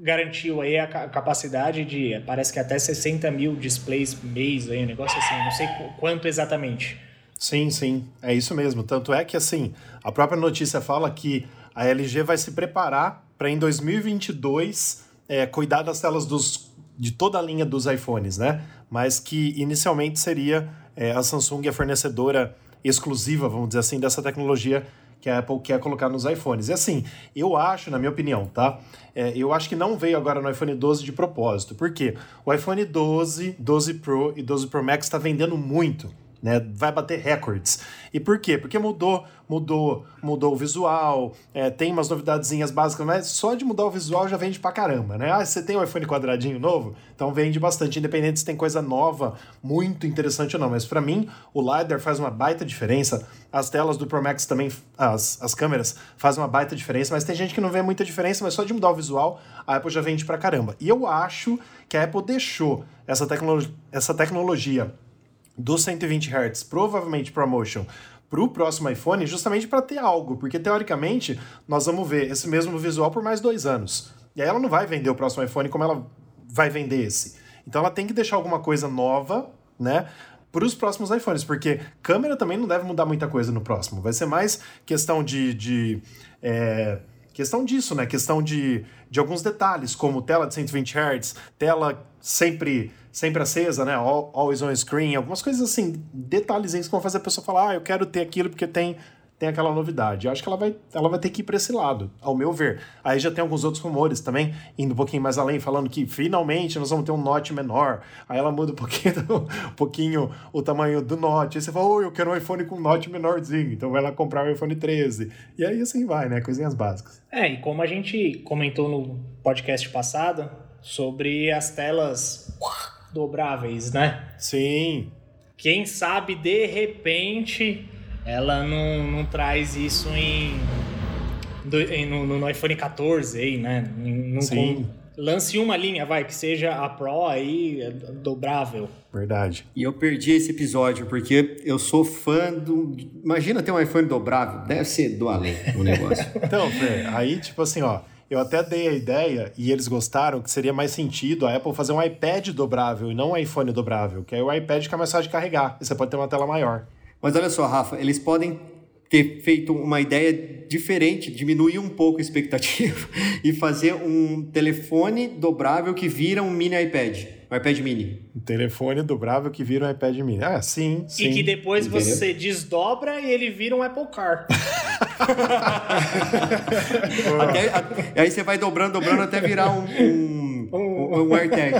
garantiu 0.00 0.62
aí 0.62 0.78
a 0.78 0.86
capacidade 0.86 1.84
de, 1.84 2.18
parece 2.26 2.52
que 2.52 2.58
até 2.58 2.78
60 2.78 3.30
mil 3.30 3.54
displays 3.54 4.16
mês, 4.22 4.70
aí, 4.70 4.82
um 4.82 4.86
negócio 4.86 5.18
assim, 5.18 5.34
não 5.44 5.50
sei 5.50 5.66
quanto 6.00 6.26
exatamente. 6.26 6.98
Sim, 7.42 7.70
sim, 7.70 8.04
é 8.22 8.32
isso 8.32 8.54
mesmo. 8.54 8.84
Tanto 8.84 9.12
é 9.12 9.24
que, 9.24 9.36
assim, 9.36 9.74
a 10.04 10.12
própria 10.12 10.40
notícia 10.40 10.80
fala 10.80 11.10
que 11.10 11.44
a 11.74 11.84
LG 11.88 12.22
vai 12.22 12.38
se 12.38 12.52
preparar 12.52 13.26
para 13.36 13.50
em 13.50 13.58
2022 13.58 15.04
é, 15.28 15.44
cuidar 15.44 15.82
das 15.82 16.00
telas 16.00 16.24
dos, 16.24 16.70
de 16.96 17.10
toda 17.10 17.40
a 17.40 17.42
linha 17.42 17.66
dos 17.66 17.86
iPhones, 17.86 18.38
né? 18.38 18.62
Mas 18.88 19.18
que 19.18 19.60
inicialmente 19.60 20.20
seria 20.20 20.68
é, 20.94 21.10
a 21.10 21.20
Samsung 21.20 21.66
a 21.66 21.72
fornecedora 21.72 22.56
exclusiva, 22.84 23.48
vamos 23.48 23.70
dizer 23.70 23.80
assim, 23.80 23.98
dessa 23.98 24.22
tecnologia 24.22 24.86
que 25.20 25.28
a 25.28 25.38
Apple 25.38 25.58
quer 25.58 25.80
colocar 25.80 26.08
nos 26.08 26.24
iPhones. 26.24 26.68
E 26.68 26.72
assim, 26.72 27.04
eu 27.34 27.56
acho, 27.56 27.90
na 27.90 27.98
minha 27.98 28.12
opinião, 28.12 28.46
tá? 28.46 28.78
É, 29.16 29.36
eu 29.36 29.52
acho 29.52 29.68
que 29.68 29.74
não 29.74 29.98
veio 29.98 30.16
agora 30.16 30.40
no 30.40 30.48
iPhone 30.48 30.76
12 30.76 31.02
de 31.02 31.10
propósito. 31.10 31.74
Por 31.74 31.92
quê? 31.92 32.16
O 32.46 32.54
iPhone 32.54 32.84
12, 32.84 33.56
12 33.58 33.94
Pro 33.94 34.32
e 34.36 34.42
12 34.44 34.68
Pro 34.68 34.84
Max 34.84 35.06
está 35.06 35.18
vendendo 35.18 35.58
muito 35.58 36.21
né? 36.42 36.60
Vai 36.74 36.90
bater 36.90 37.20
recordes. 37.20 37.78
E 38.12 38.18
por 38.18 38.38
quê? 38.40 38.58
Porque 38.58 38.78
mudou, 38.78 39.24
mudou, 39.48 40.04
mudou 40.22 40.52
o 40.52 40.56
visual, 40.56 41.34
é, 41.54 41.70
tem 41.70 41.92
umas 41.92 42.08
novidadezinhas 42.08 42.70
básicas, 42.70 43.06
mas 43.06 43.26
só 43.28 43.54
de 43.54 43.64
mudar 43.64 43.84
o 43.84 43.90
visual 43.90 44.28
já 44.28 44.36
vende 44.36 44.58
pra 44.58 44.72
caramba, 44.72 45.16
né? 45.16 45.30
Ah, 45.30 45.44
você 45.44 45.62
tem 45.62 45.76
um 45.76 45.84
iPhone 45.84 46.04
quadradinho 46.06 46.58
novo? 46.58 46.94
Então 47.14 47.32
vende 47.32 47.60
bastante, 47.60 47.98
independente 47.98 48.40
se 48.40 48.44
tem 48.44 48.56
coisa 48.56 48.82
nova, 48.82 49.34
muito 49.62 50.06
interessante 50.06 50.56
ou 50.56 50.60
não. 50.60 50.70
Mas 50.70 50.84
para 50.84 51.00
mim, 51.00 51.28
o 51.54 51.60
LiDAR 51.60 52.00
faz 52.00 52.18
uma 52.18 52.30
baita 52.30 52.64
diferença, 52.64 53.26
as 53.52 53.70
telas 53.70 53.96
do 53.96 54.06
Pro 54.06 54.22
Max 54.22 54.44
também, 54.44 54.70
as, 54.98 55.40
as 55.40 55.54
câmeras 55.54 55.94
fazem 56.16 56.42
uma 56.42 56.48
baita 56.48 56.74
diferença, 56.74 57.14
mas 57.14 57.22
tem 57.22 57.36
gente 57.36 57.54
que 57.54 57.60
não 57.60 57.70
vê 57.70 57.82
muita 57.82 58.04
diferença, 58.04 58.42
mas 58.42 58.54
só 58.54 58.64
de 58.64 58.72
mudar 58.72 58.90
o 58.90 58.94
visual, 58.94 59.40
a 59.66 59.76
Apple 59.76 59.90
já 59.90 60.00
vende 60.00 60.24
pra 60.24 60.36
caramba. 60.36 60.74
E 60.80 60.88
eu 60.88 61.06
acho 61.06 61.58
que 61.88 61.96
a 61.96 62.04
Apple 62.04 62.22
deixou 62.24 62.84
essa, 63.06 63.26
tecno 63.26 63.58
essa 63.92 64.14
tecnologia 64.14 64.92
do 65.56 65.76
120 65.78 66.30
Hz, 66.30 66.62
provavelmente 66.64 67.32
ProMotion, 67.32 67.86
para 68.30 68.40
o 68.40 68.48
próximo 68.48 68.88
iPhone, 68.88 69.26
justamente 69.26 69.68
para 69.68 69.82
ter 69.82 69.98
algo, 69.98 70.36
porque 70.36 70.58
teoricamente 70.58 71.38
nós 71.68 71.84
vamos 71.84 72.08
ver 72.08 72.30
esse 72.30 72.48
mesmo 72.48 72.78
visual 72.78 73.10
por 73.10 73.22
mais 73.22 73.40
dois 73.40 73.66
anos. 73.66 74.10
E 74.34 74.40
aí 74.40 74.48
ela 74.48 74.58
não 74.58 74.70
vai 74.70 74.86
vender 74.86 75.10
o 75.10 75.14
próximo 75.14 75.44
iPhone 75.44 75.68
como 75.68 75.84
ela 75.84 76.06
vai 76.48 76.70
vender 76.70 77.04
esse. 77.04 77.36
Então 77.66 77.80
ela 77.80 77.90
tem 77.90 78.06
que 78.06 78.12
deixar 78.12 78.36
alguma 78.36 78.60
coisa 78.60 78.88
nova, 78.88 79.50
né? 79.78 80.08
Para 80.50 80.64
os 80.64 80.74
próximos 80.74 81.10
iPhones, 81.10 81.44
porque 81.44 81.80
câmera 82.02 82.36
também 82.36 82.58
não 82.58 82.66
deve 82.66 82.84
mudar 82.84 83.06
muita 83.06 83.26
coisa 83.26 83.52
no 83.52 83.60
próximo. 83.60 84.00
Vai 84.00 84.12
ser 84.12 84.26
mais 84.26 84.60
questão 84.84 85.22
de. 85.22 85.54
de 85.54 86.02
é, 86.42 87.00
questão 87.32 87.64
disso, 87.64 87.94
né? 87.94 88.06
Questão 88.06 88.42
de, 88.42 88.84
de 89.10 89.20
alguns 89.20 89.42
detalhes, 89.42 89.94
como 89.94 90.20
tela 90.20 90.46
de 90.46 90.54
120 90.54 90.98
Hz, 90.98 91.34
tela 91.58 92.06
sempre 92.20 92.92
sempre 93.12 93.42
acesa, 93.42 93.84
né? 93.84 93.94
Always 93.94 94.62
on 94.62 94.74
screen, 94.74 95.14
algumas 95.14 95.42
coisas 95.42 95.60
assim, 95.60 96.02
detalhezinhos 96.12 96.86
que 96.86 96.90
vão 96.90 97.00
fazer 97.00 97.18
a 97.18 97.20
pessoa 97.20 97.44
falar, 97.44 97.70
ah, 97.70 97.74
eu 97.74 97.82
quero 97.82 98.06
ter 98.06 98.22
aquilo 98.22 98.48
porque 98.48 98.66
tem, 98.66 98.96
tem 99.38 99.50
aquela 99.50 99.70
novidade. 99.70 100.26
Eu 100.26 100.32
acho 100.32 100.42
que 100.42 100.48
ela 100.48 100.56
vai, 100.56 100.74
ela 100.94 101.08
vai 101.10 101.18
ter 101.18 101.28
que 101.28 101.42
ir 101.42 101.44
para 101.44 101.56
esse 101.56 101.72
lado, 101.72 102.10
ao 102.22 102.34
meu 102.34 102.52
ver. 102.52 102.80
Aí 103.04 103.18
já 103.18 103.30
tem 103.30 103.42
alguns 103.42 103.64
outros 103.64 103.82
rumores 103.82 104.20
também, 104.20 104.54
indo 104.78 104.94
um 104.94 104.96
pouquinho 104.96 105.22
mais 105.22 105.36
além, 105.36 105.60
falando 105.60 105.90
que 105.90 106.06
finalmente 106.06 106.78
nós 106.78 106.88
vamos 106.88 107.04
ter 107.04 107.12
um 107.12 107.20
Note 107.20 107.52
menor. 107.52 108.00
Aí 108.26 108.38
ela 108.38 108.50
muda 108.50 108.72
um 108.72 108.76
pouquinho, 108.76 109.14
um 109.68 109.74
pouquinho 109.74 110.30
o 110.50 110.62
tamanho 110.62 111.02
do 111.02 111.16
Note. 111.16 111.58
Aí 111.58 111.62
você 111.62 111.70
fala, 111.70 111.86
oh, 111.86 112.00
eu 112.00 112.12
quero 112.12 112.30
um 112.30 112.36
iPhone 112.36 112.64
com 112.64 112.80
Note 112.80 113.10
menorzinho. 113.10 113.72
Então 113.72 113.90
vai 113.90 114.00
lá 114.00 114.10
comprar 114.10 114.46
o 114.46 114.50
iPhone 114.50 114.74
13. 114.74 115.30
E 115.58 115.66
aí 115.66 115.82
assim 115.82 116.06
vai, 116.06 116.30
né? 116.30 116.40
Coisinhas 116.40 116.72
básicas. 116.72 117.22
É, 117.30 117.46
e 117.46 117.58
como 117.58 117.82
a 117.82 117.86
gente 117.86 118.38
comentou 118.44 118.88
no 118.88 119.20
podcast 119.42 119.86
passado 119.90 120.48
sobre 120.80 121.52
as 121.52 121.70
telas 121.70 122.58
dobráveis, 123.12 123.92
né? 123.92 124.28
Sim. 124.38 125.10
Quem 125.56 125.86
sabe 125.86 126.34
de 126.34 126.66
repente 126.66 127.88
ela 128.24 128.62
não, 128.62 129.04
não 129.04 129.24
traz 129.24 129.76
isso 129.76 130.08
em, 130.10 130.60
em 131.90 132.06
no, 132.06 132.26
no, 132.26 132.48
iPhone 132.48 132.76
14 132.76 133.38
aí, 133.38 133.58
né? 133.58 133.90
Não, 133.96 134.40
Sim. 134.40 134.84
Com, 134.84 135.22
lance 135.22 135.58
uma 135.58 135.76
linha, 135.76 136.06
vai, 136.06 136.24
que 136.24 136.34
seja 136.34 136.72
a 136.72 136.88
Pro 136.88 137.26
aí, 137.26 137.80
é 137.82 137.90
dobrável. 137.90 138.88
Verdade. 139.12 139.66
E 139.76 139.82
eu 139.82 139.92
perdi 139.92 140.32
esse 140.32 140.50
episódio 140.50 141.06
porque 141.06 141.58
eu 141.64 141.78
sou 141.78 142.04
fã 142.04 142.52
do. 142.52 142.96
Imagina 143.22 143.62
ter 143.62 143.72
um 143.72 143.80
iPhone 143.80 144.06
dobrável, 144.06 144.60
deve 144.66 144.84
ser 144.84 145.10
do 145.10 145.28
além 145.28 145.54
o 145.76 145.82
negócio. 145.82 146.24
então, 146.42 146.70
aí 147.12 147.38
tipo 147.40 147.60
assim, 147.60 147.82
ó. 147.82 148.00
Eu 148.30 148.38
até 148.38 148.62
dei 148.62 148.88
a 148.88 148.92
ideia 148.92 149.52
e 149.56 149.70
eles 149.70 149.88
gostaram 149.88 150.40
que 150.40 150.50
seria 150.50 150.72
mais 150.72 150.90
sentido 150.90 151.46
a 151.46 151.54
Apple 151.54 151.74
fazer 151.74 151.92
um 151.92 152.02
iPad 152.02 152.48
dobrável 152.48 153.10
e 153.10 153.14
não 153.14 153.32
um 153.32 153.36
iPhone 153.36 153.72
dobrável, 153.72 154.24
que 154.24 154.34
aí 154.34 154.42
o 154.42 154.52
iPad 154.52 154.82
fica 154.82 154.96
mais 154.96 155.10
fácil 155.10 155.28
de 155.28 155.32
carregar 155.32 155.76
e 155.80 155.84
você 155.84 155.94
pode 155.94 156.10
ter 156.10 156.16
uma 156.16 156.28
tela 156.28 156.46
maior. 156.46 156.86
Mas 157.20 157.36
olha 157.36 157.50
só, 157.50 157.66
Rafa, 157.66 158.00
eles 158.00 158.18
podem 158.18 158.58
ter 159.12 159.42
feito 159.42 159.74
uma 159.74 160.00
ideia 160.00 160.32
diferente, 160.66 161.30
diminuir 161.30 161.78
um 161.78 161.88
pouco 161.90 162.18
a 162.18 162.22
expectativa 162.22 163.06
e 163.44 163.52
fazer 163.52 163.92
um 163.92 164.42
telefone 164.42 165.28
dobrável 165.28 165.92
que 165.92 166.08
vira 166.08 166.42
um 166.42 166.50
mini 166.50 166.82
iPad, 166.82 167.26
um 167.52 167.56
iPad 167.56 167.78
mini. 167.80 168.22
Um 168.34 168.40
telefone 168.40 169.02
dobrável 169.02 169.50
que 169.50 169.62
vira 169.62 169.86
um 169.86 169.90
iPad 169.90 170.16
mini. 170.20 170.42
Ah, 170.42 170.62
sim, 170.62 171.04
sim. 171.06 171.24
E 171.26 171.34
que 171.34 171.42
depois 171.42 171.86
Entendeu? 171.86 172.04
você 172.06 172.32
desdobra 172.32 173.20
e 173.20 173.30
ele 173.30 173.50
vira 173.50 173.76
um 173.76 173.82
Apple 173.82 174.06
Car. 174.06 174.46
até, 177.40 177.70
aí 178.20 178.30
você 178.30 178.42
vai 178.42 178.56
dobrando, 178.56 178.94
dobrando 178.94 179.22
até 179.22 179.38
virar 179.40 179.70
um, 179.70 179.84
um, 179.84 180.68
um, 180.72 181.28
um 181.28 181.34
AirTag. 181.34 181.78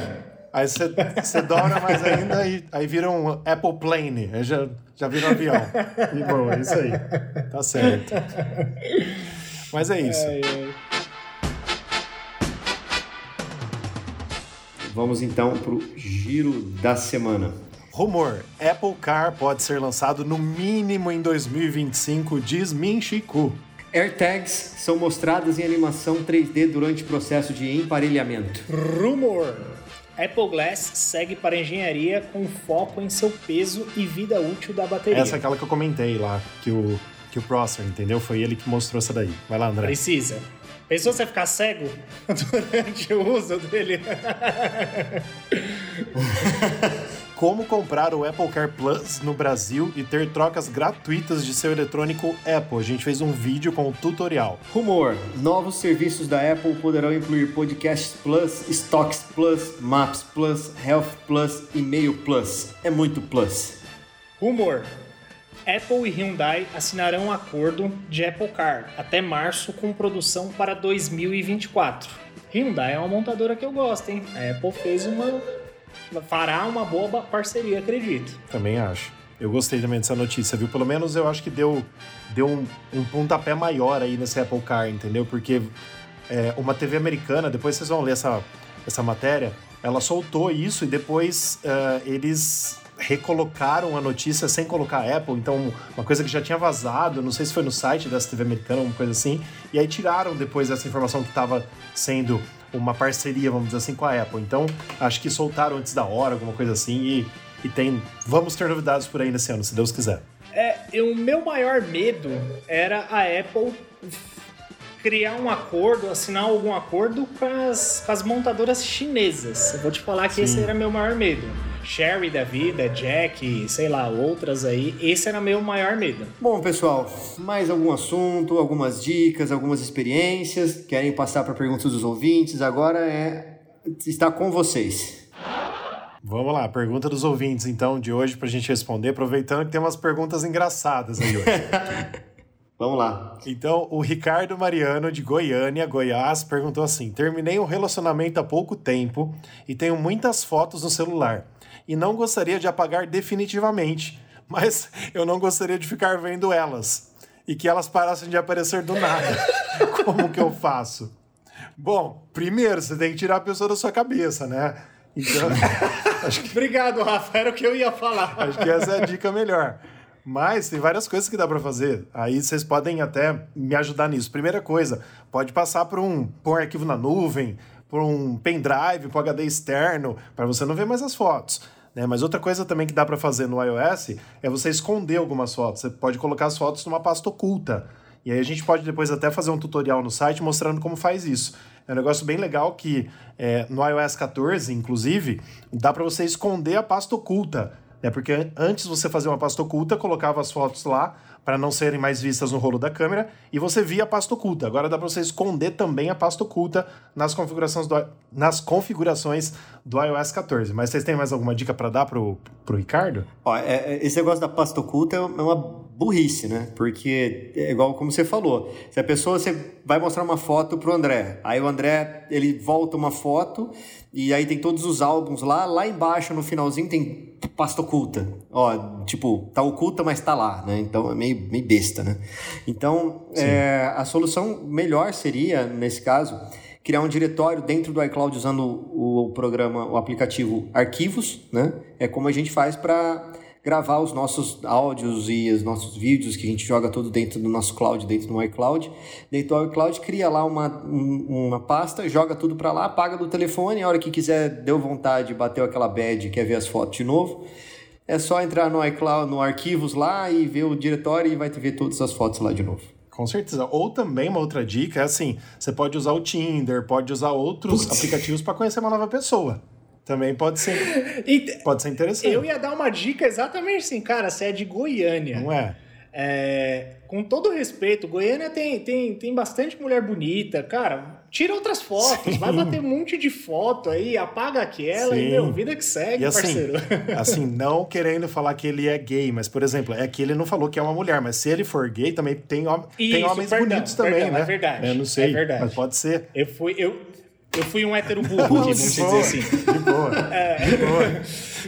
Aí 0.53 0.69
você 0.69 1.41
dobra 1.41 1.81
mais 1.81 2.05
ainda 2.05 2.47
e 2.47 2.63
aí 2.71 2.87
vira 2.87 3.11
um 3.11 3.31
Apple 3.31 3.79
Plane. 3.81 4.29
Aí 4.35 4.45
já, 4.45 4.69
já 4.95 5.09
vira 5.09 5.29
um 5.29 5.31
avião. 5.31 5.55
E 6.15 6.23
bom, 6.23 6.53
é 6.53 6.61
isso 6.61 6.75
aí. 6.75 6.93
Tá 7.51 7.63
certo. 7.63 8.13
Mas 9.73 9.89
é 9.91 10.03
isso. 10.03 10.27
Vamos 14.95 15.23
então 15.23 15.53
pro 15.57 15.83
giro 15.97 16.53
da 16.83 16.97
semana. 16.97 17.53
Rumor: 17.91 18.45
Apple 18.61 18.95
Car 19.01 19.33
pode 19.33 19.63
ser 19.63 19.79
lançado 19.81 20.25
no 20.25 20.39
mínimo 20.39 21.11
em 21.11 21.21
2025, 21.21 22.41
diz 22.41 22.73
Min 22.73 23.01
Chiku. 23.01 23.53
AirTags 23.93 24.75
são 24.79 24.97
mostradas 24.97 25.59
em 25.59 25.65
animação 25.65 26.25
3D 26.25 26.71
durante 26.73 27.03
o 27.03 27.07
processo 27.07 27.53
de 27.53 27.71
emparelhamento. 27.77 28.61
Rumor: 28.71 29.55
Apple 30.17 30.49
Glass 30.49 30.79
segue 30.95 31.35
para 31.35 31.57
engenharia 31.57 32.21
com 32.33 32.47
foco 32.47 33.01
em 33.01 33.09
seu 33.09 33.31
peso 33.47 33.87
e 33.97 34.07
vida 34.07 34.41
útil 34.41 34.75
da 34.75 34.87
bateria. 34.87 35.21
Essa 35.21 35.37
é 35.37 35.39
aquela 35.39 35.57
que 35.57 35.63
eu 35.63 35.69
comentei 35.69 36.17
lá, 36.19 36.41
que 36.63 36.71
o, 36.71 36.99
que 37.31 37.39
o 37.39 37.43
Prosser, 37.43 37.85
entendeu? 37.85 38.21
Foi 38.21 38.41
ele 38.41 38.57
que 38.57 38.69
mostrou 38.69 38.99
essa 38.99 39.13
daí. 39.13 39.33
Vai 39.49 39.59
lá, 39.59 39.69
André. 39.69 39.87
Precisa. 39.87 40.39
Pensou 40.89 41.13
você 41.13 41.27
ficar 41.27 41.47
cego 41.47 41.89
durante 42.51 43.13
o 43.15 43.35
uso 43.35 43.59
dele? 43.59 44.01
Como 47.43 47.65
comprar 47.65 48.15
o 48.15 48.25
Apple 48.25 48.47
Car 48.49 48.71
Plus 48.71 49.21
no 49.21 49.35
Brasil 49.35 49.93
e 49.97 50.05
ter 50.05 50.31
trocas 50.31 50.69
gratuitas 50.69 51.45
de 51.45 51.53
seu 51.53 51.73
eletrônico 51.73 52.37
Apple. 52.47 52.79
A 52.79 52.83
gente 52.83 53.03
fez 53.03 53.21
um 53.21 53.33
vídeo 53.33 53.73
com 53.73 53.89
um 53.89 53.93
tutorial. 53.93 54.61
Rumor: 54.73 55.17
novos 55.39 55.81
serviços 55.81 56.29
da 56.29 56.53
Apple 56.53 56.77
poderão 56.77 57.13
incluir 57.13 57.53
Podcast 57.53 58.17
Plus, 58.19 58.69
Stocks 58.69 59.25
Plus, 59.35 59.81
Maps 59.81 60.23
Plus, 60.23 60.71
Health 60.87 61.17
Plus, 61.27 61.65
E-mail 61.75 62.15
Plus. 62.19 62.75
É 62.85 62.91
muito 62.91 63.21
Plus. 63.21 63.79
Rumor: 64.41 64.85
Apple 65.67 66.09
e 66.09 66.11
Hyundai 66.11 66.67
assinarão 66.75 67.27
um 67.27 67.33
acordo 67.33 67.91
de 68.09 68.25
Apple 68.25 68.49
Car 68.49 68.93
até 68.97 69.21
março 69.21 69.73
com 69.73 69.93
produção 69.93 70.49
para 70.53 70.75
2024. 70.75 72.11
Hyundai 72.53 72.95
é 72.95 72.99
uma 72.99 73.09
montadora 73.09 73.57
que 73.57 73.65
eu 73.65 73.73
gosto, 73.73 74.09
hein? 74.11 74.23
A 74.35 74.51
Apple 74.51 74.73
fez 74.73 75.07
uma 75.07 75.41
fará 76.29 76.65
uma 76.67 76.85
boa 76.85 77.23
parceria, 77.23 77.79
acredito. 77.79 78.39
Também 78.51 78.79
acho. 78.79 79.13
Eu 79.41 79.51
gostei 79.51 79.81
também 79.81 79.99
dessa 79.99 80.15
notícia, 80.15 80.57
viu? 80.57 80.69
Pelo 80.69 80.85
menos 80.85 81.17
eu 81.17 81.27
acho 81.27 81.43
que 81.43 81.51
deu, 81.51 81.83
deu 82.31 82.47
um, 82.47 82.67
um 82.93 83.05
pontapé 83.05 83.55
maior 83.55 84.03
aí 84.03 84.17
nesse 84.17 84.39
Apple 84.39 84.61
Car, 84.61 84.89
entendeu? 84.89 85.25
Porque 85.27 85.63
é, 86.31 86.55
uma 86.57 86.75
TV 86.75 86.97
americana, 86.97 87.51
depois 87.51 87.77
vocês 87.77 87.89
vão 87.89 88.03
ler 88.03 88.13
essa, 88.13 88.43
essa 88.87 89.03
matéria, 89.03 89.53
ela 89.83 90.01
soltou 90.01 90.51
isso 90.51 90.85
e 90.85 90.87
depois 90.87 91.59
uh, 91.65 92.09
eles 92.09 92.81
recolocaram 93.03 93.97
a 93.97 94.01
notícia 94.01 94.49
sem 94.49 94.65
colocar 94.65 94.99
a 94.99 95.17
Apple, 95.17 95.35
então 95.35 95.73
uma 95.97 96.05
coisa 96.05 96.23
que 96.23 96.31
já 96.31 96.41
tinha 96.41 96.57
vazado, 96.57 97.21
não 97.21 97.33
sei 97.33 97.47
se 97.47 97.53
foi 97.53 97.63
no 97.63 97.73
site 97.73 98.09
dessa 98.09 98.31
TV 98.31 98.43
americana, 98.43 98.83
uma 98.83 98.95
coisa 98.95 99.13
assim, 99.13 99.43
e 99.73 99.79
aí 99.79 99.87
tiraram 99.87 100.37
depois 100.37 100.71
essa 100.71 100.87
informação 100.87 101.23
que 101.23 101.29
estava 101.29 101.67
sendo 101.95 102.41
uma 102.73 102.95
parceria, 102.95 103.51
vamos 103.51 103.67
dizer 103.67 103.79
assim, 103.79 103.95
com 103.95 104.05
a 104.05 104.23
Apple. 104.23 104.41
Então, 104.41 104.67
acho 104.99 105.21
que 105.21 105.29
soltaram 105.29 105.77
antes 105.77 105.93
da 105.93 106.05
hora, 106.05 106.35
alguma 106.35 106.53
coisa 106.53 106.73
assim, 106.73 107.03
e, 107.03 107.27
e 107.65 107.69
tem. 107.69 108.03
Vamos 108.27 108.57
ter 108.57 108.69
novidades 108.69 109.07
por 109.07 109.21
aí 109.21 109.31
nesse 109.31 109.53
ano, 109.53 109.63
se 109.63 109.75
Deus 109.75 109.93
quiser. 109.93 110.23
É, 110.53 110.77
o 111.03 111.15
meu 111.15 111.45
maior 111.45 111.83
medo 111.83 112.31
era 112.69 113.07
a 113.11 113.23
Apple 113.23 113.73
criar 115.03 115.35
um 115.35 115.51
acordo, 115.51 116.09
assinar 116.09 116.45
algum 116.45 116.73
acordo 116.73 117.27
com 117.39 117.47
as, 117.47 118.03
com 118.07 118.13
as 118.13 118.23
montadoras 118.23 118.85
chinesas. 118.85 119.75
Eu 119.75 119.81
vou 119.81 119.91
te 119.91 120.01
falar 120.01 120.29
que 120.29 120.37
Sim. 120.37 120.43
esse 120.43 120.61
era 120.61 120.73
meu 120.73 120.91
maior 120.91 121.15
medo. 121.17 121.43
Sherry 121.85 122.31
da 122.31 122.45
vida, 122.45 122.89
Jack, 122.89 123.69
sei 123.69 123.89
lá, 123.89 124.09
outras 124.09 124.65
aí. 124.65 124.95
Esse 125.01 125.29
era 125.29 125.41
meu 125.41 125.61
maior 125.61 125.97
medo. 125.97 126.27
Bom, 126.41 126.61
pessoal, 126.61 127.11
mais 127.39 127.71
algum 127.71 127.93
assunto, 127.93 128.59
algumas 128.59 129.03
dicas, 129.03 129.51
algumas 129.53 129.81
experiências? 129.81 130.85
Querem 130.87 131.13
passar 131.13 131.45
para 131.45 131.55
perguntas 131.55 131.93
dos 131.93 132.05
ouvintes? 132.05 132.63
Agora 132.63 132.99
é 132.99 133.61
está 134.07 134.31
com 134.31 134.51
vocês. 134.51 135.29
Vamos 136.23 136.53
lá, 136.53 136.69
pergunta 136.69 137.09
dos 137.09 137.25
ouvintes 137.25 137.67
então 137.67 137.99
de 137.99 138.13
hoje 138.13 138.37
para 138.37 138.47
a 138.47 138.51
gente 138.51 138.69
responder, 138.69 139.09
aproveitando 139.09 139.67
que 139.67 139.73
tem 139.73 139.81
umas 139.81 139.97
perguntas 139.97 140.45
engraçadas 140.45 141.21
aí 141.21 141.37
hoje. 141.37 141.47
Vamos 142.79 142.99
lá. 142.99 143.39
Então, 143.47 143.87
o 143.91 144.01
Ricardo 144.01 144.59
Mariano, 144.59 145.13
de 145.13 145.23
Goiânia, 145.23 145.87
Goiás, 145.87 146.43
perguntou 146.43 146.83
assim: 146.83 147.13
Terminei 147.13 147.59
um 147.59 147.65
relacionamento 147.65 148.41
há 148.41 148.45
pouco 148.45 148.75
tempo 148.75 149.33
e 149.69 149.75
tenho 149.75 149.97
muitas 149.97 150.43
fotos 150.43 150.83
no 150.83 150.91
celular 150.91 151.47
e 151.87 151.97
não 151.97 152.15
gostaria 152.15 152.59
de 152.59 152.67
apagar 152.67 153.07
definitivamente, 153.07 154.21
mas 154.49 154.89
eu 155.15 155.25
não 155.25 155.39
gostaria 155.39 155.79
de 155.79 155.87
ficar 155.87 156.19
vendo 156.19 156.53
elas 156.53 157.13
e 157.47 157.55
que 157.55 157.69
elas 157.69 157.89
parassem 157.89 158.29
de 158.29 158.37
aparecer 158.37 158.83
do 158.83 158.95
nada. 158.95 159.37
Como 160.05 160.29
que 160.29 160.41
eu 160.41 160.53
faço? 160.53 161.13
Bom, 161.77 162.27
primeiro 162.33 162.81
você 162.81 162.97
tem 162.97 163.13
que 163.13 163.19
tirar 163.19 163.37
a 163.37 163.41
pessoa 163.41 163.69
da 163.69 163.77
sua 163.77 163.91
cabeça, 163.91 164.47
né? 164.47 164.77
Então, 165.17 165.49
que... 166.31 166.51
Obrigado, 166.51 167.03
Rafa, 167.03 167.39
era 167.39 167.51
o 167.51 167.53
que 167.53 167.67
eu 167.67 167.75
ia 167.75 167.93
falar. 167.93 168.35
Acho 168.39 168.59
que 168.59 168.71
essa 168.71 168.93
é 168.93 169.03
a 169.03 169.07
dica 169.07 169.31
melhor. 169.31 169.79
Mas 170.25 170.69
tem 170.69 170.79
várias 170.79 171.09
coisas 171.09 171.29
que 171.29 171.37
dá 171.37 171.49
para 171.49 171.59
fazer. 171.59 172.07
Aí 172.15 172.41
vocês 172.41 172.63
podem 172.63 173.01
até 173.01 173.47
me 173.57 173.75
ajudar 173.75 174.09
nisso. 174.09 174.31
Primeira 174.31 174.61
coisa, 174.61 175.03
pode 175.31 175.53
passar 175.53 175.85
por 175.87 175.99
um, 175.99 176.27
por 176.27 176.59
um 176.59 176.63
arquivo 176.63 176.85
na 176.85 176.97
nuvem, 176.97 177.59
por 177.93 178.01
um 178.01 178.39
pendrive, 178.39 179.09
por 179.11 179.19
HD 179.19 179.45
externo, 179.45 180.17
para 180.35 180.47
você 180.47 180.65
não 180.65 180.75
ver 180.75 180.87
mais 180.87 181.03
as 181.03 181.15
fotos. 181.15 181.61
Né? 181.95 182.07
Mas 182.07 182.23
outra 182.23 182.41
coisa 182.41 182.65
também 182.65 182.87
que 182.87 182.93
dá 182.95 183.05
para 183.05 183.19
fazer 183.19 183.47
no 183.47 183.63
iOS 183.63 184.17
é 184.43 184.49
você 184.49 184.71
esconder 184.71 185.19
algumas 185.19 185.55
fotos. 185.55 185.83
Você 185.83 185.91
pode 185.91 186.17
colocar 186.17 186.47
as 186.47 186.57
fotos 186.57 186.87
numa 186.87 187.01
pasta 187.01 187.29
oculta. 187.29 187.87
E 188.25 188.33
aí 188.33 188.39
a 188.39 188.43
gente 188.43 188.65
pode 188.65 188.83
depois 188.83 189.11
até 189.11 189.31
fazer 189.31 189.51
um 189.51 189.59
tutorial 189.59 190.03
no 190.03 190.11
site 190.11 190.43
mostrando 190.43 190.81
como 190.81 190.97
faz 190.97 191.27
isso. 191.27 191.55
É 191.87 191.93
um 191.93 191.95
negócio 191.95 192.25
bem 192.25 192.39
legal 192.39 192.73
que 192.77 193.11
é, 193.39 193.67
no 193.69 193.87
iOS 193.87 194.17
14, 194.17 194.73
inclusive, 194.73 195.43
dá 195.71 195.93
para 195.93 196.03
você 196.03 196.25
esconder 196.25 196.77
a 196.77 196.83
pasta 196.83 197.15
oculta 197.15 197.75
né? 198.03 198.11
Porque 198.11 198.51
antes 198.57 198.85
você 198.85 199.09
fazia 199.09 199.31
uma 199.31 199.39
pasta 199.39 199.63
oculta, 199.63 199.97
colocava 199.97 200.41
as 200.41 200.51
fotos 200.51 200.85
lá 200.85 201.15
para 201.45 201.59
não 201.59 201.71
serem 201.71 201.99
mais 201.99 202.21
vistas 202.21 202.53
no 202.53 202.59
rolo 202.59 202.79
da 202.79 202.91
câmera 202.91 203.29
e 203.53 203.59
você 203.59 203.83
via 203.83 204.05
a 204.05 204.07
pasta 204.07 204.33
oculta. 204.35 204.67
Agora 204.67 204.89
dá 204.89 204.97
para 204.97 205.09
você 205.09 205.21
esconder 205.21 205.73
também 205.73 206.09
a 206.09 206.15
pasta 206.15 206.45
oculta 206.45 206.87
nas 207.15 207.35
configurações 207.35 207.87
do, 207.87 208.07
nas 208.31 208.61
configurações 208.61 209.55
do 209.85 210.03
iOS 210.03 210.33
14. 210.33 210.73
Mas 210.73 210.91
vocês 210.91 211.03
têm 211.05 211.17
mais 211.17 211.33
alguma 211.33 211.55
dica 211.55 211.75
para 211.75 211.91
dar 211.91 212.07
pro, 212.07 212.39
pro 212.65 212.77
Ricardo? 212.77 213.25
Ó, 213.45 213.57
é, 213.57 213.75
é, 213.75 214.07
esse 214.07 214.17
negócio 214.17 214.41
da 214.41 214.49
pasta 214.49 214.81
oculta 214.81 215.17
é 215.17 215.21
uma 215.21 215.83
burrice, 216.05 216.49
né? 216.49 216.69
Porque 216.75 217.53
é 217.55 217.71
igual 217.71 217.95
como 217.95 218.11
você 218.11 218.25
falou, 218.25 218.73
se 218.91 218.99
a 218.99 219.05
pessoa 219.05 219.39
você 219.39 219.57
vai 219.85 219.99
mostrar 219.99 220.23
uma 220.23 220.37
foto 220.37 220.77
pro 220.77 220.93
André, 220.93 221.41
aí 221.45 221.61
o 221.61 221.67
André 221.67 222.27
ele 222.31 222.59
volta 222.59 222.97
uma 222.97 223.11
foto 223.11 223.71
e 224.13 224.35
aí 224.35 224.45
tem 224.45 224.59
todos 224.59 224.85
os 224.85 225.01
álbuns 225.01 225.43
lá, 225.43 225.65
lá 225.65 225.87
embaixo 225.87 226.35
no 226.35 226.43
finalzinho 226.43 226.89
tem 226.89 227.33
pasta 227.57 227.81
oculta. 227.81 228.27
Ó, 228.51 229.05
tipo, 229.05 229.51
tá 229.55 229.63
oculta, 229.63 230.03
mas 230.03 230.21
tá 230.21 230.35
lá, 230.35 230.65
né? 230.67 230.79
Então 230.81 231.11
é 231.11 231.15
meio, 231.15 231.49
meio 231.51 231.65
besta, 231.65 232.03
né? 232.03 232.19
Então, 232.67 233.27
é, 233.35 233.93
a 233.97 234.05
solução 234.05 234.65
melhor 234.65 235.13
seria, 235.13 235.67
nesse 235.67 236.03
caso, 236.03 236.39
criar 236.83 237.01
um 237.01 237.09
diretório 237.09 237.63
dentro 237.63 237.93
do 237.93 238.03
iCloud 238.03 238.37
usando 238.37 238.61
o, 238.93 239.27
o 239.27 239.31
programa, 239.31 239.87
o 239.87 239.97
aplicativo 239.97 240.69
Arquivos, 240.75 241.41
né? 241.53 241.73
É 241.99 242.09
como 242.09 242.29
a 242.29 242.33
gente 242.33 242.51
faz 242.51 242.75
para 242.75 243.33
gravar 243.65 244.01
os 244.01 244.13
nossos 244.13 244.59
áudios 244.65 245.29
e 245.29 245.51
os 245.51 245.63
nossos 245.63 245.97
vídeos 245.97 246.35
que 246.35 246.47
a 246.47 246.51
gente 246.51 246.65
joga 246.65 246.89
tudo 246.89 247.11
dentro 247.11 247.39
do 247.39 247.49
nosso 247.49 247.75
cloud, 247.75 248.05
dentro 248.07 248.29
do 248.29 248.43
iCloud. 248.43 248.91
Dentro 249.31 249.57
do 249.57 249.65
iCloud, 249.67 250.01
cria 250.01 250.29
lá 250.29 250.45
uma, 250.45 250.69
uma 250.85 251.61
pasta, 251.61 252.09
joga 252.09 252.35
tudo 252.35 252.57
para 252.57 252.73
lá, 252.73 252.87
apaga 252.87 253.17
do 253.17 253.29
telefone, 253.29 253.83
a 253.83 253.89
hora 253.89 253.99
que 253.99 254.11
quiser, 254.11 254.49
deu 254.49 254.79
vontade, 254.79 255.33
bateu 255.33 255.65
aquela 255.65 255.89
bad, 255.89 256.29
quer 256.31 256.45
ver 256.45 256.57
as 256.57 256.67
fotos 256.67 256.97
de 256.97 257.05
novo, 257.05 257.45
é 258.07 258.19
só 258.19 258.43
entrar 258.43 258.69
no 258.69 258.85
iCloud, 258.85 259.31
no 259.31 259.41
arquivos 259.41 259.95
lá 259.95 260.29
e 260.29 260.45
ver 260.47 260.65
o 260.65 260.75
diretório 260.75 261.33
e 261.33 261.37
vai 261.37 261.49
ver 261.49 261.73
todas 261.73 262.01
as 262.01 262.13
fotos 262.13 262.41
lá 262.41 262.53
de 262.53 262.65
novo. 262.65 262.83
Com 263.11 263.27
certeza. 263.27 263.69
Ou 263.71 263.91
também 263.91 264.29
uma 264.29 264.41
outra 264.41 264.65
dica 264.65 265.01
é 265.01 265.03
assim: 265.05 265.39
você 265.59 265.71
pode 265.71 265.97
usar 265.99 266.13
o 266.13 266.21
Tinder, 266.21 266.87
pode 266.87 267.13
usar 267.13 267.31
outros 267.33 267.85
Putz. 267.85 267.99
aplicativos 267.99 268.41
para 268.41 268.55
conhecer 268.55 268.81
uma 268.81 268.91
nova 268.91 269.07
pessoa. 269.07 269.63
Também 270.05 270.35
pode 270.35 270.61
ser. 270.61 271.23
E, 271.27 271.41
pode 271.63 271.83
ser 271.83 271.91
interessante. 271.91 272.33
Eu 272.33 272.45
ia 272.45 272.59
dar 272.59 272.73
uma 272.73 272.91
dica 272.91 273.27
exatamente 273.27 273.79
assim, 273.79 274.01
cara, 274.01 274.31
você 274.31 274.47
é 274.47 274.53
de 274.53 274.65
Goiânia. 274.65 275.41
Não 275.41 275.53
é? 275.53 275.77
É, 276.15 276.97
com 277.07 277.23
todo 277.23 277.51
respeito, 277.51 278.07
Goiânia 278.07 278.51
tem, 278.51 278.79
tem, 278.81 279.15
tem 279.15 279.35
bastante 279.35 279.81
mulher 279.81 280.03
bonita, 280.03 280.63
cara. 280.63 281.23
Tira 281.31 281.55
outras 281.55 281.81
fotos, 281.81 282.35
Sim. 282.35 282.39
vai 282.39 282.53
bater 282.53 282.81
um 282.81 282.83
monte 282.83 283.17
de 283.17 283.31
foto 283.31 283.89
aí, 283.89 284.19
apaga 284.19 284.61
aquela 284.61 285.15
Sim. 285.15 285.23
e, 285.23 285.31
meu, 285.31 285.51
vida 285.51 285.75
que 285.75 285.85
segue, 285.85 286.27
assim, 286.27 286.43
parceiro. 286.43 286.73
Assim, 287.19 287.47
não 287.47 287.87
querendo 287.87 288.29
falar 288.29 288.53
que 288.53 288.67
ele 288.67 288.89
é 288.89 288.99
gay, 288.99 289.33
mas, 289.33 289.49
por 289.49 289.63
exemplo, 289.63 289.95
é 289.95 290.07
que 290.07 290.21
ele 290.21 290.35
não 290.35 290.45
falou 290.45 290.69
que 290.69 290.79
é 290.79 290.83
uma 290.83 290.93
mulher, 290.93 291.23
mas 291.23 291.37
se 291.37 291.49
ele 291.49 291.65
for 291.65 291.89
gay, 291.89 292.13
também 292.13 292.35
tem, 292.35 292.65
Isso, 292.99 293.13
tem 293.13 293.25
homens 293.25 293.49
perdão, 293.49 293.69
bonitos 293.69 293.95
também, 293.95 294.13
perdão, 294.13 294.33
né? 294.33 294.41
É 294.41 294.45
verdade. 294.45 294.87
Eu 294.89 294.95
não 294.95 295.05
sei, 295.07 295.25
é 295.25 295.33
verdade. 295.33 295.65
mas 295.65 295.75
pode 295.75 295.97
ser. 295.97 296.29
Eu 296.35 296.47
fui, 296.47 296.75
eu, 296.77 297.01
eu 297.57 297.65
fui 297.65 297.85
um 297.85 297.95
hétero 297.95 298.23
burro, 298.23 298.49
vamos 298.63 298.77
dizer 298.79 299.05
assim. 299.05 299.41
De 299.41 299.79
boa. 299.79 300.11
É. 300.33 300.67
De 300.67 300.77
boa. 300.77 301.23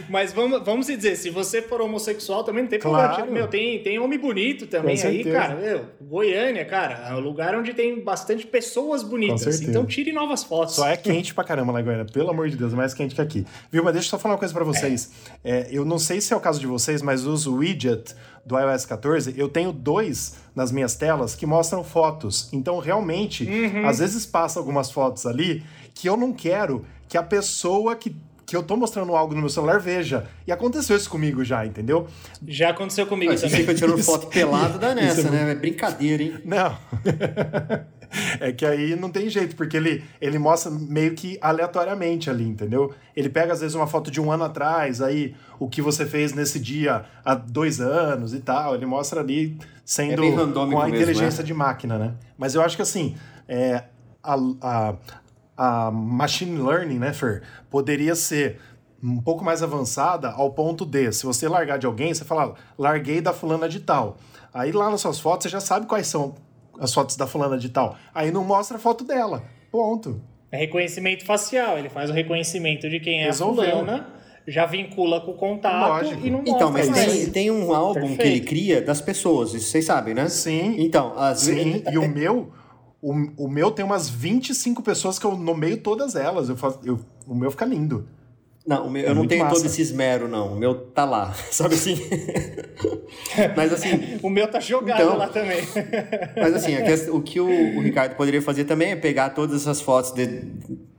Mas 0.09 0.33
vamos, 0.33 0.63
vamos 0.63 0.87
dizer, 0.87 1.15
se 1.15 1.29
você 1.29 1.61
for 1.61 1.81
homossexual 1.81 2.43
também 2.43 2.63
não 2.63 2.69
tem 2.69 2.79
claro. 2.79 3.15
problema. 3.15 3.31
Meu, 3.31 3.47
tem, 3.47 3.81
tem 3.81 3.99
homem 3.99 4.19
bonito 4.19 4.67
também 4.67 5.01
aí, 5.01 5.23
cara. 5.23 5.55
Meu, 5.55 5.85
Goiânia, 6.01 6.65
cara, 6.65 7.07
é 7.09 7.13
um 7.13 7.19
lugar 7.19 7.55
onde 7.55 7.73
tem 7.73 7.99
bastante 7.99 8.45
pessoas 8.45 9.03
bonitas. 9.03 9.61
Então 9.61 9.85
tire 9.85 10.11
novas 10.11 10.43
fotos. 10.43 10.75
Só 10.75 10.87
é 10.87 10.97
quente 10.97 11.33
pra 11.33 11.43
caramba 11.43 11.71
lá 11.71 11.81
em 11.81 11.83
Goiânia, 11.83 12.05
pelo 12.05 12.29
amor 12.29 12.49
de 12.49 12.55
Deus, 12.55 12.73
é 12.73 12.75
mais 12.75 12.93
quente 12.93 13.15
que 13.15 13.21
aqui. 13.21 13.45
Viu, 13.71 13.83
mas 13.83 13.93
deixa 13.93 14.07
eu 14.07 14.11
só 14.11 14.19
falar 14.19 14.35
uma 14.35 14.39
coisa 14.39 14.53
pra 14.53 14.63
vocês. 14.63 15.11
É. 15.43 15.55
É, 15.55 15.67
eu 15.71 15.85
não 15.85 15.97
sei 15.97 16.19
se 16.19 16.33
é 16.33 16.35
o 16.35 16.39
caso 16.39 16.59
de 16.59 16.67
vocês, 16.67 17.01
mas 17.01 17.25
os 17.25 17.47
widget 17.47 18.13
do 18.45 18.59
iOS 18.59 18.85
14, 18.85 19.33
eu 19.37 19.47
tenho 19.47 19.71
dois 19.71 20.35
nas 20.53 20.71
minhas 20.71 20.95
telas 20.95 21.33
que 21.35 21.45
mostram 21.45 21.83
fotos. 21.83 22.49
Então, 22.51 22.77
realmente, 22.79 23.43
uhum. 23.45 23.87
às 23.87 23.99
vezes 23.99 24.25
passa 24.25 24.59
algumas 24.59 24.91
fotos 24.91 25.25
ali 25.25 25.63
que 25.93 26.07
eu 26.07 26.17
não 26.17 26.33
quero 26.33 26.85
que 27.07 27.17
a 27.17 27.23
pessoa 27.23 27.95
que 27.95 28.15
que 28.45 28.55
eu 28.55 28.61
tô 28.61 28.77
mostrando 28.77 29.15
algo 29.15 29.33
no 29.33 29.41
meu 29.41 29.49
celular 29.49 29.79
veja. 29.79 30.27
E 30.45 30.51
aconteceu 30.51 30.95
isso 30.95 31.09
comigo 31.09 31.43
já, 31.43 31.65
entendeu? 31.65 32.07
Já 32.47 32.69
aconteceu 32.69 33.07
comigo 33.07 33.31
Mas 33.31 33.41
também. 33.41 33.57
Você 33.57 33.61
fica 33.61 33.73
tirando 33.73 34.01
foto 34.03 34.27
pelado 34.27 34.77
da 34.77 34.93
nessa, 34.93 35.27
é 35.27 35.31
né? 35.31 35.51
É 35.51 35.55
brincadeira, 35.55 36.21
hein? 36.21 36.35
Não. 36.45 36.77
é 38.39 38.51
que 38.51 38.65
aí 38.65 38.95
não 38.95 39.09
tem 39.09 39.29
jeito, 39.29 39.55
porque 39.55 39.75
ele, 39.75 40.03
ele 40.21 40.37
mostra 40.37 40.71
meio 40.71 41.15
que 41.15 41.39
aleatoriamente 41.41 42.29
ali, 42.29 42.43
entendeu? 42.43 42.93
Ele 43.15 43.29
pega, 43.29 43.53
às 43.53 43.61
vezes, 43.61 43.75
uma 43.75 43.87
foto 43.87 44.11
de 44.11 44.21
um 44.21 44.31
ano 44.31 44.43
atrás, 44.43 45.01
aí 45.01 45.33
o 45.59 45.67
que 45.67 45.81
você 45.81 46.05
fez 46.05 46.33
nesse 46.33 46.59
dia 46.59 47.05
há 47.23 47.33
dois 47.33 47.81
anos 47.81 48.33
e 48.33 48.39
tal. 48.39 48.75
Ele 48.75 48.85
mostra 48.85 49.21
ali 49.21 49.57
sendo 49.83 50.23
é 50.23 50.53
com 50.53 50.79
a 50.79 50.89
inteligência 50.89 51.25
mesmo, 51.25 51.41
é? 51.41 51.45
de 51.45 51.53
máquina, 51.53 51.97
né? 51.97 52.13
Mas 52.37 52.53
eu 52.53 52.61
acho 52.61 52.75
que 52.75 52.81
assim, 52.81 53.15
é, 53.47 53.83
a, 54.23 54.35
a, 54.61 54.95
a 55.57 55.89
machine 55.91 56.57
learning, 56.61 56.99
né, 56.99 57.13
Fer, 57.13 57.43
poderia 57.69 58.15
ser 58.15 58.59
um 59.03 59.21
pouco 59.21 59.43
mais 59.43 59.61
avançada 59.61 60.29
ao 60.31 60.51
ponto 60.51 60.85
de, 60.85 61.11
se 61.11 61.25
você 61.25 61.47
largar 61.47 61.77
de 61.77 61.85
alguém, 61.85 62.13
você 62.13 62.25
fala, 62.25 62.55
larguei 62.77 63.21
da 63.21 63.33
fulana 63.33 63.69
de 63.69 63.79
tal. 63.79 64.17
Aí 64.53 64.71
lá 64.71 64.89
nas 64.89 65.01
suas 65.01 65.19
fotos 65.19 65.43
você 65.43 65.49
já 65.49 65.59
sabe 65.59 65.85
quais 65.85 66.07
são 66.07 66.35
as 66.79 66.93
fotos 66.93 67.15
da 67.15 67.27
fulana 67.27 67.57
de 67.57 67.69
tal. 67.69 67.95
Aí 68.13 68.31
não 68.31 68.43
mostra 68.43 68.77
a 68.77 68.79
foto 68.79 69.03
dela. 69.03 69.43
Ponto. 69.71 70.21
É 70.51 70.57
reconhecimento 70.57 71.25
facial, 71.25 71.77
ele 71.77 71.89
faz 71.89 72.09
o 72.09 72.13
reconhecimento 72.13 72.89
de 72.89 72.99
quem 72.99 73.21
é 73.21 73.25
Resolveu. 73.25 73.63
a 73.63 73.71
fulana, 73.71 74.07
já 74.47 74.65
vincula 74.65 75.21
com 75.21 75.31
o 75.31 75.35
contato 75.35 76.05
Lógico. 76.05 76.25
e 76.25 76.31
não 76.31 76.41
então, 76.41 76.71
mostra. 76.71 76.81
Então, 76.81 76.95
mas 76.95 77.13
tem, 77.13 77.29
tem 77.29 77.51
um 77.51 77.73
álbum 77.73 77.93
Perfeito. 77.93 78.21
que 78.21 78.27
ele 78.27 78.41
cria 78.41 78.81
das 78.81 79.01
pessoas, 79.01 79.53
isso 79.53 79.69
vocês 79.69 79.85
sabem, 79.85 80.13
né? 80.13 80.29
Sim. 80.29 80.75
Então, 80.79 81.17
às 81.17 81.47
vezes... 81.47 81.83
e 81.91 81.97
o 81.97 82.07
meu 82.07 82.51
o, 83.05 83.45
o 83.45 83.47
meu 83.47 83.69
tem 83.69 83.85
umas 83.85 84.09
25 84.09 84.81
pessoas 84.81 85.19
que 85.19 85.25
eu 85.27 85.37
nomeio 85.37 85.77
todas 85.77 86.15
elas. 86.15 86.49
Eu 86.49 86.57
faço, 86.57 86.79
eu, 86.83 86.99
o 87.27 87.35
meu 87.35 87.51
fica 87.51 87.63
lindo. 87.63 88.07
Não, 88.65 88.89
meu, 88.89 89.05
é 89.05 89.09
eu 89.09 89.13
não 89.13 89.27
tenho 89.27 89.43
massa. 89.43 89.57
todo 89.57 89.65
esse 89.67 89.79
esmero, 89.79 90.27
não. 90.27 90.53
O 90.53 90.55
meu 90.55 90.73
tá 90.73 91.05
lá, 91.05 91.31
sabe 91.51 91.75
assim? 91.75 91.95
mas 93.55 93.71
assim. 93.71 94.17
o 94.23 94.27
meu 94.27 94.49
tá 94.49 94.59
jogado 94.59 95.03
então, 95.03 95.17
lá 95.17 95.27
também. 95.27 95.61
mas 96.35 96.55
assim, 96.55 96.75
o 97.11 97.21
que 97.21 97.39
o, 97.39 97.77
o, 97.77 97.81
Ricardo 97.81 98.15
poderia 98.15 98.41
fazer 98.41 98.65
também 98.65 98.93
é 98.93 98.95
pegar 98.95 99.29
todas 99.29 99.61
essas 99.61 99.79
fotos 99.81 100.11
de, 100.11 100.41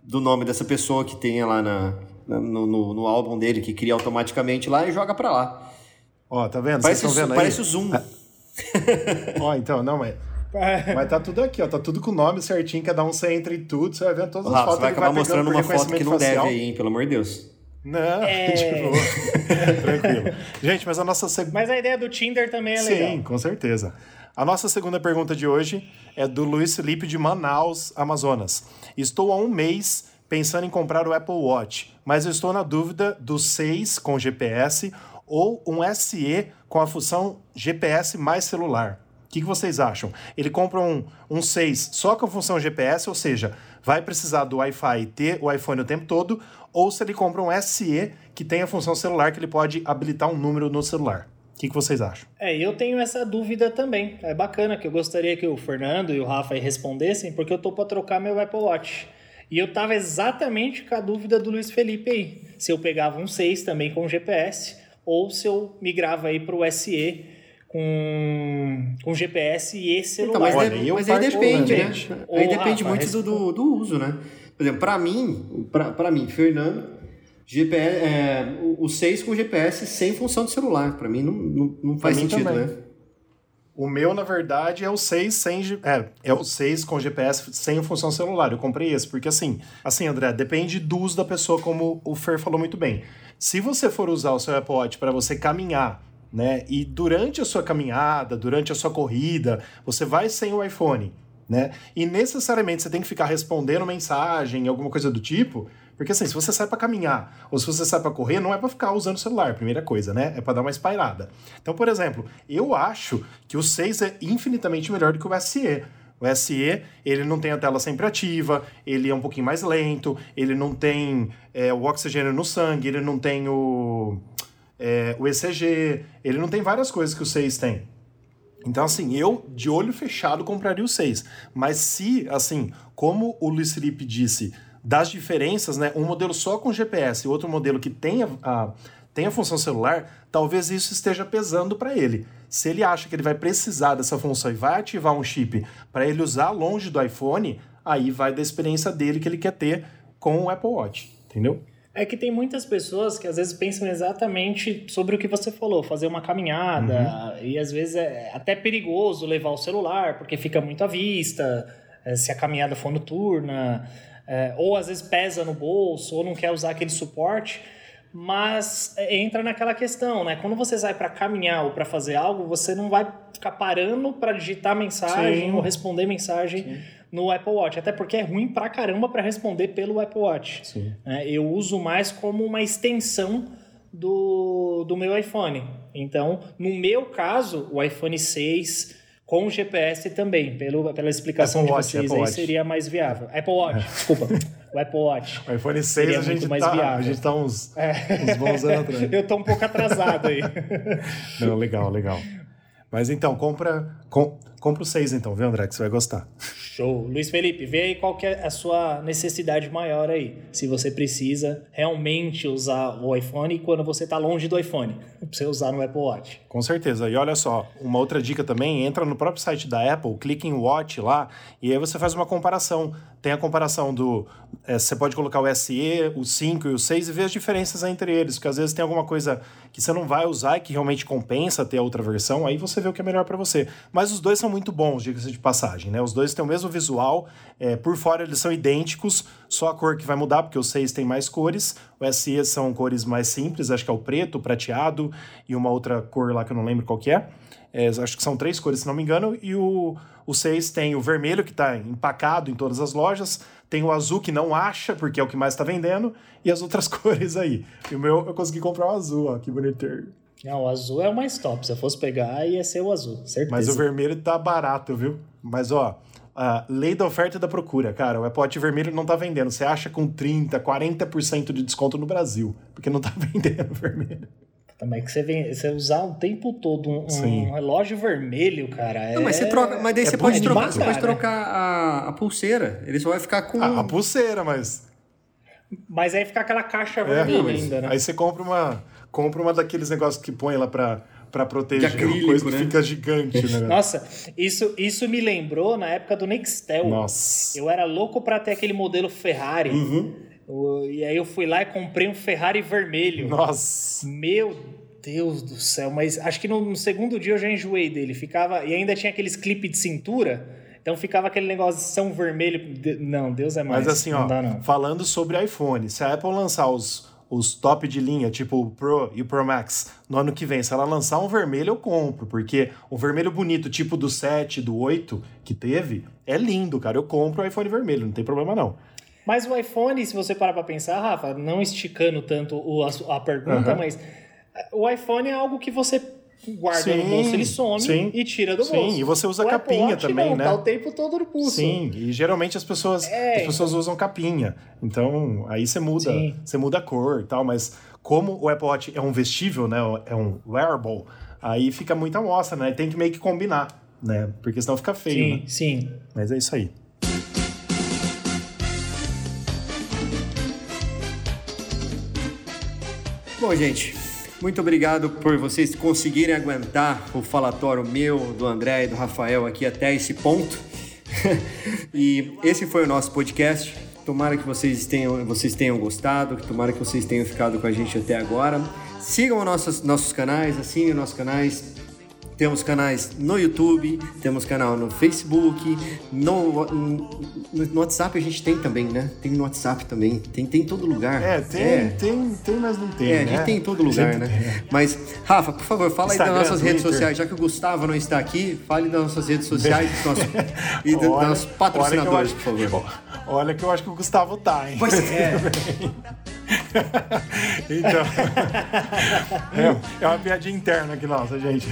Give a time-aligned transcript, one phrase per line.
[0.05, 3.75] do nome dessa pessoa que tem lá na, na no, no, no, álbum dele, que
[3.75, 5.73] cria automaticamente lá e joga pra lá.
[6.31, 6.83] Ó, tá vendo?
[6.83, 7.91] Parece, Vocês vendo parece o Zoom.
[9.41, 10.15] Ó, então, não, mas
[10.95, 11.69] Mas tá tudo aqui, ó.
[11.69, 14.31] Tá tudo com o nome certinho, cada um você entra em tudo, você vai vendo
[14.31, 14.77] todas as Rafa, fotos.
[14.77, 16.45] Você vai acabar vai mostrando uma foto que não facial.
[16.45, 16.75] deve aí, hein?
[16.75, 17.51] Pelo amor de Deus.
[17.85, 18.51] Não, é...
[18.53, 18.91] tipo,
[19.83, 20.37] tranquilo.
[20.63, 21.55] Gente, mas a nossa segunda.
[21.55, 23.11] Mas a ideia do Tinder também é legal.
[23.11, 23.95] Sim, com certeza.
[24.37, 28.67] A nossa segunda pergunta de hoje é do Luiz Felipe de Manaus, Amazonas.
[28.97, 33.17] Estou há um mês pensando em comprar o Apple Watch, mas eu estou na dúvida
[33.21, 34.93] do 6 com GPS
[35.27, 39.06] ou um SE com a função GPS mais celular.
[39.27, 40.13] O que, que, vocês acham?
[40.37, 45.01] Ele compra um, um 6 só com função GPS, ou seja, vai precisar do Wi-Fi
[45.03, 46.41] e ter o iPhone o tempo todo,
[46.73, 50.31] ou se ele compra um SE que tem a função celular que ele pode habilitar
[50.31, 51.29] um número no celular.
[51.55, 52.29] O que, que, vocês acham?
[52.39, 54.19] É, eu tenho essa dúvida também.
[54.23, 57.73] É bacana que eu gostaria que o Fernando e o Rafa respondessem, porque eu tô
[57.73, 59.09] para trocar meu Apple Watch.
[59.51, 62.43] E eu tava exatamente com a dúvida do Luiz Felipe aí.
[62.59, 66.71] Se eu pegava um 6 também com GPS, ou se eu migrava aí para o
[66.71, 67.25] SE
[67.77, 70.49] com, com GPS e esse então, celular.
[70.49, 71.93] Então, mas, de, mas aí depende, né?
[72.33, 74.17] aí depende Rafa, muito do, do, uso, né?
[74.57, 76.89] Por exemplo, para mim, para mim, Fernando,
[77.45, 80.97] GPS, é, o 6 com GPS sem função de celular.
[80.97, 82.67] Para mim não, não, não faz sentido, também.
[82.67, 82.77] né?
[83.75, 87.83] O meu, na verdade, é o 6 sem é, é o 6 com GPS sem
[87.83, 88.53] função celular.
[88.53, 92.39] Eu comprei esse, porque assim, assim, André, depende do uso da pessoa, como o Fer
[92.39, 93.03] falou muito bem.
[93.39, 96.65] Se você for usar o seu Apple Watch para você caminhar né?
[96.69, 101.13] E durante a sua caminhada, durante a sua corrida, você vai sem o iPhone,
[101.49, 101.73] né?
[101.95, 106.35] E necessariamente você tem que ficar respondendo mensagem, alguma coisa do tipo, Porque assim, se
[106.35, 109.17] você sai para caminhar ou se você sai para correr, não é para ficar usando
[109.17, 110.35] o celular, primeira coisa, né?
[110.37, 111.31] É para dar uma espairada.
[111.61, 115.85] Então, por exemplo, eu acho que o 6 é infinitamente melhor do que o SE.
[116.19, 120.17] O SE, ele não tem a tela sempre ativa, ele é um pouquinho mais lento,
[120.35, 124.19] ele não tem é, o oxigênio no sangue, ele não tem o,
[124.79, 127.89] é, o ECG, ele não tem várias coisas que o 6 tem.
[128.67, 131.25] Então, assim, eu, de olho fechado, compraria o 6.
[131.55, 134.53] Mas se, assim, como o Luiz Felipe disse,
[134.87, 135.93] das diferenças, né?
[135.97, 138.73] Um modelo só com GPS e outro modelo que tem a, a,
[139.13, 142.27] tem a função celular, talvez isso esteja pesando para ele.
[142.49, 146.07] Se ele acha que ele vai precisar dessa função e vai ativar um chip para
[146.07, 149.85] ele usar longe do iPhone, aí vai da experiência dele que ele quer ter
[150.21, 151.63] com o Apple Watch, entendeu?
[151.97, 155.83] É que tem muitas pessoas que às vezes pensam exatamente sobre o que você falou,
[155.83, 157.47] fazer uma caminhada, uhum.
[157.47, 161.67] e às vezes é até perigoso levar o celular, porque fica muito à vista,
[162.05, 163.89] é, se a caminhada for noturna,
[164.29, 167.63] é, ou às vezes pesa no bolso, ou não quer usar aquele suporte.
[168.19, 170.37] Mas é, entra naquela questão, né?
[170.37, 174.33] Quando você sai para caminhar ou para fazer algo, você não vai ficar parando para
[174.33, 175.53] digitar mensagem Sim.
[175.53, 176.63] ou responder mensagem.
[176.65, 177.79] Sim no Apple Watch.
[177.79, 180.67] Até porque é ruim pra caramba para responder pelo Apple Watch.
[180.67, 180.93] Sim.
[181.07, 183.47] É, eu uso mais como uma extensão
[183.93, 185.63] do, do meu iPhone.
[185.95, 192.09] Então, no meu caso, o iPhone 6 com GPS também, pelo, pela explicação Apple de
[192.09, 193.29] Watch, aí, seria mais viável.
[193.33, 194.29] Apple Watch, desculpa.
[194.77, 195.41] O Apple Watch.
[195.49, 196.99] O iPhone 6 a gente, mais tá, viável.
[196.99, 197.93] a gente tá uns, é.
[198.23, 199.09] uns bons anos atrás.
[199.11, 200.41] Eu tô um pouco atrasado aí.
[201.41, 202.21] Não, legal, legal.
[202.93, 206.27] Mas então, compra, com, compra o 6 então, viu, André, que você vai gostar.
[206.41, 207.07] Show.
[207.07, 210.37] Luiz Felipe, vê aí qual que é a sua necessidade maior aí.
[210.51, 215.47] Se você precisa realmente usar o iPhone quando você está longe do iPhone, para você
[215.47, 216.41] usar no Apple Watch.
[216.49, 217.09] Com certeza.
[217.09, 220.53] E olha só, uma outra dica também, entra no próprio site da Apple, clica em
[220.53, 221.29] Watch lá,
[221.63, 222.93] e aí você faz uma comparação.
[223.23, 224.27] Tem a comparação do...
[224.67, 227.83] É, você pode colocar o SE, o 5 e o 6 e ver as diferenças
[227.85, 229.41] entre eles, porque às vezes tem alguma coisa
[229.73, 232.81] que você não vai usar e que realmente compensa ter a outra versão, aí você
[232.81, 233.69] vê o que é melhor para você.
[233.93, 236.01] Mas os dois são muito bons, diga-se de passagem, né?
[236.01, 237.29] Os dois têm o mesmo visual,
[237.61, 240.93] é, por fora eles são idênticos, só a cor que vai mudar, porque o 6
[240.93, 244.41] tem mais cores, o SE são cores mais simples, acho que é o preto, o
[244.41, 245.13] prateado
[245.47, 247.29] e uma outra cor lá que eu não lembro qual que é.
[247.71, 249.95] é acho que são três cores, se não me engano, e o,
[250.27, 254.21] o 6 tem o vermelho, que está empacado em todas as lojas, tem o azul,
[254.21, 257.63] que não acha, porque é o que mais está vendendo, e as outras cores aí.
[257.91, 260.07] E o meu, eu consegui comprar o azul, ó, que bonitinho.
[260.47, 261.67] Não, o azul é o mais top.
[261.67, 263.51] Se eu fosse pegar, ia ser o azul, certeza.
[263.51, 265.19] Mas o vermelho tá barato, viu?
[265.43, 266.01] Mas, ó,
[266.37, 268.21] a lei da oferta e da procura, cara.
[268.21, 269.51] O Apple vermelho não tá vendendo.
[269.51, 274.29] Você acha com 30%, 40% de desconto no Brasil, porque não tá vendendo vermelho.
[274.79, 279.01] Também que você, vem, você usar o tempo todo um, um relógio vermelho, cara.
[279.01, 279.15] É...
[279.15, 282.13] Não, mas você troca, mas daí é você, pode trocar, você pode trocar a, a
[282.13, 282.85] pulseira.
[282.87, 283.61] Ele só vai ficar com.
[283.61, 284.87] Ah, a pulseira, mas.
[285.89, 287.89] Mas aí fica aquela caixa é, vermelha ainda, né?
[287.91, 288.85] Aí você compra uma
[289.17, 291.03] compra uma daqueles negócios que põe lá para
[291.33, 292.51] para proteger de acrílico, coisa né?
[292.53, 293.61] que fica gigante, né?
[293.67, 294.07] Nossa,
[294.39, 296.89] isso, isso me lembrou na época do Nextel.
[296.89, 297.59] Nossa.
[297.59, 299.71] Eu era louco para ter aquele modelo Ferrari.
[299.71, 300.87] Uhum.
[300.89, 303.29] e aí eu fui lá e comprei um Ferrari vermelho.
[303.29, 304.07] Nossa.
[304.07, 304.57] Meu
[305.03, 308.15] Deus do céu, mas acho que no, no segundo dia eu já enjoei dele.
[308.15, 310.49] Ficava e ainda tinha aqueles clipes de cintura.
[310.81, 312.79] Então ficava aquele negócio de São Vermelho.
[313.01, 313.85] Não, Deus é mais.
[313.85, 317.89] Mas assim, não ó, dá, falando sobre iPhone, se a Apple lançar os os top
[317.89, 320.85] de linha, tipo o Pro e o Pro Max, no ano que vem, se ela
[320.85, 325.55] lançar um vermelho, eu compro, porque o vermelho bonito, tipo do 7, do 8 que
[325.55, 326.97] teve, é lindo, cara.
[326.97, 328.77] Eu compro o iPhone vermelho, não tem problema não.
[329.27, 333.73] Mas o iPhone, se você parar pra pensar, Rafa, não esticando tanto a, a pergunta,
[333.73, 333.79] uhum.
[333.79, 333.99] mas
[334.73, 336.01] o iPhone é algo que você
[336.55, 338.91] guarda sim, no bolso, ele some sim, e tira do sim, bolso.
[338.93, 340.45] Sim, e você usa o capinha Watch também, não, né?
[340.45, 341.57] Tá o tempo todo no pulso.
[341.57, 343.81] Sim, e geralmente as pessoas, é, as pessoas então...
[343.81, 344.55] usam capinha.
[344.83, 346.13] Então, aí você muda,
[346.45, 349.79] você muda a cor e tal, mas como o Apple Watch é um vestível, né?
[350.07, 351.05] É um wearable,
[351.43, 352.73] aí fica muita amostra, né?
[352.73, 353.69] Tem que meio que combinar,
[354.03, 354.31] né?
[354.43, 355.43] Porque senão fica feio, sim, né?
[355.47, 355.91] Sim.
[356.15, 356.71] Mas é isso aí.
[363.39, 363.95] Bom, gente,
[364.41, 369.65] muito obrigado por vocês conseguirem aguentar o falatório meu, do André e do Rafael aqui
[369.65, 370.59] até esse ponto.
[371.95, 373.75] e esse foi o nosso podcast.
[374.05, 377.99] Tomara que vocês tenham, vocês tenham gostado, tomara que vocês tenham ficado com a gente
[377.99, 378.63] até agora.
[379.01, 381.76] Sigam nossos, nossos canais, assinem nossos canais,
[382.37, 385.79] temos canais no YouTube, temos canal no Facebook,
[386.13, 389.11] no, no, WhatsApp a gente tem também, né?
[389.23, 391.23] Tem no WhatsApp também, tem, tem em todo lugar.
[391.23, 391.97] É, tem, é.
[391.99, 393.11] tem, tem, mas não tem.
[393.11, 393.43] É, a gente né?
[393.43, 394.63] tem em todo lugar, né?
[394.71, 396.83] Mas, Rafa, por favor, fala Instagram, aí das nossas Twitter.
[396.83, 399.91] redes sociais, já que o Gustavo não está aqui, fale das nossas redes sociais
[400.85, 402.85] e dos nossos patrocinadores, acho, por favor.
[403.27, 404.77] Olha que eu acho que o Gustavo tá, hein?
[404.79, 405.35] Pois é.
[407.69, 408.01] então,
[409.53, 411.67] é, é, uma piadinha interna aqui nossa, gente.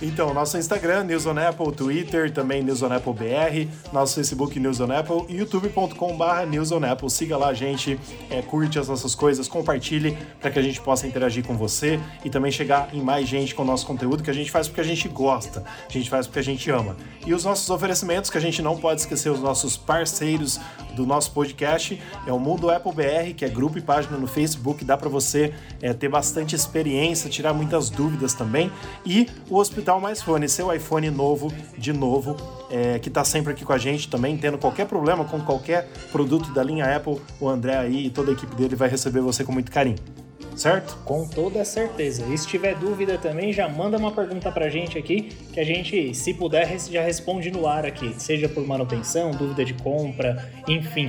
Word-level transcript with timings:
Então, 0.00 0.32
nosso 0.32 0.56
Instagram, 0.56 1.04
News 1.04 1.26
on 1.26 1.38
Apple, 1.38 1.72
Twitter, 1.72 2.32
também 2.32 2.62
News 2.62 2.82
on 2.82 2.92
Apple 2.92 3.12
BR, 3.12 3.68
nosso 3.92 4.14
Facebook 4.14 4.58
News 4.58 4.80
on 4.80 4.90
Apple, 4.92 5.24
youtube.com.br 5.28 6.46
News 6.48 6.72
on 6.72 6.84
Apple. 6.84 7.10
Siga 7.10 7.36
lá, 7.36 7.52
gente, 7.52 7.98
é, 8.30 8.42
curte 8.42 8.78
as 8.78 8.88
nossas 8.88 9.14
coisas, 9.14 9.48
compartilhe 9.48 10.16
para 10.40 10.50
que 10.50 10.58
a 10.58 10.62
gente 10.62 10.80
possa 10.80 11.06
interagir 11.06 11.44
com 11.44 11.56
você 11.56 11.98
e 12.24 12.30
também 12.30 12.50
chegar 12.50 12.88
em 12.92 13.00
mais 13.00 13.28
gente 13.28 13.54
com 13.54 13.62
o 13.62 13.66
nosso 13.66 13.86
conteúdo 13.86 14.22
que 14.22 14.30
a 14.30 14.34
gente 14.34 14.50
faz 14.50 14.68
porque 14.68 14.80
a 14.80 14.84
gente 14.84 15.08
gosta, 15.08 15.64
a 15.88 15.92
gente 15.92 16.08
faz 16.08 16.26
porque 16.26 16.38
a 16.38 16.44
gente 16.44 16.70
ama. 16.70 16.96
E 17.26 17.34
os 17.34 17.44
nossos 17.44 17.68
oferecimentos, 17.70 18.30
que 18.30 18.38
a 18.38 18.40
gente 18.40 18.62
não 18.62 18.76
pode 18.76 19.00
esquecer, 19.00 19.30
os 19.30 19.40
nossos 19.40 19.76
parceiros 19.76 20.60
do 20.98 21.06
nosso 21.06 21.30
podcast, 21.32 22.00
é 22.26 22.32
o 22.32 22.38
Mundo 22.38 22.68
Apple 22.70 22.92
BR, 22.92 23.34
que 23.36 23.44
é 23.44 23.48
grupo 23.48 23.78
e 23.78 23.80
página 23.80 24.18
no 24.18 24.26
Facebook, 24.26 24.84
dá 24.84 24.96
para 24.96 25.08
você 25.08 25.54
é, 25.80 25.94
ter 25.94 26.08
bastante 26.08 26.54
experiência, 26.54 27.30
tirar 27.30 27.54
muitas 27.54 27.88
dúvidas 27.88 28.34
também. 28.34 28.70
E 29.06 29.28
o 29.48 29.56
Hospital 29.56 30.00
Mais 30.00 30.20
Fone, 30.20 30.48
seu 30.48 30.74
iPhone 30.74 31.08
novo, 31.10 31.52
de 31.76 31.92
novo, 31.92 32.36
é, 32.68 32.98
que 32.98 33.08
está 33.08 33.24
sempre 33.24 33.52
aqui 33.52 33.64
com 33.64 33.72
a 33.72 33.78
gente 33.78 34.08
também, 34.08 34.36
tendo 34.36 34.58
qualquer 34.58 34.86
problema 34.86 35.24
com 35.24 35.40
qualquer 35.40 35.88
produto 36.10 36.52
da 36.52 36.62
linha 36.62 36.96
Apple, 36.96 37.20
o 37.40 37.48
André 37.48 37.76
aí 37.76 38.06
e 38.06 38.10
toda 38.10 38.30
a 38.30 38.34
equipe 38.34 38.54
dele 38.56 38.74
vai 38.74 38.88
receber 38.88 39.20
você 39.20 39.44
com 39.44 39.52
muito 39.52 39.70
carinho 39.70 40.27
certo? 40.58 40.96
Com 41.04 41.26
toda 41.26 41.64
certeza. 41.64 42.24
E 42.26 42.36
se 42.36 42.46
tiver 42.46 42.74
dúvida 42.74 43.16
também, 43.18 43.52
já 43.52 43.68
manda 43.68 43.96
uma 43.96 44.12
pergunta 44.12 44.50
pra 44.50 44.68
gente 44.68 44.98
aqui, 44.98 45.30
que 45.52 45.60
a 45.60 45.64
gente, 45.64 46.14
se 46.14 46.34
puder, 46.34 46.78
já 46.90 47.02
responde 47.02 47.50
no 47.50 47.66
ar 47.66 47.86
aqui. 47.86 48.14
Seja 48.18 48.48
por 48.48 48.66
manutenção, 48.66 49.30
dúvida 49.30 49.64
de 49.64 49.74
compra, 49.74 50.50
enfim. 50.66 51.08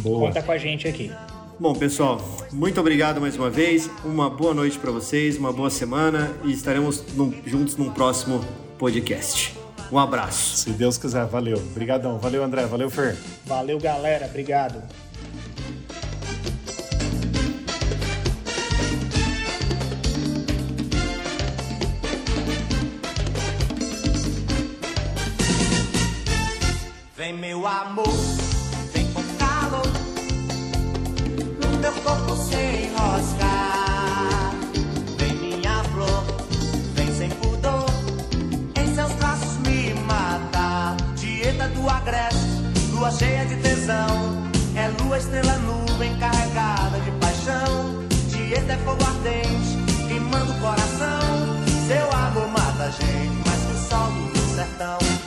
Boa. 0.00 0.28
Conta 0.28 0.42
com 0.42 0.52
a 0.52 0.58
gente 0.58 0.86
aqui. 0.86 1.10
Bom, 1.58 1.74
pessoal, 1.74 2.20
muito 2.52 2.80
obrigado 2.80 3.20
mais 3.20 3.36
uma 3.36 3.50
vez. 3.50 3.90
Uma 4.04 4.30
boa 4.30 4.54
noite 4.54 4.78
para 4.78 4.90
vocês, 4.90 5.36
uma 5.36 5.52
boa 5.52 5.68
semana 5.68 6.34
e 6.44 6.52
estaremos 6.52 7.04
no, 7.14 7.34
juntos 7.44 7.76
num 7.76 7.90
próximo 7.90 8.42
podcast. 8.78 9.54
Um 9.92 9.98
abraço. 9.98 10.56
Se 10.56 10.70
Deus 10.70 10.96
quiser, 10.96 11.26
valeu. 11.26 11.58
Obrigadão. 11.58 12.18
Valeu, 12.18 12.44
André. 12.44 12.64
Valeu, 12.64 12.88
Fer. 12.88 13.16
Valeu, 13.44 13.78
galera. 13.78 14.26
Obrigado. 14.26 14.82
Vem, 27.70 27.76
meu 27.76 27.76
amor 27.76 28.30
meu 31.80 31.92
corpo 32.02 32.36
sem 32.36 32.86
enroscar. 32.86 34.54
Vem 35.16 35.34
minha 35.36 35.84
flor, 35.84 36.24
vem 36.94 37.14
sem 37.16 37.28
pudor, 37.30 37.86
em 38.76 38.94
seus 38.94 39.12
braços 39.12 39.56
me 39.58 39.94
matar. 40.02 40.96
Dieta 41.14 41.68
do 41.68 41.88
agreste, 41.88 42.38
lua 42.90 43.12
cheia 43.12 43.46
de 43.46 43.54
tesão. 43.56 44.50
É 44.74 44.88
lua, 45.02 45.18
estrela, 45.18 45.56
nuvem 45.58 46.18
carregada 46.18 46.98
de 47.00 47.12
paixão. 47.12 48.04
Dieta 48.30 48.72
é 48.72 48.76
fogo 48.78 49.04
ardente, 49.04 50.08
queimando 50.08 50.52
o 50.52 50.60
coração. 50.60 51.20
Seu 51.86 52.10
amor 52.18 52.48
mata 52.48 52.84
a 52.84 52.90
gente 52.90 53.48
mais 53.48 53.60
que 53.62 53.72
o 53.72 53.88
sol 53.88 54.10
do 54.32 54.54
sertão. 54.56 55.19